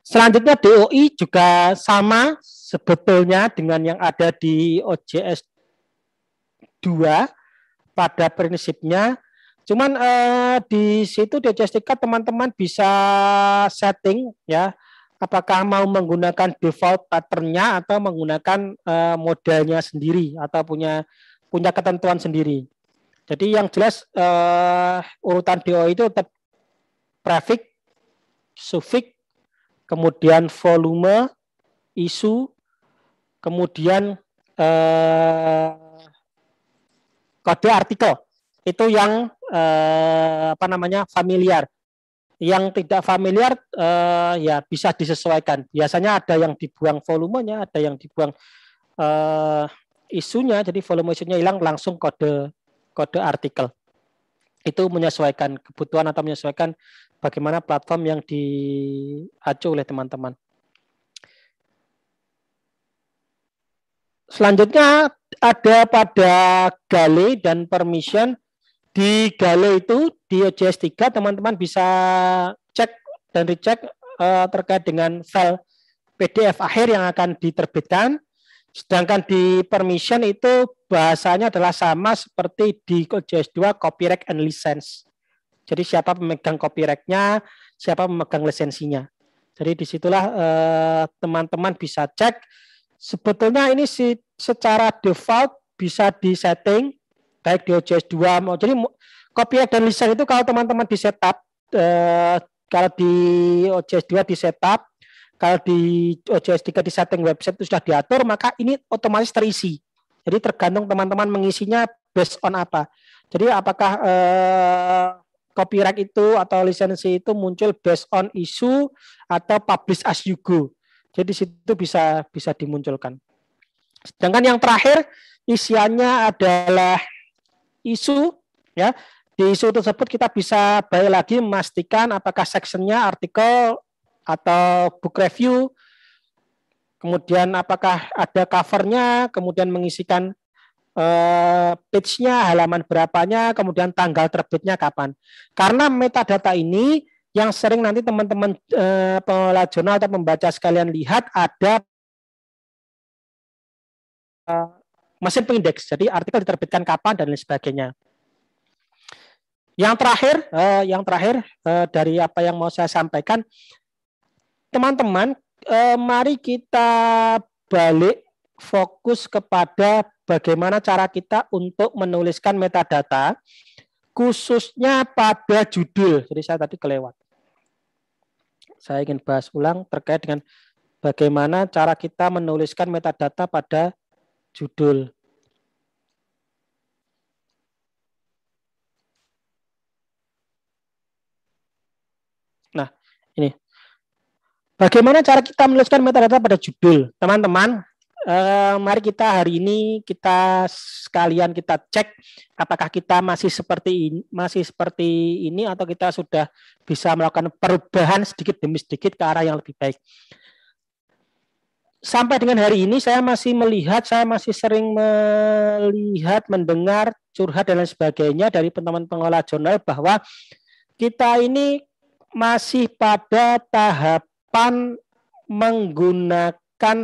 Selanjutnya 0.06 0.56
DOI 0.56 1.12
juga 1.18 1.76
sama 1.76 2.40
sebetulnya 2.46 3.50
dengan 3.52 3.82
yang 3.82 4.00
ada 4.00 4.32
di 4.32 4.80
OJS 4.80 5.44
2 6.80 7.28
pada 7.92 8.32
prinsipnya 8.32 9.20
Cuman 9.68 10.00
eh, 10.00 10.58
di 10.72 11.04
situ 11.04 11.44
di 11.44 11.52
Justika 11.52 12.00
teman-teman 12.00 12.48
bisa 12.56 12.88
setting 13.68 14.32
ya 14.48 14.72
apakah 15.18 15.66
mau 15.66 15.86
menggunakan 15.86 16.54
default 16.62 17.10
patternnya 17.10 17.82
atau 17.84 17.98
menggunakan 17.98 18.74
eh, 18.74 19.16
modelnya 19.18 19.82
sendiri 19.82 20.38
atau 20.38 20.62
punya 20.64 21.04
punya 21.48 21.72
ketentuan 21.74 22.22
sendiri. 22.22 22.68
Jadi 23.28 23.60
yang 23.60 23.68
jelas 23.68 24.08
eh, 24.16 25.00
urutan 25.20 25.60
DO 25.60 25.84
itu 25.92 26.08
tetap 26.08 26.32
prefix, 27.26 27.68
suffix, 28.56 29.12
kemudian 29.84 30.48
volume, 30.48 31.28
isu, 31.92 32.48
kemudian 33.44 34.16
eh, 34.56 35.72
kode 37.44 37.70
artikel 37.72 38.16
itu 38.68 38.86
yang 38.92 39.32
eh, 39.52 40.48
apa 40.56 40.66
namanya 40.68 41.08
familiar. 41.08 41.68
Yang 42.38 42.82
tidak 42.82 43.02
familiar 43.02 43.58
eh, 43.74 44.34
ya 44.46 44.62
bisa 44.62 44.94
disesuaikan. 44.94 45.66
Biasanya 45.74 46.22
ada 46.22 46.38
yang 46.38 46.54
dibuang 46.54 47.02
volumenya, 47.02 47.66
ada 47.66 47.80
yang 47.82 47.98
dibuang 47.98 48.30
eh, 48.98 49.66
isunya. 50.14 50.62
Jadi 50.62 50.80
volume 50.86 51.18
isunya 51.18 51.42
hilang 51.42 51.58
langsung 51.58 51.98
kode 51.98 52.54
kode 52.94 53.20
artikel. 53.22 53.74
Itu 54.62 54.86
menyesuaikan 54.90 55.58
kebutuhan 55.58 56.06
atau 56.12 56.22
menyesuaikan 56.22 56.78
bagaimana 57.18 57.64
platform 57.64 58.02
yang 58.06 58.20
diacu 58.22 59.68
oleh 59.74 59.86
teman-teman. 59.86 60.38
Selanjutnya 64.28 65.08
ada 65.40 65.78
pada 65.88 66.36
Gale 66.92 67.40
dan 67.40 67.64
permission 67.64 68.36
di 68.98 69.30
Gale 69.38 69.78
itu 69.78 70.10
di 70.26 70.42
OJS 70.42 70.82
3 70.90 71.14
teman-teman 71.22 71.54
bisa 71.54 71.86
cek 72.74 72.90
dan 73.30 73.46
recheck 73.46 73.86
uh, 74.18 74.50
terkait 74.50 74.82
dengan 74.90 75.22
file 75.22 75.62
PDF 76.18 76.58
akhir 76.58 76.90
yang 76.90 77.06
akan 77.06 77.38
diterbitkan. 77.38 78.18
Sedangkan 78.74 79.22
di 79.22 79.62
permission 79.70 80.26
itu 80.26 80.66
bahasanya 80.90 81.54
adalah 81.54 81.70
sama 81.70 82.18
seperti 82.18 82.82
di 82.82 83.06
OJS 83.06 83.54
2 83.54 83.78
copyright 83.78 84.26
and 84.26 84.42
license. 84.42 85.06
Jadi 85.70 85.86
siapa 85.86 86.18
pemegang 86.18 86.58
copyright-nya, 86.58 87.46
siapa 87.78 88.10
pemegang 88.10 88.42
lisensinya. 88.50 89.06
Jadi 89.54 89.84
di 89.84 89.86
situlah 89.86 90.24
eh, 90.32 91.04
teman-teman 91.22 91.74
uh, 91.74 91.78
bisa 91.78 92.06
cek. 92.08 92.40
Sebetulnya 92.98 93.70
ini 93.74 93.90
si, 93.90 94.16
secara 94.38 94.90
default 94.90 95.54
bisa 95.76 96.14
disetting 96.14 96.98
baik 97.48 97.64
di 97.64 97.72
OJS 97.72 98.12
2 98.12 98.44
mau 98.44 98.60
jadi 98.60 98.76
copyright 99.32 99.72
dan 99.72 99.88
lisensi 99.88 100.20
itu 100.20 100.28
kalau 100.28 100.44
teman-teman 100.44 100.84
di 100.84 101.00
setup 101.00 101.40
eh, 101.72 102.44
kalau 102.68 102.92
di 102.92 103.14
OJS 103.72 104.04
2 104.12 104.28
di 104.28 104.36
setup 104.36 104.84
kalau 105.40 105.58
di 105.64 105.80
OJS 106.28 106.60
3 106.68 106.84
di 106.84 106.92
setting 106.92 107.22
website 107.24 107.56
itu 107.56 107.72
sudah 107.72 107.80
diatur 107.80 108.28
maka 108.28 108.52
ini 108.60 108.76
otomatis 108.92 109.32
terisi 109.32 109.80
jadi 110.28 110.44
tergantung 110.44 110.92
teman-teman 110.92 111.32
mengisinya 111.32 111.88
based 112.12 112.36
on 112.44 112.60
apa. 112.60 112.92
Jadi 113.32 113.48
apakah 113.48 113.92
uh, 114.04 115.08
copyright 115.56 116.04
itu 116.04 116.36
atau 116.36 116.68
lisensi 116.68 117.24
itu 117.24 117.32
muncul 117.32 117.72
based 117.80 118.12
on 118.12 118.28
isu 118.36 118.92
atau 119.32 119.58
publish 119.64 120.04
as 120.04 120.28
you 120.28 120.36
go. 120.36 120.68
Jadi 121.16 121.32
situ 121.32 121.72
bisa 121.80 122.28
bisa 122.28 122.52
dimunculkan. 122.52 123.16
Sedangkan 124.04 124.44
yang 124.44 124.60
terakhir 124.60 125.08
isiannya 125.48 126.28
adalah 126.28 127.00
isu 127.88 128.36
ya. 128.76 128.92
Di 129.38 129.54
isu 129.54 129.70
tersebut 129.70 130.08
kita 130.10 130.28
bisa 130.34 130.82
baik 130.90 131.10
lagi 131.14 131.36
memastikan 131.38 132.10
apakah 132.10 132.42
sectionnya 132.42 133.06
artikel 133.06 133.78
atau 134.26 134.90
book 134.98 135.22
review, 135.22 135.70
kemudian 136.98 137.54
apakah 137.54 138.10
ada 138.18 138.44
covernya, 138.50 139.30
kemudian 139.30 139.70
mengisikan 139.70 140.34
uh, 140.98 141.78
page-nya, 141.94 142.50
halaman 142.50 142.82
berapanya, 142.82 143.54
kemudian 143.54 143.94
tanggal 143.94 144.26
terbitnya 144.26 144.74
kapan. 144.74 145.14
Karena 145.54 145.86
metadata 145.88 146.58
ini 146.58 147.06
yang 147.38 147.54
sering 147.54 147.86
nanti 147.86 148.02
teman-teman 148.02 148.58
uh, 148.74 149.22
pengelola 149.22 149.70
jurnal 149.70 150.02
atau 150.02 150.10
membaca 150.10 150.50
sekalian 150.50 150.90
lihat 150.90 151.30
ada 151.30 151.86
uh, 154.50 154.77
mesin 155.18 155.44
pengindeks. 155.44 155.90
Jadi 155.90 156.10
artikel 156.10 156.42
diterbitkan 156.42 156.82
kapan 156.86 157.14
dan 157.18 157.26
lain 157.30 157.40
sebagainya. 157.40 157.88
Yang 159.78 159.96
terakhir, 160.02 160.36
uh, 160.50 160.84
yang 160.90 161.06
terakhir 161.06 161.36
uh, 161.62 161.86
dari 161.86 162.18
apa 162.18 162.42
yang 162.42 162.58
mau 162.58 162.70
saya 162.74 162.90
sampaikan, 162.90 163.46
teman-teman, 164.74 165.38
uh, 165.70 165.98
mari 166.02 166.34
kita 166.34 166.90
balik 167.70 168.26
fokus 168.58 169.30
kepada 169.30 170.02
bagaimana 170.26 170.82
cara 170.82 171.06
kita 171.06 171.46
untuk 171.54 171.94
menuliskan 171.94 172.58
metadata, 172.58 173.38
khususnya 174.18 175.06
pada 175.06 175.62
judul. 175.62 176.26
Jadi 176.26 176.42
saya 176.42 176.58
tadi 176.58 176.74
kelewat. 176.74 177.14
Saya 178.82 179.06
ingin 179.06 179.22
bahas 179.22 179.54
ulang 179.54 179.86
terkait 179.86 180.26
dengan 180.26 180.42
bagaimana 181.06 181.70
cara 181.70 181.94
kita 181.94 182.34
menuliskan 182.34 182.90
metadata 182.90 183.46
pada 183.46 183.94
judul. 184.58 185.14
Nah, 192.74 192.90
ini. 193.38 193.54
Bagaimana 194.78 195.22
cara 195.22 195.46
kita 195.46 195.70
menuliskan 195.70 196.02
metadata 196.02 196.42
pada 196.42 196.58
judul? 196.58 197.10
Teman-teman, 197.18 197.82
eh, 198.26 198.76
mari 198.82 199.02
kita 199.02 199.42
hari 199.42 199.58
ini 199.62 200.02
kita 200.06 200.70
sekalian 200.70 201.54
kita 201.54 201.82
cek 201.82 202.14
apakah 202.58 202.90
kita 202.90 203.22
masih 203.22 203.50
seperti 203.50 204.10
ini, 204.10 204.22
masih 204.30 204.62
seperti 204.66 205.10
ini 205.50 205.66
atau 205.66 205.86
kita 205.86 206.14
sudah 206.14 206.46
bisa 206.86 207.14
melakukan 207.18 207.50
perubahan 207.58 208.22
sedikit 208.22 208.62
demi 208.62 208.78
sedikit 208.78 209.18
ke 209.18 209.24
arah 209.26 209.46
yang 209.46 209.58
lebih 209.58 209.74
baik 209.78 209.98
sampai 212.02 212.38
dengan 212.38 212.62
hari 212.62 212.86
ini 212.86 213.02
saya 213.02 213.20
masih 213.20 213.58
melihat, 213.58 214.06
saya 214.06 214.24
masih 214.24 214.54
sering 214.54 214.94
melihat, 214.94 216.46
mendengar, 216.48 217.14
curhat 217.34 217.70
dan 217.70 217.82
lain 217.82 217.90
sebagainya 217.90 218.50
dari 218.50 218.74
teman-teman 218.74 219.06
pengelola 219.06 219.42
jurnal 219.46 219.78
bahwa 219.82 220.22
kita 220.98 221.38
ini 221.42 221.82
masih 222.34 222.90
pada 222.90 223.62
tahapan 223.70 224.98
menggunakan 225.46 226.98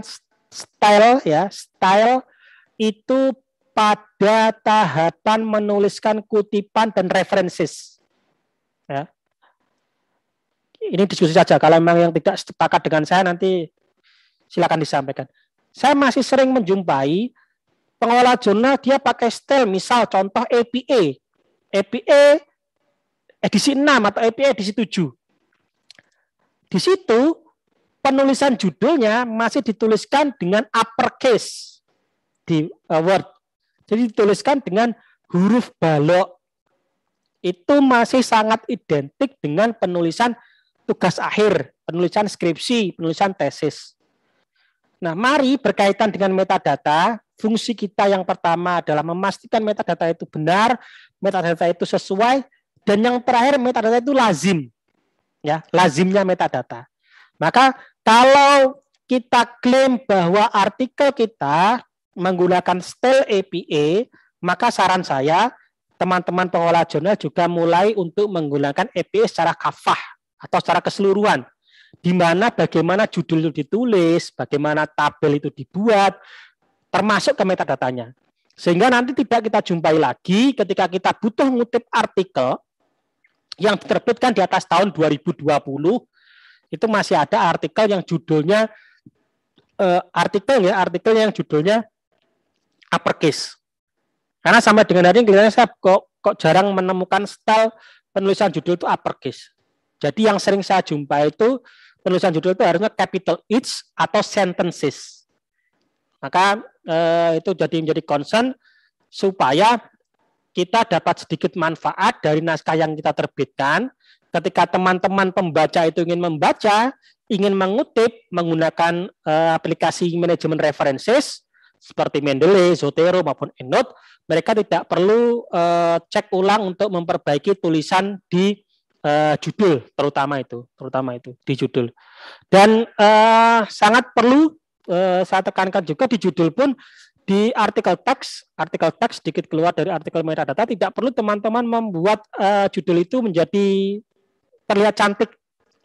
style 0.50 1.22
ya, 1.26 1.50
style 1.50 2.22
itu 2.78 3.34
pada 3.74 4.54
tahapan 4.62 5.42
menuliskan 5.42 6.22
kutipan 6.22 6.94
dan 6.94 7.10
references. 7.10 7.98
Ya. 8.86 9.10
Ini 10.84 11.10
diskusi 11.10 11.34
saja. 11.34 11.58
Kalau 11.58 11.80
memang 11.80 12.10
yang 12.10 12.14
tidak 12.14 12.38
sepakat 12.38 12.82
dengan 12.86 13.04
saya 13.08 13.26
nanti 13.26 13.72
silakan 14.54 14.86
disampaikan. 14.86 15.26
Saya 15.74 15.98
masih 15.98 16.22
sering 16.22 16.54
menjumpai 16.54 17.34
pengelola 17.98 18.38
jurnal 18.38 18.78
dia 18.78 19.02
pakai 19.02 19.34
style 19.34 19.66
misal 19.66 20.06
contoh 20.06 20.46
APA. 20.46 21.18
APA 21.74 22.24
edisi 23.42 23.74
6 23.74 23.82
atau 23.82 24.22
APA 24.22 24.54
edisi 24.54 24.78
7. 24.78 25.10
Di 26.70 26.78
situ 26.78 27.22
penulisan 28.06 28.54
judulnya 28.54 29.26
masih 29.26 29.66
dituliskan 29.66 30.38
dengan 30.38 30.70
uppercase 30.70 31.82
di 32.46 32.70
uh, 32.94 33.02
Word. 33.02 33.26
Jadi 33.90 34.14
dituliskan 34.14 34.62
dengan 34.62 34.94
huruf 35.34 35.74
balok. 35.82 36.38
Itu 37.44 37.84
masih 37.84 38.24
sangat 38.24 38.64
identik 38.72 39.36
dengan 39.44 39.76
penulisan 39.76 40.32
tugas 40.88 41.20
akhir, 41.20 41.76
penulisan 41.84 42.24
skripsi, 42.30 42.96
penulisan 42.96 43.36
tesis. 43.36 44.00
Nah, 45.04 45.12
mari 45.20 45.60
berkaitan 45.60 46.08
dengan 46.08 46.32
metadata, 46.32 47.20
fungsi 47.36 47.76
kita 47.76 48.08
yang 48.08 48.24
pertama 48.24 48.80
adalah 48.80 49.04
memastikan 49.04 49.60
metadata 49.60 50.08
itu 50.08 50.24
benar, 50.24 50.80
metadata 51.20 51.68
itu 51.68 51.84
sesuai, 51.84 52.48
dan 52.88 53.04
yang 53.04 53.20
terakhir 53.20 53.60
metadata 53.60 54.00
itu 54.00 54.16
lazim. 54.16 54.72
Ya, 55.44 55.60
lazimnya 55.76 56.24
metadata. 56.24 56.88
Maka 57.36 57.76
kalau 58.00 58.80
kita 59.04 59.44
klaim 59.60 60.00
bahwa 60.08 60.48
artikel 60.56 61.12
kita 61.12 61.84
menggunakan 62.16 62.80
style 62.80 63.28
APA, 63.28 64.08
maka 64.40 64.72
saran 64.72 65.04
saya 65.04 65.52
teman-teman 66.00 66.48
pengolah 66.48 66.88
jurnal 66.88 67.20
juga 67.20 67.52
mulai 67.52 67.92
untuk 68.00 68.32
menggunakan 68.32 68.88
APA 68.88 69.24
secara 69.28 69.52
kafah 69.52 70.00
atau 70.40 70.64
secara 70.64 70.80
keseluruhan 70.80 71.44
di 72.02 72.12
mana 72.16 72.50
bagaimana 72.50 73.06
judul 73.06 73.48
itu 73.48 73.52
ditulis, 73.64 74.34
bagaimana 74.34 74.90
tabel 74.90 75.38
itu 75.38 75.54
dibuat, 75.54 76.18
termasuk 76.90 77.38
ke 77.38 77.44
metadatanya. 77.46 78.12
Sehingga 78.54 78.90
nanti 78.90 79.18
tidak 79.18 79.50
kita 79.50 79.60
jumpai 79.66 79.98
lagi 79.98 80.54
ketika 80.54 80.86
kita 80.86 81.12
butuh 81.18 81.48
ngutip 81.50 81.86
artikel 81.90 82.58
yang 83.58 83.78
diterbitkan 83.78 84.34
di 84.34 84.42
atas 84.42 84.66
tahun 84.66 84.94
2020, 84.94 85.46
itu 86.74 86.86
masih 86.90 87.18
ada 87.18 87.38
artikel 87.54 87.86
yang 87.86 88.02
judulnya 88.02 88.70
uh, 89.78 90.02
artikel 90.10 90.66
ya, 90.66 90.82
artikel 90.82 91.14
yang 91.14 91.30
judulnya 91.30 91.86
uppercase. 92.90 93.58
Karena 94.42 94.60
sampai 94.60 94.84
dengan 94.84 95.08
hari 95.08 95.22
ini 95.22 95.26
kelihatannya 95.30 95.54
saya 95.54 95.70
kok 95.70 96.10
kok 96.20 96.36
jarang 96.42 96.74
menemukan 96.74 97.30
style 97.30 97.72
penulisan 98.10 98.50
judul 98.50 98.76
itu 98.76 98.86
uppercase. 98.90 99.53
Jadi 100.04 100.28
yang 100.28 100.36
sering 100.36 100.60
saya 100.60 100.84
jumpa 100.84 101.32
itu 101.32 101.64
penulisan 102.04 102.36
judul 102.36 102.52
itu 102.52 102.64
harusnya 102.68 102.92
capital 102.92 103.40
H 103.48 103.88
atau 103.96 104.20
sentences. 104.20 105.24
Maka 106.20 106.60
eh, 106.84 107.40
itu 107.40 107.56
jadi 107.56 107.76
menjadi 107.80 108.04
concern 108.04 108.52
supaya 109.08 109.80
kita 110.52 110.86
dapat 110.86 111.24
sedikit 111.24 111.56
manfaat 111.56 112.20
dari 112.20 112.44
naskah 112.44 112.76
yang 112.76 112.94
kita 113.00 113.16
terbitkan. 113.16 113.88
Ketika 114.34 114.76
teman-teman 114.76 115.32
pembaca 115.32 115.86
itu 115.88 116.04
ingin 116.04 116.20
membaca, 116.20 116.92
ingin 117.32 117.56
mengutip 117.56 118.12
menggunakan 118.28 119.08
eh, 119.08 119.52
aplikasi 119.56 120.12
manajemen 120.20 120.60
references 120.60 121.48
seperti 121.84 122.24
Mendeley, 122.24 122.80
Zotero 122.80 123.20
maupun 123.20 123.52
EndNote, 123.60 123.92
mereka 124.24 124.56
tidak 124.56 124.88
perlu 124.88 125.44
eh, 125.52 126.00
cek 126.00 126.32
ulang 126.32 126.72
untuk 126.72 126.88
memperbaiki 126.88 127.60
tulisan 127.60 128.24
di 128.32 128.63
uh, 129.04 129.36
judul 129.38 129.84
terutama 129.94 130.40
itu, 130.42 130.66
terutama 130.80 131.16
itu 131.20 131.36
di 131.44 131.54
judul. 131.54 131.92
Dan 132.48 132.88
uh, 132.98 133.62
sangat 133.68 134.10
perlu 134.16 134.56
uh, 134.90 135.22
saya 135.28 135.44
tekankan 135.44 135.84
juga 135.84 136.08
di 136.08 136.18
judul 136.18 136.50
pun 136.50 136.74
di 137.24 137.56
artikel 137.56 137.96
teks, 137.96 138.52
artikel 138.60 138.92
teks 139.00 139.24
sedikit 139.24 139.48
keluar 139.48 139.72
dari 139.72 139.88
artikel 139.88 140.28
metadata 140.28 140.68
tidak 140.68 140.92
perlu 140.92 141.12
teman-teman 141.12 141.64
membuat 141.64 142.24
uh, 142.36 142.68
judul 142.68 143.00
itu 143.00 143.24
menjadi 143.24 144.00
terlihat 144.68 144.96
cantik 144.96 145.32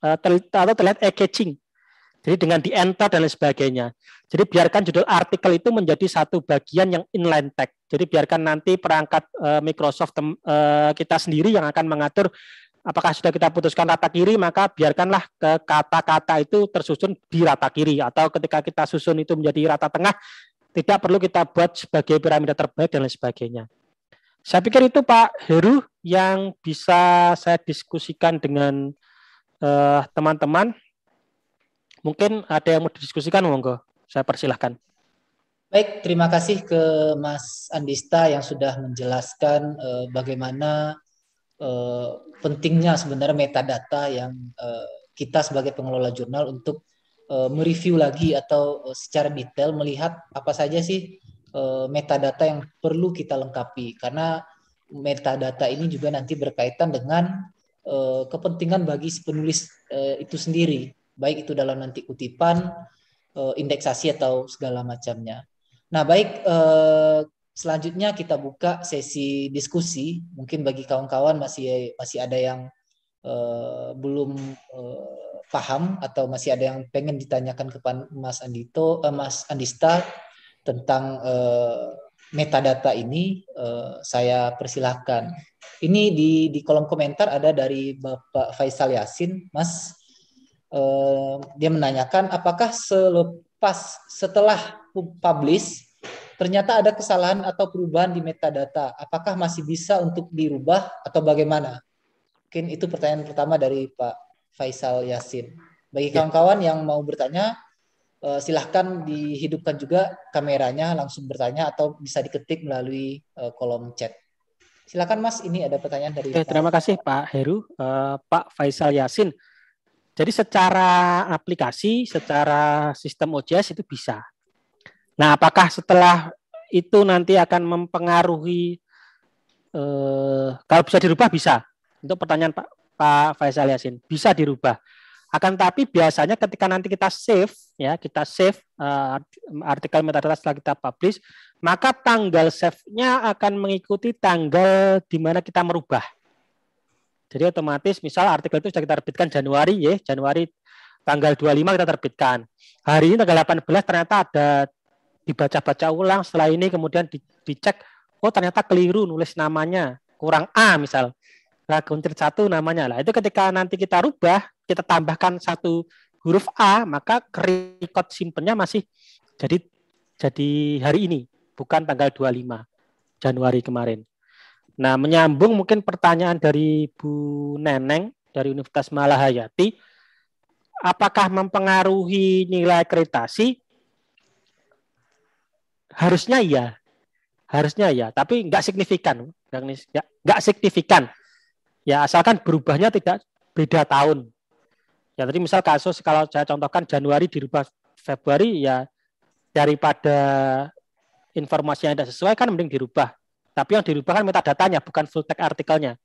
uh, 0.03 0.19
atau 0.19 0.75
terlihat 0.75 0.99
eye-catching. 1.03 1.55
Jadi 2.19 2.35
dengan 2.35 2.59
di 2.59 2.75
enter 2.75 3.07
dan 3.07 3.23
lain 3.23 3.31
sebagainya. 3.31 3.87
Jadi 4.27 4.43
biarkan 4.45 4.83
judul 4.85 5.07
artikel 5.07 5.55
itu 5.55 5.71
menjadi 5.71 6.05
satu 6.11 6.43
bagian 6.43 6.91
yang 6.91 7.05
inline 7.15 7.49
text. 7.55 7.79
Jadi 7.89 8.05
biarkan 8.05 8.45
nanti 8.45 8.77
perangkat 8.77 9.25
Microsoft 9.65 10.13
kita 10.93 11.17
sendiri 11.17 11.55
yang 11.57 11.65
akan 11.65 11.89
mengatur 11.89 12.29
apakah 12.89 13.13
sudah 13.13 13.29
kita 13.29 13.53
putuskan 13.53 13.85
rata 13.85 14.09
kiri 14.09 14.41
maka 14.41 14.73
biarkanlah 14.73 15.29
ke 15.37 15.61
kata-kata 15.69 16.41
itu 16.41 16.65
tersusun 16.73 17.13
di 17.29 17.45
rata 17.45 17.69
kiri 17.69 18.01
atau 18.01 18.33
ketika 18.33 18.65
kita 18.65 18.89
susun 18.89 19.21
itu 19.21 19.37
menjadi 19.37 19.77
rata 19.77 19.93
tengah 19.93 20.17
tidak 20.73 20.99
perlu 21.05 21.21
kita 21.21 21.45
buat 21.45 21.77
sebagai 21.77 22.17
piramida 22.17 22.57
terbaik 22.57 22.89
dan 22.89 23.05
lain 23.05 23.13
sebagainya. 23.13 23.65
Saya 24.41 24.65
pikir 24.65 24.89
itu 24.89 25.05
Pak 25.05 25.51
Heru 25.51 25.85
yang 26.01 26.57
bisa 26.65 27.35
saya 27.37 27.59
diskusikan 27.61 28.41
dengan 28.41 28.95
eh, 29.61 30.01
teman-teman. 30.17 30.73
Mungkin 32.01 32.47
ada 32.47 32.69
yang 32.71 32.87
mau 32.87 32.93
didiskusikan, 32.95 33.43
monggo. 33.43 33.83
Saya 34.07 34.23
persilahkan. 34.23 34.79
Baik, 35.69 36.01
terima 36.01 36.31
kasih 36.33 36.65
ke 36.65 36.81
Mas 37.21 37.69
Andista 37.75 38.25
yang 38.31 38.41
sudah 38.41 38.81
menjelaskan 38.81 39.77
uh, 39.77 40.05
bagaimana 40.17 40.97
uh, 41.63 42.23
pentingnya 42.43 42.95
sebenarnya 42.99 43.37
metadata 43.37 44.11
yang 44.11 44.33
uh, 44.59 44.89
kita 45.15 45.43
sebagai 45.43 45.75
pengelola 45.75 46.15
jurnal 46.15 46.51
untuk 46.51 46.87
uh, 47.31 47.51
mereview 47.51 47.99
lagi 47.99 48.35
atau 48.35 48.87
uh, 48.87 48.97
secara 48.97 49.31
detail 49.31 49.75
melihat 49.75 50.19
apa 50.35 50.51
saja 50.55 50.79
sih 50.79 51.19
uh, 51.55 51.87
metadata 51.91 52.47
yang 52.47 52.63
perlu 52.79 53.11
kita 53.11 53.35
lengkapi 53.35 53.99
karena 53.99 54.43
metadata 54.89 55.69
ini 55.69 55.87
juga 55.87 56.09
nanti 56.09 56.33
berkaitan 56.33 56.89
dengan 56.89 57.45
uh, 57.85 58.25
kepentingan 58.29 58.89
bagi 58.89 59.13
penulis 59.21 59.69
uh, 59.93 60.17
itu 60.17 60.41
sendiri, 60.41 60.93
baik 61.13 61.45
itu 61.45 61.53
dalam 61.53 61.81
nanti 61.85 62.09
kutipan, 62.09 62.73
uh, 63.37 63.53
indeksasi 63.57 64.17
atau 64.17 64.49
segala 64.49 64.81
macamnya. 64.81 65.45
Nah, 65.89 66.05
baik 66.05 66.45
eh, 66.45 67.21
selanjutnya 67.59 68.15
kita 68.15 68.39
buka 68.39 68.87
sesi 68.87 69.51
diskusi. 69.51 70.23
Mungkin 70.39 70.63
bagi 70.63 70.87
kawan-kawan 70.87 71.43
masih 71.43 71.91
masih 71.99 72.23
ada 72.23 72.39
yang 72.39 72.61
eh, 73.27 73.91
belum 73.99 74.39
eh, 74.55 75.43
paham 75.51 75.99
atau 75.99 76.31
masih 76.31 76.55
ada 76.55 76.71
yang 76.71 76.87
pengen 76.95 77.19
ditanyakan 77.19 77.67
kepada 77.75 78.07
Mas 78.15 78.39
Andito, 78.47 79.03
eh, 79.03 79.11
Mas 79.11 79.43
Andista 79.51 80.07
tentang 80.63 81.19
eh, 81.19 81.87
metadata 82.31 82.95
ini, 82.95 83.43
eh, 83.43 83.93
saya 84.07 84.55
persilahkan. 84.55 85.35
Ini 85.83 86.15
di 86.15 86.55
di 86.55 86.61
kolom 86.63 86.87
komentar 86.87 87.27
ada 87.27 87.51
dari 87.51 87.99
Bapak 87.99 88.55
Faisal 88.55 88.95
Yasin, 88.95 89.51
Mas. 89.51 89.99
Eh, 90.71 91.37
dia 91.59 91.73
menanyakan 91.75 92.31
apakah 92.31 92.71
selepas 92.71 93.99
setelah 94.07 94.79
publish 94.95 95.88
ternyata 96.39 96.79
ada 96.79 96.95
kesalahan 96.95 97.43
atau 97.43 97.69
perubahan 97.69 98.15
di 98.15 98.23
metadata. 98.23 98.95
Apakah 98.95 99.35
masih 99.35 99.67
bisa 99.67 99.99
untuk 99.99 100.31
dirubah 100.31 101.03
atau 101.03 101.21
bagaimana? 101.21 101.83
Mungkin 102.47 102.71
itu 102.71 102.87
pertanyaan 102.87 103.27
pertama 103.27 103.59
dari 103.59 103.91
Pak 103.91 104.17
Faisal 104.55 105.05
Yasin. 105.05 105.53
Bagi 105.91 106.15
ya. 106.15 106.23
kawan-kawan 106.23 106.63
yang 106.63 106.81
mau 106.87 107.03
bertanya, 107.03 107.59
eh, 108.23 108.39
silahkan 108.39 109.03
dihidupkan 109.03 109.77
juga 109.77 110.15
kameranya, 110.31 110.95
langsung 110.95 111.27
bertanya 111.27 111.69
atau 111.69 111.99
bisa 111.99 112.23
diketik 112.23 112.65
melalui 112.65 113.21
eh, 113.21 113.53
kolom 113.59 113.93
chat. 113.99 114.15
Silakan 114.89 115.21
Mas, 115.21 115.45
ini 115.45 115.69
ada 115.69 115.77
pertanyaan 115.77 116.17
dari 116.17 116.33
Oke, 116.33 116.49
Terima 116.49 116.73
kasih 116.73 116.97
Pak 116.97 117.37
Heru, 117.37 117.61
uh, 117.77 118.17
Pak 118.25 118.57
Faisal 118.57 118.97
Yasin. 118.97 119.29
Jadi 120.17 120.33
secara 120.33 121.29
aplikasi, 121.29 122.09
secara 122.09 122.97
sistem 122.97 123.37
OJS 123.37 123.77
itu 123.77 123.85
bisa. 123.85 124.25
Nah, 125.19 125.35
apakah 125.35 125.67
setelah 125.67 126.31
itu 126.71 127.03
nanti 127.03 127.35
akan 127.35 127.67
mempengaruhi 127.67 128.79
eh, 129.75 130.49
kalau 130.55 130.83
bisa 130.87 130.99
dirubah 131.03 131.29
bisa. 131.29 131.67
Untuk 131.99 132.23
pertanyaan 132.23 132.55
Pak 132.55 132.67
Pak 132.95 133.31
Faisal 133.39 133.75
Yasin, 133.75 133.99
bisa 134.07 134.31
dirubah. 134.31 134.79
Akan 135.29 135.61
tapi 135.61 135.85
biasanya 135.85 136.41
ketika 136.41 136.65
nanti 136.65 136.89
kita 136.89 137.13
save 137.13 137.53
ya, 137.77 138.01
kita 138.01 138.25
save 138.25 138.57
uh, 138.81 139.21
artikel 139.69 140.01
metadata 140.01 140.33
setelah 140.33 140.57
kita 140.57 140.73
publish, 140.73 141.21
maka 141.61 141.93
tanggal 141.93 142.49
save-nya 142.49 143.29
akan 143.37 143.61
mengikuti 143.61 144.17
tanggal 144.17 145.05
di 145.05 145.19
mana 145.21 145.45
kita 145.45 145.61
merubah. 145.61 146.01
Jadi 147.29 147.45
otomatis 147.45 148.01
misal 148.01 148.25
artikel 148.25 148.57
itu 148.57 148.73
sudah 148.73 148.81
kita 148.89 148.95
terbitkan 149.05 149.29
Januari 149.29 149.77
ya, 149.77 150.01
Januari 150.01 150.49
tanggal 151.05 151.37
25 151.37 151.77
kita 151.77 151.87
terbitkan. 151.93 152.39
Hari 152.89 153.07
ini 153.13 153.17
tanggal 153.21 153.37
18 153.45 153.69
ternyata 153.85 154.15
ada 154.25 154.49
dibaca-baca 155.29 155.93
ulang 155.93 156.25
setelah 156.25 156.49
ini 156.49 156.73
kemudian 156.73 157.05
di, 157.05 157.21
dicek 157.45 157.85
oh 158.25 158.33
ternyata 158.33 158.65
keliru 158.65 159.05
nulis 159.05 159.37
namanya 159.37 160.01
kurang 160.17 160.49
A 160.57 160.81
misal. 160.81 161.13
Nah 161.69 161.85
kuntir 161.85 162.17
satu 162.17 162.49
namanya. 162.49 162.89
Lah 162.89 162.99
itu 163.05 163.13
ketika 163.13 163.53
nanti 163.53 163.77
kita 163.77 164.01
rubah 164.01 164.49
kita 164.65 164.81
tambahkan 164.81 165.37
satu 165.37 165.85
huruf 166.25 166.49
A 166.57 166.89
maka 166.89 167.21
record 167.29 168.09
simpennya 168.09 168.57
masih 168.57 168.89
jadi 169.37 169.61
jadi 170.17 170.51
hari 170.83 171.07
ini 171.07 171.21
bukan 171.53 171.85
tanggal 171.85 172.09
25 172.09 172.65
Januari 173.21 173.61
kemarin. 173.61 174.01
Nah 174.81 174.97
menyambung 174.97 175.53
mungkin 175.53 175.85
pertanyaan 175.85 176.41
dari 176.41 176.89
Bu 176.97 177.55
Neneng 177.61 178.17
dari 178.33 178.49
Universitas 178.49 178.89
Malahayati. 178.89 179.77
Apakah 180.79 181.27
mempengaruhi 181.27 182.47
nilai 182.47 182.87
akreditasi 182.87 183.59
harusnya 185.99 186.39
iya. 186.39 186.67
Harusnya 187.49 187.89
ya 187.91 188.15
tapi 188.15 188.47
nggak 188.47 188.63
signifikan. 188.63 189.33
Nggak 189.51 190.07
nggak 190.23 190.41
signifikan. 190.45 191.11
Ya 191.83 192.05
asalkan 192.05 192.39
berubahnya 192.39 192.93
tidak 192.93 193.25
beda 193.57 193.83
tahun. 193.89 194.29
Ya 195.19 195.27
tadi 195.27 195.43
misal 195.43 195.65
kasus 195.65 195.99
kalau 195.99 196.29
saya 196.31 196.47
contohkan 196.47 196.87
Januari 196.87 197.27
dirubah 197.27 197.67
Februari 197.99 198.63
ya 198.63 198.87
daripada 199.51 200.19
informasi 201.35 201.91
yang 201.91 201.99
tidak 201.99 202.15
sesuai 202.15 202.39
kan 202.39 202.47
mending 202.53 202.71
dirubah. 202.71 203.17
Tapi 203.57 203.75
yang 203.75 203.83
dirubah 203.83 204.23
kan 204.23 204.25
metadatanya 204.29 204.79
bukan 204.79 205.09
full 205.11 205.27
text 205.27 205.43
artikelnya. 205.43 205.99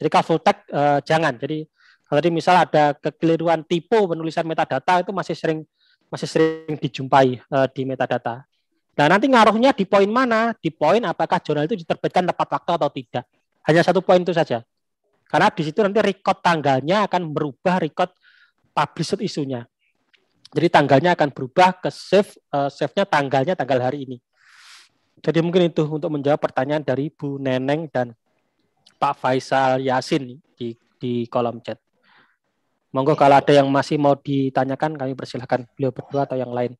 Jadi 0.00 0.08
kalau 0.10 0.24
full 0.26 0.40
text 0.42 0.66
eh, 0.72 0.98
jangan. 1.06 1.38
Jadi 1.38 1.68
kalau 2.08 2.18
tadi 2.18 2.30
misal 2.32 2.56
ada 2.56 2.96
kekeliruan 2.96 3.62
tipe 3.62 3.94
penulisan 3.94 4.48
metadata 4.48 5.04
itu 5.04 5.12
masih 5.12 5.36
sering 5.36 5.60
masih 6.08 6.26
sering 6.26 6.74
dijumpai 6.80 7.38
eh, 7.38 7.66
di 7.70 7.82
metadata 7.84 8.48
Nah, 8.96 9.06
nanti 9.12 9.28
ngaruhnya 9.28 9.76
di 9.76 9.84
poin 9.84 10.08
mana? 10.08 10.56
Di 10.56 10.72
poin 10.72 11.04
apakah 11.04 11.36
jurnal 11.44 11.68
itu 11.68 11.76
diterbitkan 11.76 12.24
tepat 12.24 12.48
waktu 12.48 12.70
atau 12.80 12.88
tidak. 12.88 13.24
Hanya 13.68 13.84
satu 13.84 14.00
poin 14.00 14.24
itu 14.24 14.32
saja. 14.32 14.64
Karena 15.28 15.52
di 15.52 15.62
situ 15.66 15.84
nanti 15.84 16.00
record 16.00 16.40
tanggalnya 16.40 17.04
akan 17.04 17.28
merubah 17.28 17.76
record 17.82 18.14
published 18.72 19.20
isunya. 19.20 19.68
Jadi 20.54 20.72
tanggalnya 20.72 21.12
akan 21.12 21.28
berubah 21.34 21.76
ke 21.82 21.90
save, 21.92 22.32
uh, 22.54 22.72
save-nya 22.72 23.04
tanggalnya 23.04 23.52
tanggal 23.58 23.84
hari 23.84 24.08
ini. 24.08 24.16
Jadi 25.20 25.44
mungkin 25.44 25.68
itu 25.68 25.84
untuk 25.84 26.08
menjawab 26.08 26.40
pertanyaan 26.40 26.80
dari 26.80 27.12
Bu 27.12 27.36
Neneng 27.36 27.90
dan 27.92 28.16
Pak 28.96 29.18
Faisal 29.20 29.82
Yasin 29.82 30.40
di, 30.56 30.72
di 30.96 31.28
kolom 31.28 31.60
chat. 31.60 31.76
Monggo 32.94 33.12
kalau 33.12 33.36
ada 33.36 33.52
yang 33.52 33.68
masih 33.68 34.00
mau 34.00 34.16
ditanyakan, 34.16 34.96
kami 34.96 35.12
persilahkan 35.12 35.68
beliau 35.76 35.92
berdua 35.92 36.24
atau 36.24 36.38
yang 36.38 36.48
lain. 36.48 36.72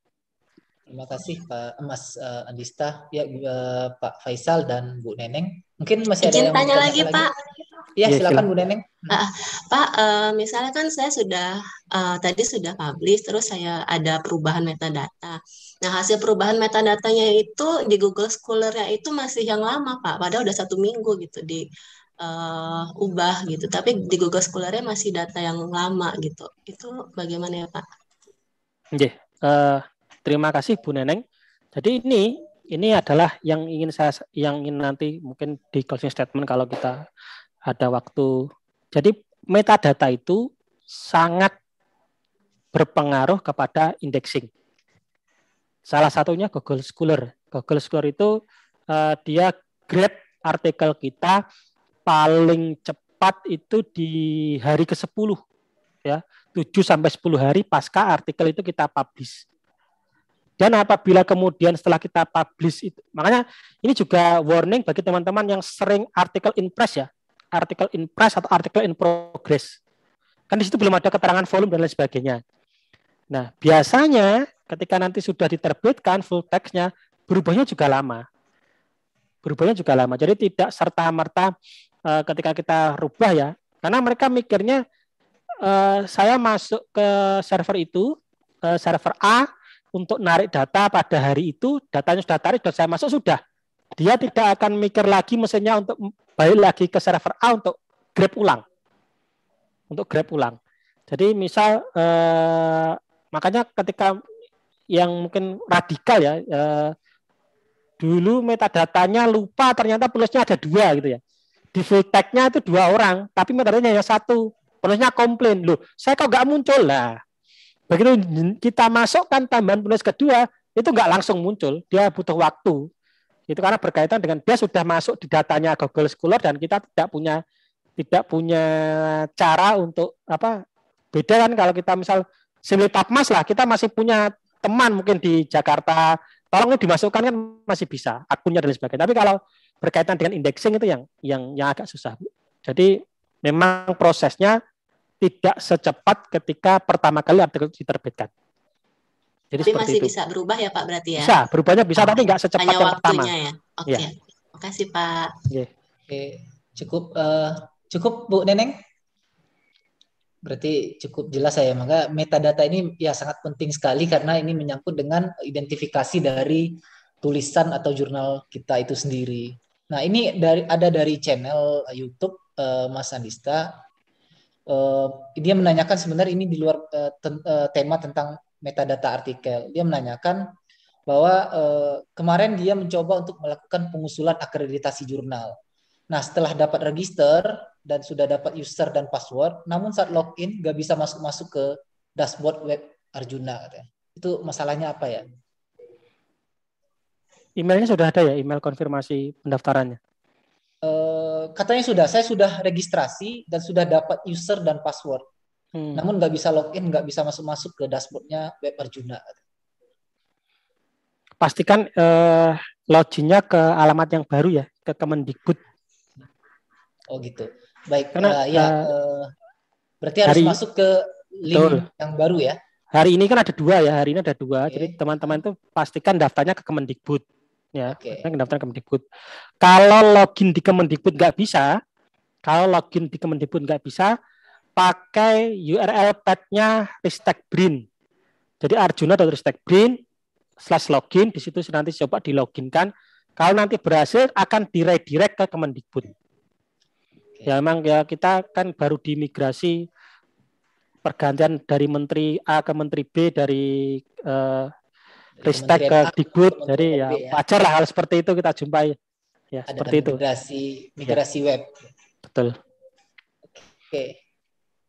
Terima 0.87 1.03
kasih 1.03 1.43
Pak 1.51 1.83
Mas 1.83 2.15
uh, 2.15 2.47
Andista, 2.47 3.11
ya 3.11 3.27
uh, 3.27 3.91
Pak 3.99 4.23
Faisal 4.23 4.71
dan 4.71 5.03
Bu 5.03 5.19
Neneng. 5.19 5.59
Mungkin 5.83 6.07
masih 6.07 6.31
Izin 6.31 6.31
ada 6.31 6.39
yang 6.39 6.55
tanya 6.55 6.75
lagi, 6.79 7.03
lagi 7.03 7.11
Pak. 7.11 7.31
Iya, 7.97 8.07
ya, 8.07 8.17
silakan 8.23 8.45
Bu 8.47 8.55
Neneng. 8.55 8.81
Uh, 9.11 9.29
Pak, 9.67 9.89
uh, 9.99 10.31
misalnya 10.39 10.71
kan 10.71 10.87
saya 10.95 11.11
sudah 11.11 11.59
uh, 11.91 12.17
tadi 12.23 12.47
sudah 12.47 12.79
publish, 12.79 13.27
terus 13.27 13.51
saya 13.51 13.83
ada 13.83 14.23
perubahan 14.23 14.63
metadata. 14.63 15.43
Nah, 15.83 15.91
hasil 15.91 16.23
perubahan 16.23 16.55
metadatanya 16.55 17.35
itu 17.35 17.83
di 17.91 17.99
Google 17.99 18.31
Scholar-nya 18.31 18.87
itu 18.95 19.11
masih 19.11 19.43
yang 19.43 19.67
lama, 19.67 19.99
Pak. 19.99 20.23
Padahal 20.23 20.47
udah 20.47 20.55
satu 20.55 20.79
minggu 20.79 21.19
gitu 21.19 21.43
di 21.43 21.67
uh, 22.23 22.95
ubah 22.95 23.43
gitu. 23.51 23.67
Tapi 23.67 24.07
di 24.07 24.17
Google 24.23 24.45
Scholar-nya 24.45 24.87
masih 24.87 25.11
data 25.11 25.43
yang 25.43 25.59
lama 25.67 26.15
gitu. 26.23 26.47
Itu 26.63 27.11
bagaimana 27.11 27.65
ya, 27.65 27.67
Pak? 27.67 27.87
Oke, 28.95 29.19
uh, 29.43 29.83
Terima 30.27 30.51
kasih 30.51 30.75
Bu 30.83 30.91
Neneng. 30.91 31.23
Jadi 31.71 32.03
ini 32.03 32.35
ini 32.67 32.91
adalah 32.91 33.39
yang 33.47 33.71
ingin 33.71 33.95
saya 33.95 34.11
yang 34.35 34.59
ingin 34.67 34.83
nanti 34.83 35.23
mungkin 35.23 35.55
di 35.71 35.87
closing 35.87 36.11
statement 36.11 36.43
kalau 36.51 36.67
kita 36.67 37.07
ada 37.63 37.87
waktu. 37.95 38.51
Jadi 38.91 39.23
metadata 39.47 40.11
itu 40.11 40.51
sangat 40.83 41.55
berpengaruh 42.75 43.39
kepada 43.39 43.95
indexing. 44.03 44.51
Salah 45.87 46.11
satunya 46.11 46.51
Google 46.51 46.83
Scholar. 46.83 47.31
Google 47.47 47.79
Scholar 47.79 48.11
itu 48.11 48.43
uh, 48.91 49.15
dia 49.23 49.55
grade 49.87 50.19
artikel 50.43 50.91
kita 50.99 51.47
paling 52.03 52.75
cepat 52.83 53.47
itu 53.47 53.79
di 53.95 54.11
hari 54.59 54.83
ke-10 54.83 55.39
ya. 56.03 56.19
7 56.51 56.67
sampai 56.83 57.15
10 57.15 57.23
hari 57.39 57.63
pasca 57.63 58.11
artikel 58.11 58.51
itu 58.51 58.67
kita 58.67 58.91
publish. 58.91 59.47
Dan 60.57 60.73
apabila 60.73 61.21
kemudian 61.21 61.77
setelah 61.77 62.01
kita 62.01 62.25
publish 62.25 62.89
itu, 62.89 62.97
makanya 63.13 63.45
ini 63.85 63.93
juga 63.93 64.41
warning 64.41 64.81
bagi 64.81 65.05
teman-teman 65.05 65.45
yang 65.45 65.61
sering 65.61 66.09
artikel 66.17 66.49
in 66.57 66.73
press 66.73 66.97
ya, 66.97 67.13
artikel 67.53 67.93
in 67.93 68.09
press 68.09 68.41
atau 68.41 68.49
artikel 68.49 68.81
in 68.81 68.97
progress. 68.97 69.85
Kan 70.49 70.57
di 70.57 70.65
situ 70.65 70.81
belum 70.81 70.97
ada 70.97 71.13
keterangan 71.13 71.45
volume 71.45 71.77
dan 71.77 71.85
lain 71.85 71.93
sebagainya. 71.93 72.37
Nah, 73.29 73.53
biasanya 73.61 74.49
ketika 74.65 74.97
nanti 74.97 75.21
sudah 75.21 75.45
diterbitkan 75.45 76.25
full 76.25 76.41
textnya, 76.41 76.89
berubahnya 77.29 77.69
juga 77.69 77.85
lama. 77.91 78.25
Berubahnya 79.45 79.77
juga 79.77 79.93
lama. 79.93 80.17
Jadi 80.17 80.49
tidak 80.49 80.73
serta-merta 80.73 81.53
uh, 82.01 82.23
ketika 82.33 82.57
kita 82.57 82.79
rubah 82.97 83.31
ya, 83.37 83.49
karena 83.85 83.99
mereka 84.01 84.33
mikirnya 84.33 84.89
uh, 85.61 86.09
saya 86.09 86.41
masuk 86.41 86.81
ke 86.97 87.09
server 87.45 87.77
itu, 87.77 88.17
uh, 88.65 88.79
server 88.81 89.13
A, 89.21 89.51
untuk 89.95 90.19
narik 90.19 90.51
data 90.51 90.89
pada 90.91 91.19
hari 91.19 91.55
itu, 91.55 91.79
datanya 91.89 92.23
sudah 92.23 92.39
tarik, 92.39 92.61
sudah 92.63 92.75
saya 92.75 92.89
masuk 92.91 93.11
sudah. 93.11 93.39
Dia 93.95 94.19
tidak 94.19 94.59
akan 94.59 94.77
mikir 94.77 95.07
lagi 95.07 95.39
mesinnya 95.39 95.79
untuk 95.79 95.97
balik 96.35 96.59
lagi 96.59 96.85
ke 96.91 96.99
server 96.99 97.33
A 97.39 97.55
untuk 97.55 97.79
grab 98.13 98.33
ulang. 98.35 98.61
Untuk 99.87 100.05
grab 100.11 100.29
ulang. 100.35 100.59
Jadi 101.07 101.33
misal 101.33 101.87
eh, 101.95 102.93
makanya 103.31 103.63
ketika 103.63 104.19
yang 104.91 105.11
mungkin 105.27 105.59
radikal 105.71 106.19
ya 106.19 106.43
eh, 106.43 106.91
dulu 107.97 108.45
metadatanya 108.45 109.25
lupa 109.27 109.73
ternyata 109.73 110.11
penulisnya 110.11 110.43
ada 110.43 110.57
dua 110.59 110.93
gitu 110.99 111.09
ya. 111.17 111.21
Di 111.71 111.85
full 111.85 112.09
tag-nya 112.09 112.49
itu 112.49 112.65
dua 112.65 112.89
orang, 112.89 113.29
tapi 113.37 113.53
metadatanya 113.53 113.93
hanya 113.93 114.05
satu. 114.05 114.49
Penulisnya 114.81 115.13
komplain, 115.13 115.61
loh 115.65 115.81
saya 115.97 116.17
kok 116.17 116.29
nggak 116.29 116.47
muncul 116.49 116.81
lah. 116.85 117.26
Begitu 117.87 118.11
kita 118.59 118.91
masukkan 118.91 119.47
tambahan 119.47 119.83
penulis 119.83 120.03
kedua, 120.03 120.51
itu 120.75 120.89
nggak 120.91 121.09
langsung 121.19 121.39
muncul, 121.41 121.81
dia 121.87 122.11
butuh 122.11 122.35
waktu. 122.35 122.91
Itu 123.47 123.63
karena 123.63 123.79
berkaitan 123.79 124.19
dengan 124.19 124.43
dia 124.43 124.57
sudah 124.59 124.83
masuk 124.83 125.23
di 125.23 125.31
datanya 125.31 125.79
Google 125.79 126.11
Scholar 126.11 126.43
dan 126.43 126.59
kita 126.59 126.83
tidak 126.83 127.09
punya 127.15 127.47
tidak 127.97 128.23
punya 128.29 128.65
cara 129.33 129.79
untuk 129.79 130.21
apa 130.29 130.67
beda 131.15 131.47
kan 131.47 131.51
kalau 131.57 131.73
kita 131.73 131.97
misal 131.97 132.19
Simli 132.61 132.91
Mas 133.15 133.31
lah, 133.31 133.47
kita 133.47 133.63
masih 133.63 133.87
punya 133.95 134.35
teman 134.59 134.91
mungkin 134.91 135.23
di 135.23 135.47
Jakarta, 135.47 136.19
tolong 136.51 136.75
dimasukkan 136.75 137.31
kan 137.31 137.35
masih 137.63 137.87
bisa 137.87 138.27
akunnya 138.27 138.59
dan 138.59 138.75
sebagainya. 138.75 139.07
Tapi 139.07 139.15
kalau 139.15 139.39
berkaitan 139.79 140.19
dengan 140.19 140.35
indexing 140.35 140.75
itu 140.75 140.91
yang 140.91 141.07
yang 141.23 141.55
yang 141.55 141.69
agak 141.71 141.87
susah. 141.87 142.19
Jadi 142.67 142.99
memang 143.39 143.95
prosesnya 143.95 144.59
tidak 145.17 145.57
secepat 145.61 146.29
ketika 146.29 146.77
pertama 146.81 147.25
kali 147.25 147.41
artikel 147.41 147.73
diterbitkan. 147.73 148.29
Jadi 149.47 149.63
tapi 149.63 149.73
masih 149.79 149.99
itu. 150.03 150.07
bisa 150.11 150.23
berubah 150.27 150.59
ya 150.59 150.71
Pak 150.75 150.83
berarti 150.85 151.11
ya? 151.17 151.23
Bisa, 151.23 151.39
berubahnya 151.47 151.85
bisa 151.87 152.03
oh, 152.03 152.07
tapi 152.11 152.21
nggak 152.27 152.41
secepat 152.43 152.67
yang 152.67 152.95
pertama. 152.99 153.23
ya. 153.25 153.53
Oke. 153.79 153.87
Okay. 153.87 153.95
Ya. 153.95 154.09
Terima 154.11 154.59
kasih 154.61 154.87
Pak. 154.91 155.29
Yeah. 155.49 155.69
Oke, 156.07 156.23
cukup 156.75 157.05
uh, 157.15 157.51
cukup 157.91 158.15
Bu 158.27 158.43
Neneng. 158.43 158.75
Berarti 160.43 160.99
cukup 161.03 161.31
jelas 161.31 161.55
saya. 161.59 161.75
Maka 161.75 162.11
metadata 162.11 162.63
ini 162.67 162.95
ya 162.99 163.15
sangat 163.15 163.43
penting 163.43 163.71
sekali 163.71 164.07
karena 164.07 164.39
ini 164.39 164.55
menyangkut 164.55 164.95
dengan 164.95 165.31
identifikasi 165.43 166.23
dari 166.23 166.79
tulisan 167.23 167.73
atau 167.73 167.91
jurnal 167.95 168.47
kita 168.51 168.83
itu 168.83 168.95
sendiri. 168.95 169.55
Nah, 169.87 170.03
ini 170.03 170.39
dari 170.39 170.67
ada 170.67 170.91
dari 170.91 171.19
channel 171.23 171.87
YouTube 171.95 172.35
uh, 172.59 172.91
Mas 172.91 173.15
Andista 173.15 173.86
uh, 174.67 175.09
dia 175.39 175.55
menanyakan 175.55 175.97
sebenarnya 175.97 176.33
ini 176.35 176.47
di 176.51 176.59
luar 176.59 176.83
uh, 176.91 177.11
ten, 177.23 177.39
uh, 177.43 177.71
tema 177.71 177.97
tentang 178.03 178.37
metadata 178.61 179.15
artikel. 179.15 179.71
Dia 179.71 179.87
menanyakan 179.87 180.51
bahwa 181.07 181.35
uh, 181.55 181.97
kemarin 182.19 182.59
dia 182.59 182.75
mencoba 182.75 183.23
untuk 183.23 183.39
melakukan 183.39 183.95
pengusulan 183.95 184.35
akreditasi 184.37 185.07
jurnal. 185.07 185.55
Nah, 186.11 186.21
setelah 186.23 186.55
dapat 186.55 186.83
register 186.91 187.43
dan 187.87 188.03
sudah 188.03 188.27
dapat 188.27 188.59
user 188.59 188.91
dan 188.91 189.07
password, 189.07 189.63
namun 189.71 189.95
saat 189.95 190.11
login 190.11 190.59
nggak 190.59 190.75
bisa 190.75 190.99
masuk-masuk 190.99 191.51
ke 191.51 191.65
dashboard 192.15 192.63
web 192.67 192.83
Arjuna. 193.15 193.71
Itu 194.15 194.43
masalahnya 194.43 194.95
apa 194.95 195.07
ya? 195.07 195.23
Emailnya 197.57 197.89
sudah 197.89 198.13
ada 198.13 198.21
ya, 198.21 198.35
email 198.37 198.61
konfirmasi 198.61 199.33
pendaftarannya? 199.41 199.97
Eh, 200.85 201.16
katanya 201.53 201.83
sudah, 201.85 202.07
saya 202.09 202.25
sudah 202.25 202.63
registrasi 202.65 203.45
dan 203.47 203.61
sudah 203.61 203.85
dapat 203.85 204.23
user 204.27 204.63
dan 204.65 204.81
password. 204.81 205.23
Hmm. 205.75 205.93
Namun 205.93 206.17
nggak 206.17 206.33
bisa 206.33 206.49
login, 206.55 206.89
nggak 206.89 207.05
bisa 207.05 207.21
masuk-masuk 207.27 207.75
ke 207.77 207.85
dashboardnya 207.91 208.55
web 208.63 208.75
Arjuna. 208.81 209.19
Pastikan 211.37 211.85
uh, 211.93 212.57
loginnya 212.89 213.45
ke 213.45 213.59
alamat 213.59 214.09
yang 214.17 214.25
baru 214.25 214.63
ya, 214.63 214.65
ke 214.81 214.97
Kemendikbud. 214.97 215.59
Oh 217.13 217.21
gitu. 217.21 217.53
Baik. 217.87 218.17
Karena 218.17 218.31
uh, 218.43 218.47
ya 218.49 218.65
uh, 218.89 219.25
berarti 220.01 220.19
harus 220.25 220.33
hari, 220.41 220.43
masuk 220.49 220.71
ke 220.73 220.89
link 221.45 221.61
betul. 221.61 221.75
yang 222.01 222.13
baru 222.17 222.37
ya. 222.41 222.55
Hari 222.87 223.19
ini 223.19 223.25
kan 223.29 223.45
ada 223.45 223.53
dua 223.53 223.85
ya, 223.85 223.93
hari 224.01 224.17
ini 224.17 224.25
ada 224.25 224.33
dua. 224.33 224.71
Okay. 224.71 224.81
Jadi 224.81 224.87
teman-teman 224.97 225.43
itu 225.45 225.53
pastikan 225.77 226.17
daftarnya 226.17 226.57
ke 226.57 226.65
Kemendikbud 226.65 227.36
ya 227.77 227.93
okay. 227.93 228.25
pendaftaran 228.25 228.65
Kemendikbud. 228.65 229.05
Kalau 229.61 230.01
login 230.17 230.57
di 230.57 230.65
Kemendikbud 230.65 231.13
nggak 231.13 231.37
bisa, 231.37 231.85
kalau 232.41 232.65
login 232.65 233.13
di 233.13 233.21
Kemendikbud 233.21 233.69
nggak 233.69 233.85
bisa, 233.85 234.17
pakai 234.73 235.53
URL 235.53 236.17
pad-nya 236.25 236.89
Ristek 237.05 237.45
Brin. 237.53 237.85
Jadi 238.57 238.75
Arjuna 238.77 239.21
atau 239.21 239.29
Ristek 239.29 239.61
Brin 239.61 240.01
slash 240.57 240.89
login 240.89 241.29
di 241.29 241.41
situ 241.41 241.61
nanti 241.69 241.93
coba 241.93 242.25
diloginkan. 242.25 242.89
Kalau 243.37 243.53
nanti 243.53 243.77
berhasil 243.77 244.33
akan 244.33 244.65
direct 244.73 245.37
ke 245.37 245.45
Kemendikbud. 245.45 246.09
Ya 247.37 247.61
memang 247.61 247.85
ya 247.85 248.01
kita 248.09 248.49
kan 248.49 248.73
baru 248.73 248.97
dimigrasi 248.97 249.93
pergantian 251.05 251.61
dari 251.63 251.87
menteri 251.87 252.27
A 252.49 252.65
ke 252.65 252.73
menteri 252.73 253.05
B 253.05 253.29
dari 253.29 254.01
uh, 254.25 254.73
Ristek 255.37 255.81
ke 255.89 255.99
Dikbud, 256.17 256.55
jadi 256.65 256.87
ya, 256.97 257.09
ya 257.13 257.31
wajar 257.37 257.61
lah 257.61 257.73
hal 257.81 257.85
seperti 257.85 258.25
itu 258.25 258.33
kita 258.33 258.51
jumpai. 258.57 258.97
Ya, 259.53 259.63
Ada 259.63 259.79
seperti 259.79 259.97
itu. 260.03 260.13
Migrasi 260.17 260.63
migrasi 260.97 261.39
ya. 261.39 261.45
web. 261.47 261.63
Betul. 262.25 262.49
Oke. 263.87 264.05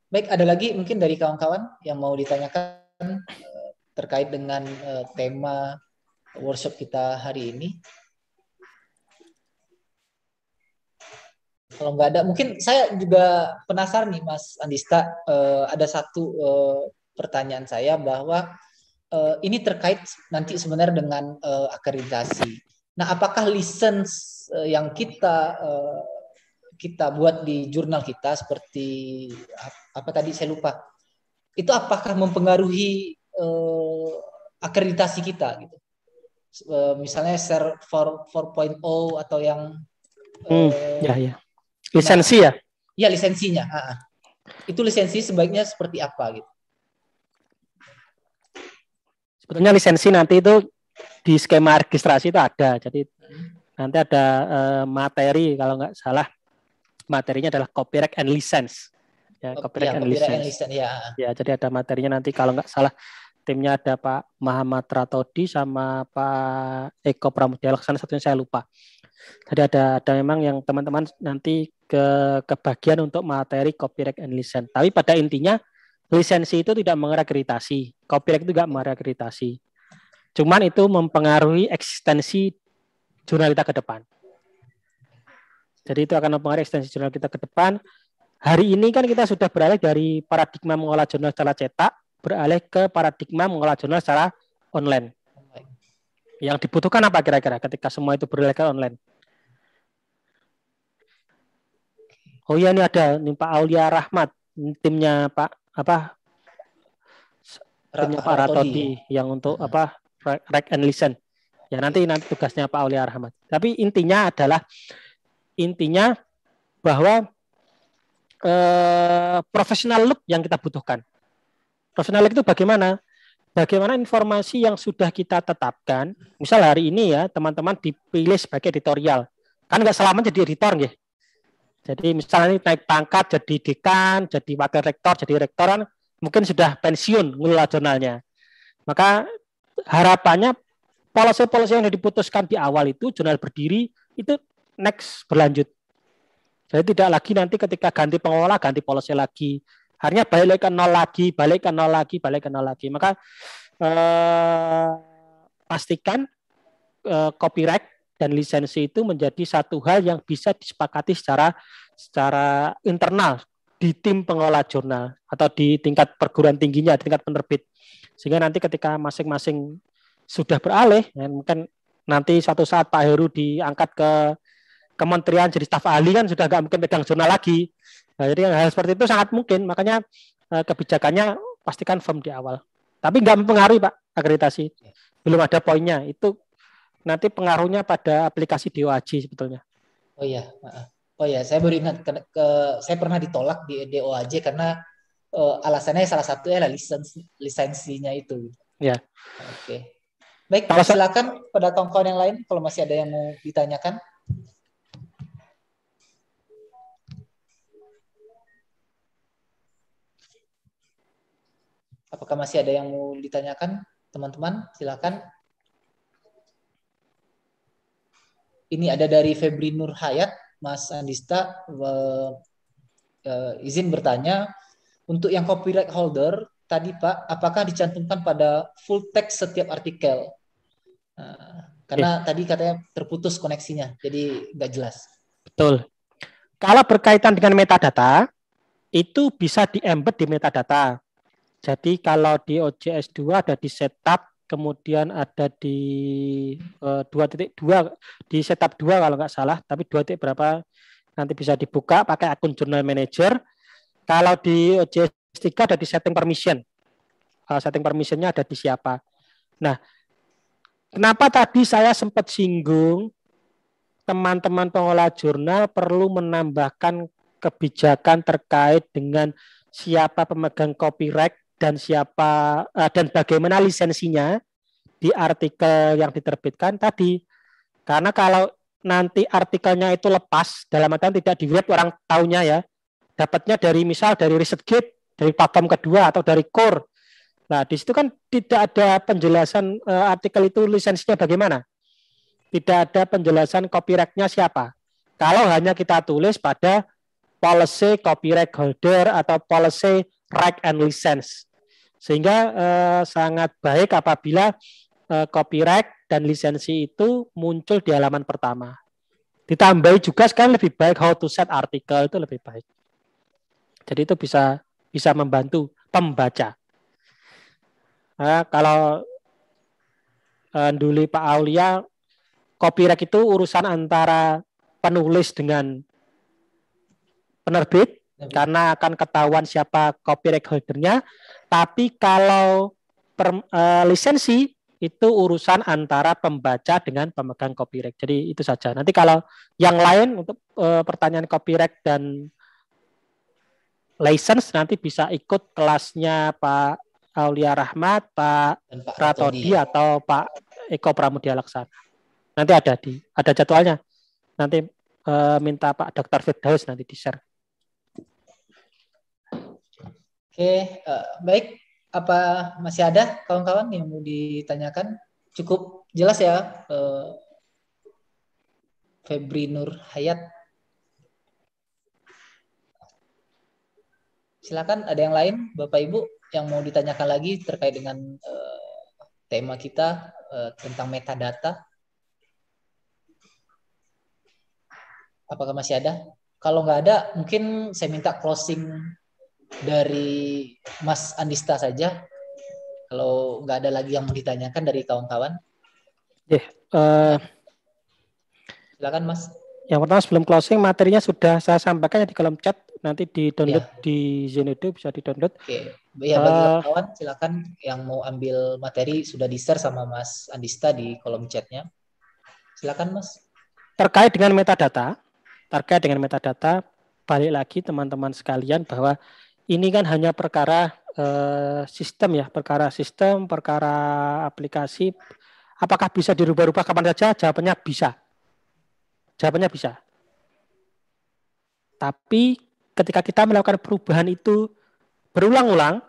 Baik, 0.08 0.32
ada 0.32 0.45
lagi 0.48 0.72
mungkin 0.72 0.98
dari 1.04 1.20
kawan-kawan 1.20 1.68
yang 1.84 2.00
mau 2.00 2.16
ditanyakan 2.16 3.22
uh, 3.28 3.70
terkait 3.91 4.32
dengan 4.32 4.64
uh, 4.64 5.04
tema 5.20 5.76
workshop 6.39 6.80
kita 6.80 7.20
hari 7.20 7.52
ini. 7.52 7.70
Kalau 11.78 11.93
nggak 11.93 12.10
ada, 12.16 12.22
mungkin 12.26 12.58
saya 12.58 12.89
juga 12.98 13.54
penasaran 13.70 14.10
nih, 14.10 14.24
Mas 14.26 14.58
Andista. 14.64 15.14
Uh, 15.30 15.70
ada 15.70 15.86
satu 15.86 16.24
uh, 16.39 16.82
pertanyaan 17.14 17.70
saya 17.70 18.00
bahwa 18.02 18.58
uh, 19.14 19.36
ini 19.43 19.62
terkait 19.64 20.01
nanti 20.34 20.60
sebenarnya 20.60 21.03
dengan 21.03 21.36
uh, 21.39 21.68
akreditasi. 21.72 22.60
Nah, 22.97 23.14
apakah 23.14 23.45
lisensi 23.47 24.49
uh, 24.51 24.68
yang 24.68 24.91
kita 24.91 25.38
uh, 25.62 26.01
kita 26.78 27.10
buat 27.10 27.41
di 27.41 27.68
jurnal 27.74 28.05
kita 28.05 28.38
seperti 28.38 29.30
apa 29.97 30.10
tadi 30.14 30.32
saya 30.34 30.53
lupa. 30.53 30.78
Itu 31.58 31.74
apakah 31.74 32.14
mempengaruhi 32.14 33.18
uh, 33.41 34.14
akreditasi 34.62 35.26
kita 35.26 35.58
gitu? 35.66 35.78
Uh, 36.70 36.93
misalnya 36.97 37.38
share 37.38 37.78
4.0 37.82 38.82
atau 39.22 39.39
yang 39.41 39.78
hmm, 40.45 40.72
ya 41.05 41.14
ya. 41.18 41.34
Lisensi 41.93 42.41
nah, 42.41 42.49
ya? 42.49 42.51
Iya, 42.97 43.08
lisensinya. 43.14 43.64
-uh. 43.66 43.97
Itu 44.66 44.82
lisensi 44.82 45.22
sebaiknya 45.22 45.66
seperti 45.66 46.01
apa 46.01 46.41
gitu? 46.41 46.49
Sebetulnya 49.48 49.72
lisensi 49.72 50.12
nanti 50.12 50.43
itu 50.43 50.60
di 51.24 51.39
skema 51.39 51.80
registrasi 51.80 52.36
itu 52.36 52.39
ada. 52.39 52.76
Jadi 52.76 53.08
nanti 53.80 53.98
ada 53.98 54.26
uh, 54.43 54.84
materi 54.84 55.56
kalau 55.56 55.80
nggak 55.80 55.95
salah 55.95 56.28
materinya 57.08 57.48
adalah 57.48 57.72
copyright 57.72 58.20
and 58.20 58.28
license. 58.28 58.91
Ya, 59.39 59.56
copyright, 59.56 59.95
ya, 59.95 59.95
and, 59.95 60.04
copyright 60.04 60.20
license. 60.20 60.36
and 60.36 60.43
license. 60.43 60.74
Ya. 60.76 60.91
ya, 61.16 61.30
jadi 61.32 61.56
ada 61.56 61.72
materinya 61.72 62.20
nanti 62.20 62.36
kalau 62.36 62.52
nggak 62.52 62.68
salah 62.68 62.91
timnya 63.48 63.80
ada 63.80 63.95
Pak 63.95 64.28
Muhammad 64.43 64.84
Ratodi 64.91 65.48
sama 65.48 66.04
Pak 66.12 67.00
Eko 67.00 67.32
Pramudya 67.32 67.72
Laksana 67.72 67.95
satunya 67.95 68.20
saya 68.20 68.36
lupa. 68.36 68.68
Jadi 69.48 69.62
ada 69.64 70.04
ada 70.04 70.12
memang 70.20 70.43
yang 70.43 70.60
teman-teman 70.60 71.08
nanti 71.24 71.72
ke 71.88 72.06
kebagian 72.43 73.08
untuk 73.08 73.24
materi 73.24 73.72
copyright 73.72 74.20
and 74.20 74.36
license. 74.36 74.68
Tapi 74.76 74.91
pada 74.91 75.16
intinya 75.16 75.56
lisensi 76.08 76.64
itu 76.64 76.72
tidak 76.72 76.95
mengakreditasi, 76.95 77.91
copyright 78.08 78.43
itu 78.47 78.51
tidak 78.55 78.70
mengakreditasi. 78.72 79.60
Cuman 80.32 80.70
itu 80.70 80.84
mempengaruhi 80.88 81.68
eksistensi 81.68 82.55
jurnal 83.28 83.51
kita 83.51 83.66
ke 83.68 83.74
depan. 83.76 83.99
Jadi 85.84 85.99
itu 86.08 86.14
akan 86.16 86.39
mempengaruhi 86.39 86.64
eksistensi 86.64 86.88
jurnal 86.91 87.12
kita 87.12 87.28
ke 87.28 87.39
depan. 87.41 87.80
Hari 88.38 88.78
ini 88.78 88.93
kan 88.93 89.03
kita 89.03 89.26
sudah 89.26 89.49
beralih 89.49 89.82
dari 89.82 90.22
paradigma 90.24 90.78
mengolah 90.78 91.10
jurnal 91.10 91.34
secara 91.34 91.58
cetak, 91.58 91.91
beralih 92.22 92.62
ke 92.64 92.88
paradigma 92.88 93.49
mengolah 93.49 93.76
jurnal 93.76 93.99
secara 93.99 94.32
online. 94.72 95.12
Yang 96.38 96.70
dibutuhkan 96.70 97.01
apa 97.01 97.20
kira-kira 97.26 97.58
ketika 97.58 97.89
semua 97.89 98.14
itu 98.14 98.30
beralih 98.30 98.53
ke 98.53 98.62
online? 98.62 98.95
Oh 102.47 102.55
iya 102.55 102.72
ini 102.72 102.80
ada 102.80 103.20
nih 103.20 103.36
Pak 103.36 103.49
Aulia 103.60 103.91
Rahmat, 103.91 104.32
timnya 104.80 105.28
Pak 105.34 105.66
apa 105.78 106.17
timnya 107.93 108.19
Pak 108.25 108.36
Ratodi 108.36 108.97
yang 109.07 109.30
untuk 109.30 109.61
hmm. 109.61 109.67
apa 109.69 110.01
rek 110.25 110.73
and 110.73 110.84
listen. 110.84 111.13
Ya 111.69 111.78
nanti 111.84 112.03
nanti 112.07 112.25
tugasnya 112.25 112.65
Pak 112.65 112.80
Aulia 112.82 113.05
Rahmat. 113.05 113.32
Tapi 113.45 113.78
intinya 113.78 114.32
adalah 114.32 114.63
intinya 115.59 116.15
bahwa 116.82 117.30
eh, 118.41 119.39
profesional 119.53 120.07
look 120.07 120.25
yang 120.25 120.41
kita 120.41 120.57
butuhkan. 120.57 121.03
Profesional 121.93 122.25
look 122.25 122.34
itu 122.34 122.43
bagaimana? 122.43 122.99
bagaimana 123.57 123.97
informasi 123.97 124.61
yang 124.69 124.78
sudah 124.78 125.09
kita 125.09 125.41
tetapkan, 125.41 126.13
misal 126.38 126.61
hari 126.61 126.93
ini 126.93 127.17
ya 127.17 127.25
teman-teman 127.25 127.73
dipilih 127.73 128.38
sebagai 128.38 128.69
editorial, 128.69 129.25
kan 129.65 129.82
nggak 129.82 129.97
selama 129.97 130.21
jadi 130.21 130.45
editor 130.45 130.78
ya. 130.78 130.91
Jadi 131.88 132.12
misalnya 132.12 132.60
naik 132.60 132.84
pangkat 132.84 133.40
jadi 133.40 133.56
dekan, 133.64 134.28
jadi 134.28 134.52
wakil 134.60 134.84
rektor, 134.84 135.14
jadi 135.24 135.48
rektoran, 135.48 135.88
mungkin 136.20 136.44
sudah 136.44 136.76
pensiun 136.84 137.40
ngelola 137.40 137.64
jurnalnya. 137.64 138.20
Maka 138.84 139.24
harapannya 139.88 140.52
polisi-polisi 141.16 141.80
yang 141.80 141.88
diputuskan 141.88 142.44
di 142.44 142.60
awal 142.60 142.92
itu 142.92 143.16
jurnal 143.16 143.40
berdiri 143.40 143.88
itu 144.20 144.36
next 144.76 145.24
berlanjut. 145.32 145.72
Jadi 146.68 146.92
tidak 146.92 147.08
lagi 147.16 147.32
nanti 147.32 147.56
ketika 147.56 147.88
ganti 147.96 148.20
pengelola 148.20 148.60
ganti 148.60 148.84
polisi 148.84 149.16
lagi. 149.16 149.64
Hanya 150.04 150.28
balik 150.28 150.62
ke 150.62 150.70
nol 150.70 150.92
lagi, 150.92 151.32
balik 151.32 151.66
ke 151.66 151.72
nol 151.72 151.90
lagi, 151.90 152.20
balik 152.20 152.46
ke 152.46 152.50
nol 152.52 152.68
lagi. 152.68 152.92
Maka 152.92 153.16
eh, 153.80 154.90
pastikan 155.66 156.28
eh, 157.08 157.32
copyright 157.40 157.97
dan 158.18 158.34
lisensi 158.34 158.89
itu 158.89 159.05
menjadi 159.05 159.45
satu 159.45 159.78
hal 159.86 160.01
yang 160.01 160.20
bisa 160.26 160.51
disepakati 160.51 161.13
secara 161.13 161.53
secara 161.93 162.74
internal 162.82 163.41
di 163.78 163.93
tim 163.93 164.26
pengelola 164.26 164.65
jurnal 164.65 165.13
atau 165.30 165.47
di 165.53 165.78
tingkat 165.78 166.18
perguruan 166.18 166.57
tingginya, 166.57 166.97
tingkat 166.97 167.22
penerbit. 167.22 167.70
Sehingga 168.18 168.41
nanti 168.41 168.57
ketika 168.57 168.97
masing-masing 168.97 169.78
sudah 170.26 170.57
beralih, 170.57 171.05
ya 171.13 171.30
mungkin 171.30 171.70
nanti 172.09 172.41
satu 172.41 172.65
saat 172.65 172.89
Pak 172.89 173.01
Heru 173.05 173.30
diangkat 173.30 173.89
ke 173.93 174.11
kementerian 174.97 175.47
jadi 175.53 175.65
staf 175.70 175.86
ahli 175.86 176.09
kan 176.18 176.26
sudah 176.26 176.49
nggak 176.49 176.61
mungkin 176.65 176.80
pegang 176.82 177.05
zona 177.05 177.30
lagi. 177.30 177.70
Nah, 178.18 178.34
jadi 178.34 178.49
hal 178.49 178.74
seperti 178.74 178.97
itu 178.97 179.05
sangat 179.05 179.30
mungkin. 179.30 179.70
Makanya 179.70 180.01
eh, 180.49 180.63
kebijakannya 180.65 181.38
pastikan 181.61 182.01
firm 182.01 182.20
di 182.20 182.34
awal. 182.34 182.57
Tapi 182.97 183.22
nggak 183.22 183.45
mempengaruhi 183.45 183.78
Pak 183.78 183.93
akreditasi. 184.18 184.74
Belum 185.22 185.38
ada 185.38 185.61
poinnya. 185.61 186.01
Itu 186.01 186.41
nanti 187.08 187.32
pengaruhnya 187.32 187.88
pada 187.88 188.28
aplikasi 188.28 188.68
DOAJ 188.68 189.32
sebetulnya. 189.32 189.64
Oh 190.20 190.28
iya. 190.28 190.51
Oh 191.18 191.26
iya, 191.26 191.41
saya 191.47 191.64
baru 191.64 191.80
ingat 191.80 192.03
ke, 192.03 192.12
ke 192.30 192.45
saya 192.84 192.99
pernah 192.99 193.18
ditolak 193.18 193.64
di 193.66 193.88
DOAJ 193.88 194.43
karena 194.43 194.78
uh, 195.32 195.64
alasannya 195.64 196.03
salah 196.03 196.28
satu 196.28 196.51
adalah 196.51 196.68
lisensi 196.68 197.24
lisensinya 197.39 198.12
itu. 198.12 198.51
Ya. 198.78 198.99
Oke. 199.64 199.97
Baik, 200.47 200.68
kalau 200.68 200.84
silakan 200.84 201.26
pada 201.49 201.72
kawan-kawan 201.76 202.08
yang 202.08 202.20
lain 202.20 202.36
kalau 202.45 202.62
masih 202.62 202.84
ada 202.84 202.95
yang 203.03 203.10
mau 203.10 203.34
ditanyakan. 203.41 203.99
Apakah 212.08 212.39
masih 212.39 212.64
ada 212.64 212.72
yang 212.72 212.88
mau 212.88 213.12
ditanyakan, 213.20 213.84
teman-teman? 214.16 214.64
Silakan. 214.80 215.20
Ini 218.68 218.91
ada 218.91 219.07
dari 219.07 219.32
Febri 219.32 219.72
Nur 219.72 219.95
Hayat, 219.95 220.32
Mas 220.59 220.91
Andista. 220.91 221.63
Uh, 221.72 222.36
uh, 223.24 223.53
izin 223.63 223.88
bertanya, 223.88 224.51
untuk 225.07 225.32
yang 225.32 225.47
copyright 225.47 225.91
holder 225.91 226.51
tadi 226.68 226.91
Pak, 226.91 227.32
apakah 227.32 227.63
dicantumkan 227.63 228.22
pada 228.28 228.68
full 228.84 229.07
text 229.15 229.39
setiap 229.39 229.72
artikel? 229.72 230.28
Uh, 231.15 231.63
karena 231.88 232.20
tadi 232.28 232.43
katanya 232.43 232.84
terputus 232.91 233.39
koneksinya, 233.39 233.95
jadi 234.03 234.51
nggak 234.51 234.72
jelas. 234.76 235.07
Betul. 235.47 235.88
Kalau 236.59 236.84
berkaitan 236.84 237.32
dengan 237.32 237.55
metadata, 237.55 238.28
itu 238.91 239.32
bisa 239.32 239.63
di-embed 239.63 240.20
di 240.20 240.28
metadata. 240.28 240.99
Jadi 241.63 241.95
kalau 242.03 242.36
di 242.43 242.59
OJS 242.59 243.15
2 243.15 243.39
ada 243.39 243.55
di 243.55 243.72
setup, 243.72 244.28
kemudian 244.48 245.12
ada 245.12 245.52
di 245.52 245.78
uh, 246.82 247.04
titik 247.28 247.54
dua 247.60 247.91
di 248.26 248.39
setup 248.39 248.80
dua 248.80 249.04
kalau 249.04 249.20
nggak 249.20 249.32
salah, 249.32 249.60
tapi 249.68 249.84
dua 249.86 250.08
titik 250.08 250.24
berapa 250.24 250.64
nanti 251.14 251.34
bisa 251.36 251.54
dibuka 251.60 252.08
pakai 252.08 252.32
akun 252.32 252.56
Journal 252.56 252.82
Manager. 252.82 253.38
Kalau 254.08 254.39
di 254.39 254.80
OJS 254.80 255.12
3 255.36 255.68
ada 255.68 255.76
di 255.76 255.84
setting 255.84 256.16
permission. 256.16 256.58
Uh, 257.43 257.60
setting 257.60 257.84
permissionnya 257.84 258.32
ada 258.32 258.43
di 258.43 258.56
siapa. 258.56 259.04
Nah, 259.60 259.76
kenapa 260.88 261.28
tadi 261.28 261.68
saya 261.68 261.91
sempat 261.91 262.32
singgung 262.32 263.12
teman-teman 264.08 264.72
pengolah 264.72 265.12
jurnal 265.12 265.68
perlu 265.68 266.08
menambahkan 266.08 267.12
kebijakan 267.43 268.24
terkait 268.24 268.88
dengan 268.95 269.36
siapa 269.68 270.24
pemegang 270.24 270.72
copyright 270.72 271.36
dan 271.58 271.76
siapa 271.76 272.64
uh, 272.70 272.89
dan 272.93 273.10
bagaimana 273.10 273.58
lisensinya 273.58 274.38
di 274.97 275.10
artikel 275.14 275.97
yang 275.97 276.10
diterbitkan 276.14 276.78
tadi. 276.78 277.22
Karena 277.86 278.14
kalau 278.14 278.49
nanti 278.86 279.26
artikelnya 279.26 279.93
itu 279.93 280.08
lepas 280.08 280.66
dalam 280.70 280.93
artian 280.93 281.14
tidak 281.18 281.36
di 281.38 281.49
web 281.49 281.66
orang 281.70 281.89
tahunya 282.05 282.41
ya, 282.45 282.60
dapatnya 283.18 283.58
dari 283.58 283.82
misal 283.84 284.14
dari 284.14 284.38
ResearchGate, 284.38 285.18
dari 285.18 285.32
platform 285.34 285.68
kedua 285.68 286.14
atau 286.14 286.22
dari 286.22 286.45
core. 286.45 286.86
Nah, 287.47 287.64
di 287.64 287.80
situ 287.80 287.95
kan 287.95 288.12
tidak 288.28 288.72
ada 288.72 288.99
penjelasan 289.01 289.80
uh, 289.88 290.12
artikel 290.14 290.51
itu 290.51 290.68
lisensinya 290.68 291.16
bagaimana. 291.16 291.64
Tidak 292.47 292.78
ada 292.78 293.01
penjelasan 293.08 293.68
copyrightnya 293.68 294.28
siapa. 294.28 294.76
Kalau 295.18 295.47
hanya 295.49 295.74
kita 295.74 296.03
tulis 296.05 296.38
pada 296.38 296.86
policy 297.39 297.97
copyright 297.99 298.51
holder 298.53 299.10
atau 299.10 299.38
policy 299.41 300.05
right 300.32 300.57
and 300.63 300.80
license. 300.80 301.47
Sehingga 301.97 302.36
eh, 302.53 303.01
sangat 303.07 303.55
baik 303.59 303.95
apabila 303.95 304.53
eh, 305.09 305.28
copyright 305.28 306.07
dan 306.07 306.23
lisensi 306.23 306.88
itu 306.88 307.28
muncul 307.36 307.84
di 307.84 307.91
halaman 307.91 308.23
pertama. 308.23 308.75
Ditambahi 309.47 310.03
juga 310.03 310.28
sekarang 310.28 310.59
lebih 310.59 310.75
baik 310.75 310.99
how 310.99 311.15
to 311.15 311.32
set 311.32 311.47
artikel 311.47 312.07
itu 312.07 312.17
lebih 312.19 312.39
baik. 312.43 312.67
Jadi 313.88 314.01
itu 314.03 314.15
bisa 314.19 314.59
bisa 314.91 315.15
membantu 315.15 315.71
pembaca. 315.88 316.55
Nah, 318.17 318.43
kalau 318.49 319.07
eh, 320.51 320.71
dulu 320.75 321.07
Pak 321.07 321.23
Aulia 321.23 321.80
copyright 322.57 323.05
itu 323.05 323.19
urusan 323.21 323.63
antara 323.63 324.41
penulis 324.82 325.32
dengan 325.32 325.82
penerbit 327.45 327.97
karena 328.26 328.74
akan 328.74 328.97
ketahuan 328.97 329.45
siapa 329.45 329.93
copyright 330.01 330.45
holdernya. 330.49 331.05
Tapi 331.45 331.93
kalau 332.01 332.74
per, 333.13 333.30
uh, 333.53 333.84
lisensi 333.86 334.49
itu 334.78 335.07
urusan 335.09 335.65
antara 335.65 336.13
pembaca 336.13 336.82
dengan 336.82 337.09
pemegang 337.13 337.53
copyright. 337.53 337.97
Jadi 337.97 338.34
itu 338.34 338.41
saja. 338.41 338.74
Nanti 338.74 338.93
kalau 338.93 339.22
yang 339.57 339.78
lain 339.78 340.22
untuk 340.22 340.38
uh, 340.57 340.82
pertanyaan 340.82 341.30
copyright 341.30 341.82
dan 341.82 342.30
license 343.97 344.53
nanti 344.53 344.78
bisa 344.78 345.09
ikut 345.09 345.53
kelasnya 345.57 346.37
Pak 346.37 346.78
Aulia 347.17 347.58
Rahmat, 347.58 348.13
Pak, 348.13 348.54
Pak 348.70 348.97
Ratodi 349.01 349.58
atau 349.58 349.97
Pak 349.97 350.25
Eko 350.70 350.93
Pramudia 350.93 351.33
Laksana. 351.33 351.70
Nanti 352.37 352.51
ada 352.54 352.74
di 352.78 353.01
ada 353.17 353.32
jadwalnya. 353.33 353.82
Nanti 354.37 354.62
uh, 355.09 355.37
minta 355.42 355.74
Pak 355.74 355.97
Dr. 355.97 356.21
Firdaus 356.21 356.70
nanti 356.70 356.86
di-share. 356.86 357.26
Oke, 360.38 360.86
uh, 360.86 361.18
baik. 361.26 361.58
Apa 361.89 362.54
masih 362.62 362.86
ada 362.86 363.26
kawan-kawan 363.26 363.74
yang 363.74 363.89
mau 363.89 363.97
ditanyakan? 364.05 364.93
Cukup 365.34 365.89
jelas 365.97 366.22
ya, 366.22 366.62
uh, 366.70 367.09
Febri 369.01 369.50
Nur 369.50 369.82
Hayat. 369.97 370.30
Silakan, 374.46 374.86
ada 374.86 375.01
yang 375.01 375.18
lain, 375.18 375.36
Bapak 375.58 375.82
Ibu, 375.89 376.05
yang 376.30 376.46
mau 376.54 376.62
ditanyakan 376.62 377.18
lagi 377.18 377.42
terkait 377.42 377.74
dengan 377.74 377.97
uh, 377.97 378.62
tema 379.26 379.58
kita 379.58 380.14
uh, 380.30 380.54
tentang 380.54 380.86
metadata. 380.86 381.66
Apakah 385.26 385.58
masih 385.58 385.82
ada? 385.82 386.05
Kalau 386.38 386.62
nggak 386.62 386.80
ada, 386.86 387.09
mungkin 387.18 387.74
saya 387.74 387.89
minta 387.89 388.14
closing 388.22 388.70
dari 389.63 390.53
Mas 390.83 391.15
Andista 391.17 391.57
saja. 391.57 392.03
Kalau 392.87 393.43
nggak 393.43 393.57
ada 393.63 393.71
lagi 393.82 393.99
yang 393.99 394.07
mau 394.07 394.15
ditanyakan 394.15 394.63
dari 394.63 394.87
kawan-kawan. 394.87 395.36
Yeah, 396.28 396.43
uh, 396.71 397.19
Silakan 398.78 399.03
Mas. 399.09 399.28
Yang 399.67 399.79
pertama 399.83 400.01
sebelum 400.05 400.24
closing 400.24 400.59
materinya 400.63 401.01
sudah 401.03 401.43
saya 401.43 401.59
sampaikan 401.59 402.07
di 402.07 402.15
kolom 402.15 402.39
chat 402.39 402.55
nanti 402.79 403.09
di 403.09 403.33
download 403.36 403.65
yeah. 403.65 403.82
di 403.83 403.97
Zenodo 404.32 404.71
bisa 404.71 404.93
di 404.93 405.03
download. 405.03 405.33
Oke, 405.33 405.43
okay. 405.43 406.07
ya 406.07 406.24
bagi 406.24 406.39
uh, 406.39 406.59
kawan 406.63 406.86
silakan 406.95 407.32
yang 407.59 407.83
mau 407.83 408.05
ambil 408.07 408.55
materi 408.61 409.03
sudah 409.03 409.28
di 409.28 409.36
share 409.36 409.59
sama 409.59 409.83
Mas 409.83 410.32
Andista 410.32 410.71
di 410.71 410.95
kolom 411.03 411.28
chatnya. 411.28 411.67
Silakan 412.55 412.95
Mas. 412.95 413.19
Terkait 413.75 414.13
dengan 414.13 414.32
metadata, 414.32 414.95
terkait 415.51 415.82
dengan 415.83 415.99
metadata, 415.99 416.63
balik 417.03 417.32
lagi 417.36 417.59
teman-teman 417.59 418.15
sekalian 418.15 418.63
bahwa 418.63 418.95
ini 419.47 419.67
kan 419.71 419.87
hanya 419.87 420.11
perkara 420.11 420.75
uh, 420.99 421.63
sistem 421.71 422.19
ya, 422.19 422.25
perkara 422.28 422.67
sistem, 422.67 423.25
perkara 423.25 423.75
aplikasi, 424.28 424.91
apakah 425.57 425.87
bisa 425.87 426.11
dirubah-rubah 426.11 426.67
kapan 426.67 426.91
saja? 426.91 427.15
Jawabannya 427.15 427.55
bisa. 427.63 427.95
Jawabannya 429.15 429.49
bisa. 429.49 429.79
Tapi 431.79 432.37
ketika 432.75 432.99
kita 432.99 433.24
melakukan 433.24 433.57
perubahan 433.57 434.11
itu 434.11 434.51
berulang-ulang, 435.15 435.79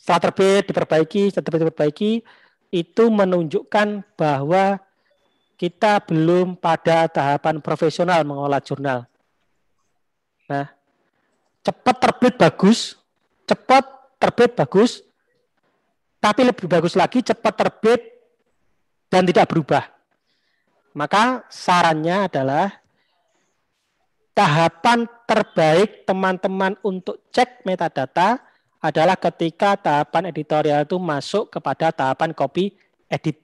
setelah 0.00 0.32
terbit 0.32 0.64
diperbaiki, 0.72 1.28
setelah 1.28 1.44
terbit 1.44 1.60
diperbaiki, 1.68 2.12
itu 2.72 3.04
menunjukkan 3.10 4.16
bahwa 4.16 4.80
kita 5.60 6.00
belum 6.08 6.56
pada 6.56 7.04
tahapan 7.12 7.60
profesional 7.60 8.24
mengolah 8.24 8.64
jurnal. 8.64 9.04
Nah, 10.48 10.72
cepat 11.60 11.96
terbit 12.00 12.34
bagus, 12.36 12.96
cepat 13.44 13.84
terbit 14.16 14.52
bagus, 14.56 15.04
tapi 16.20 16.44
lebih 16.44 16.68
bagus 16.68 16.96
lagi 16.96 17.24
cepat 17.24 17.54
terbit 17.56 18.00
dan 19.08 19.24
tidak 19.24 19.48
berubah. 19.48 19.88
Maka 20.92 21.46
sarannya 21.48 22.26
adalah 22.28 22.80
tahapan 24.34 25.06
terbaik 25.28 26.04
teman-teman 26.08 26.74
untuk 26.82 27.20
cek 27.30 27.62
metadata 27.68 28.40
adalah 28.80 29.14
ketika 29.14 29.76
tahapan 29.76 30.32
editorial 30.32 30.88
itu 30.88 30.96
masuk 30.96 31.52
kepada 31.52 31.92
tahapan 31.92 32.32
copy 32.32 32.72
edit. 33.12 33.36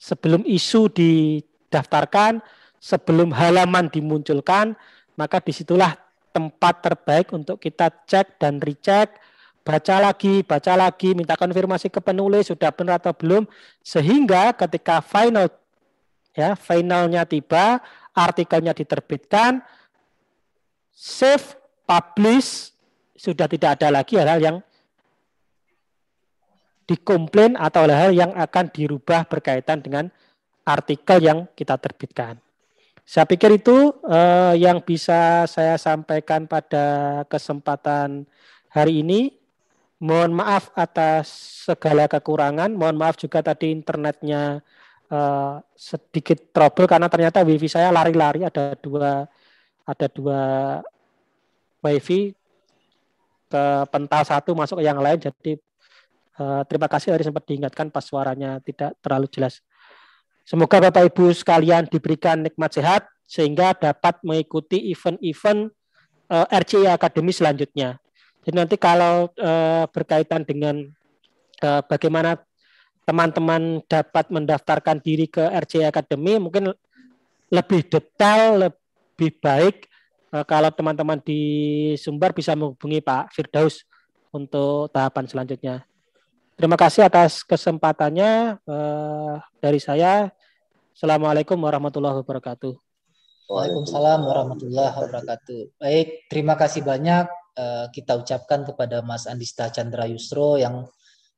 Sebelum 0.00 0.48
isu 0.48 0.88
didaftarkan, 0.88 2.40
sebelum 2.80 3.36
halaman 3.36 3.92
dimunculkan, 3.92 4.72
maka 5.12 5.44
di 5.44 5.52
situlah 5.52 5.92
tempat 6.30 6.82
terbaik 6.82 7.30
untuk 7.34 7.58
kita 7.58 7.90
cek 8.06 8.38
dan 8.38 8.62
recheck, 8.62 9.18
baca 9.66 9.96
lagi, 10.00 10.42
baca 10.46 10.72
lagi, 10.78 11.12
minta 11.12 11.36
konfirmasi 11.36 11.92
ke 11.92 12.00
penulis 12.00 12.48
sudah 12.48 12.70
benar 12.72 13.02
atau 13.02 13.12
belum, 13.12 13.44
sehingga 13.82 14.54
ketika 14.56 15.04
final 15.04 15.50
ya 16.34 16.54
finalnya 16.54 17.26
tiba, 17.26 17.82
artikelnya 18.14 18.72
diterbitkan, 18.74 19.62
save, 20.94 21.58
publish, 21.84 22.70
sudah 23.18 23.50
tidak 23.50 23.76
ada 23.78 24.00
lagi 24.00 24.16
hal-hal 24.16 24.40
yang 24.40 24.56
dikomplain 26.88 27.54
atau 27.54 27.86
hal-hal 27.86 28.10
yang 28.10 28.32
akan 28.34 28.66
dirubah 28.72 29.22
berkaitan 29.30 29.78
dengan 29.78 30.10
artikel 30.66 31.22
yang 31.22 31.38
kita 31.54 31.78
terbitkan. 31.78 32.38
Saya 33.10 33.26
pikir 33.26 33.58
itu 33.58 33.90
eh, 34.06 34.54
yang 34.62 34.78
bisa 34.86 35.42
saya 35.50 35.74
sampaikan 35.74 36.46
pada 36.46 36.86
kesempatan 37.26 38.22
hari 38.70 39.02
ini. 39.02 39.34
Mohon 39.98 40.38
maaf 40.38 40.70
atas 40.78 41.26
segala 41.66 42.06
kekurangan. 42.06 42.70
Mohon 42.70 42.96
maaf 43.02 43.18
juga 43.18 43.42
tadi 43.42 43.74
internetnya 43.74 44.62
eh, 45.10 45.54
sedikit 45.74 46.38
trouble 46.54 46.86
karena 46.86 47.10
ternyata 47.10 47.42
wifi 47.42 47.66
saya 47.66 47.90
lari-lari 47.90 48.46
ada 48.46 48.78
dua 48.78 49.26
ada 49.82 50.06
dua 50.06 50.42
wifi 51.82 52.30
ke 53.50 53.64
pental 53.90 54.22
satu 54.22 54.54
masuk 54.54 54.78
ke 54.78 54.86
yang 54.86 55.02
lain 55.02 55.18
jadi 55.18 55.58
uh, 56.38 56.62
terima 56.70 56.86
kasih 56.86 57.10
hari 57.10 57.26
sempat 57.26 57.44
diingatkan 57.44 57.90
pas 57.90 58.04
suaranya 58.06 58.62
tidak 58.62 58.94
terlalu 59.02 59.26
jelas. 59.28 59.60
Semoga 60.50 60.82
Bapak 60.82 61.14
Ibu 61.14 61.30
sekalian 61.30 61.86
diberikan 61.86 62.42
nikmat 62.42 62.74
sehat 62.74 63.06
sehingga 63.22 63.70
dapat 63.70 64.18
mengikuti 64.26 64.90
event-event 64.90 65.70
uh, 66.26 66.42
eh, 66.50 66.58
RCI 66.58 66.90
Akademi 66.90 67.30
selanjutnya. 67.30 68.02
Jadi 68.42 68.58
nanti 68.58 68.74
kalau 68.74 69.30
uh, 69.38 69.86
berkaitan 69.94 70.42
dengan 70.42 70.90
uh, 71.62 71.86
bagaimana 71.86 72.34
teman-teman 73.06 73.78
dapat 73.86 74.26
mendaftarkan 74.34 74.98
diri 74.98 75.30
ke 75.30 75.38
RCI 75.38 75.86
Akademi 75.86 76.42
mungkin 76.42 76.74
lebih 77.46 77.86
detail, 77.86 78.58
lebih 78.58 79.38
baik 79.38 79.86
uh, 80.34 80.42
kalau 80.42 80.74
teman-teman 80.74 81.22
di 81.22 81.42
Sumbar 81.94 82.34
bisa 82.34 82.58
menghubungi 82.58 82.98
Pak 82.98 83.38
Firdaus 83.38 83.86
untuk 84.34 84.90
tahapan 84.90 85.30
selanjutnya. 85.30 85.86
Terima 86.58 86.74
kasih 86.74 87.06
atas 87.06 87.46
kesempatannya 87.46 88.58
uh, 88.66 89.38
dari 89.62 89.78
saya. 89.78 90.34
Assalamualaikum 90.94 91.58
warahmatullahi 91.60 92.22
wabarakatuh. 92.22 92.72
Waalaikumsalam 93.50 94.20
warahmatullahi 94.22 94.94
wabarakatuh. 94.94 95.60
Baik, 95.82 96.30
terima 96.30 96.54
kasih 96.54 96.86
banyak 96.86 97.26
uh, 97.58 97.86
kita 97.90 98.18
ucapkan 98.18 98.62
kepada 98.62 99.02
Mas 99.02 99.26
Andista 99.26 99.68
Chandra 99.74 100.06
Yusro 100.06 100.56
yang 100.56 100.86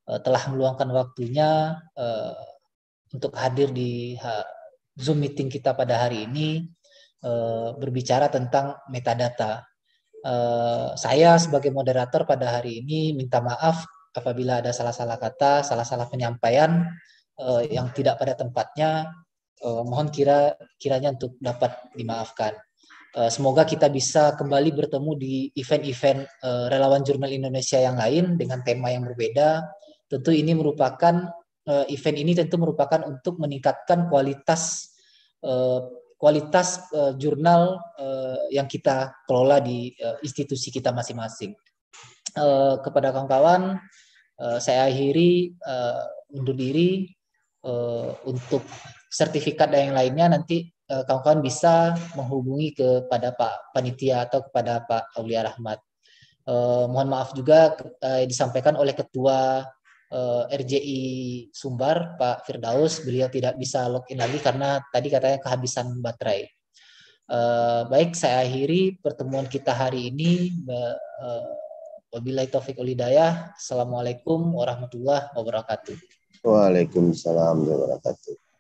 uh, 0.09 0.19
telah 0.21 0.45
meluangkan 0.53 0.93
waktunya 0.93 1.81
uh, 1.97 2.37
untuk 3.13 3.33
hadir 3.37 3.73
di 3.73 4.17
Zoom 4.97 5.25
meeting 5.25 5.49
kita 5.49 5.73
pada 5.73 6.05
hari 6.05 6.29
ini 6.29 6.65
Eh, 7.23 7.71
berbicara 7.79 8.27
tentang 8.27 8.83
metadata. 8.91 9.63
Saya 10.99 11.35
sebagai 11.39 11.71
moderator 11.75 12.23
pada 12.27 12.59
hari 12.59 12.83
ini 12.83 13.11
minta 13.11 13.39
maaf 13.43 13.83
apabila 14.15 14.59
ada 14.63 14.71
salah-salah 14.71 15.19
kata, 15.19 15.67
salah-salah 15.67 16.07
penyampaian 16.07 16.87
yang 17.71 17.91
tidak 17.91 18.23
pada 18.23 18.39
tempatnya. 18.39 19.11
Uh, 19.63 19.87
mohon 19.87 20.11
kira 20.11 20.59
kiranya 20.75 21.15
untuk 21.15 21.39
dapat 21.39 21.71
dimaafkan. 21.95 22.51
Uh, 23.15 23.31
semoga 23.31 23.63
kita 23.63 23.87
bisa 23.87 24.35
kembali 24.35 24.75
bertemu 24.75 25.11
di 25.15 25.35
event-event 25.55 26.27
uh, 26.43 26.67
relawan 26.67 27.07
jurnal 27.07 27.31
Indonesia 27.31 27.79
yang 27.79 27.95
lain 27.95 28.35
dengan 28.35 28.67
tema 28.67 28.91
yang 28.91 29.07
berbeda. 29.07 29.63
Tentu 30.11 30.35
ini 30.35 30.51
merupakan 30.59 31.31
uh, 31.71 31.85
event 31.87 32.17
ini 32.19 32.35
tentu 32.35 32.59
merupakan 32.59 33.07
untuk 33.07 33.39
meningkatkan 33.39 34.11
kualitas 34.11 34.91
uh, 35.47 35.87
kualitas 36.19 36.91
uh, 36.91 37.15
jurnal 37.15 37.79
uh, 38.03 38.43
yang 38.51 38.67
kita 38.67 39.15
kelola 39.31 39.63
di 39.63 39.95
uh, 40.03 40.19
institusi 40.27 40.75
kita 40.75 40.91
masing-masing. 40.91 41.55
Uh, 42.35 42.81
kepada 42.81 43.13
kawan-kawan, 43.13 43.77
saya 44.59 44.91
akhiri 44.91 45.55
uh, 45.63 46.03
undur 46.35 46.57
diri 46.57 47.13
uh, 47.63 48.11
untuk 48.27 48.65
sertifikat 49.13 49.69
dan 49.69 49.93
yang 49.93 49.97
lainnya 50.01 50.41
nanti 50.41 50.73
kawan-kawan 50.89 51.41
uh, 51.41 51.45
bisa 51.45 51.75
menghubungi 52.17 52.73
kepada 52.73 53.37
Pak 53.37 53.77
Panitia 53.77 54.25
atau 54.25 54.41
kepada 54.49 54.81
Pak 54.89 55.17
Aulia 55.21 55.45
Rahmat. 55.45 55.79
Uh, 56.43 56.91
mohon 56.91 57.13
maaf 57.13 57.37
juga 57.37 57.77
uh, 57.77 58.25
disampaikan 58.27 58.75
oleh 58.75 58.99
Ketua 58.99 59.63
uh, 60.11 60.45
eh, 60.51 60.59
RJI 60.59 61.03
Sumbar 61.55 62.19
Pak 62.19 62.43
Firdaus 62.49 63.07
beliau 63.07 63.31
tidak 63.31 63.55
bisa 63.61 63.87
login 63.87 64.19
lagi 64.19 64.43
karena 64.43 64.83
tadi 64.91 65.13
katanya 65.13 65.39
kehabisan 65.39 66.01
baterai. 66.01 66.49
Baik 67.89 68.13
saya 68.13 68.45
akhiri 68.45 69.01
pertemuan 69.01 69.49
kita 69.49 69.73
hari 69.73 70.13
ini. 70.13 70.53
Wabillahi 72.13 72.53
taufiq 72.53 72.77
walhidayah. 72.77 73.57
Assalamualaikum 73.57 74.53
warahmatullahi 74.53 75.33
wabarakatuh. 75.33 75.97
Waalaikumsalam 76.45 77.65
warahmatullahi 77.65 77.97
wabarakatuh. 78.05 78.52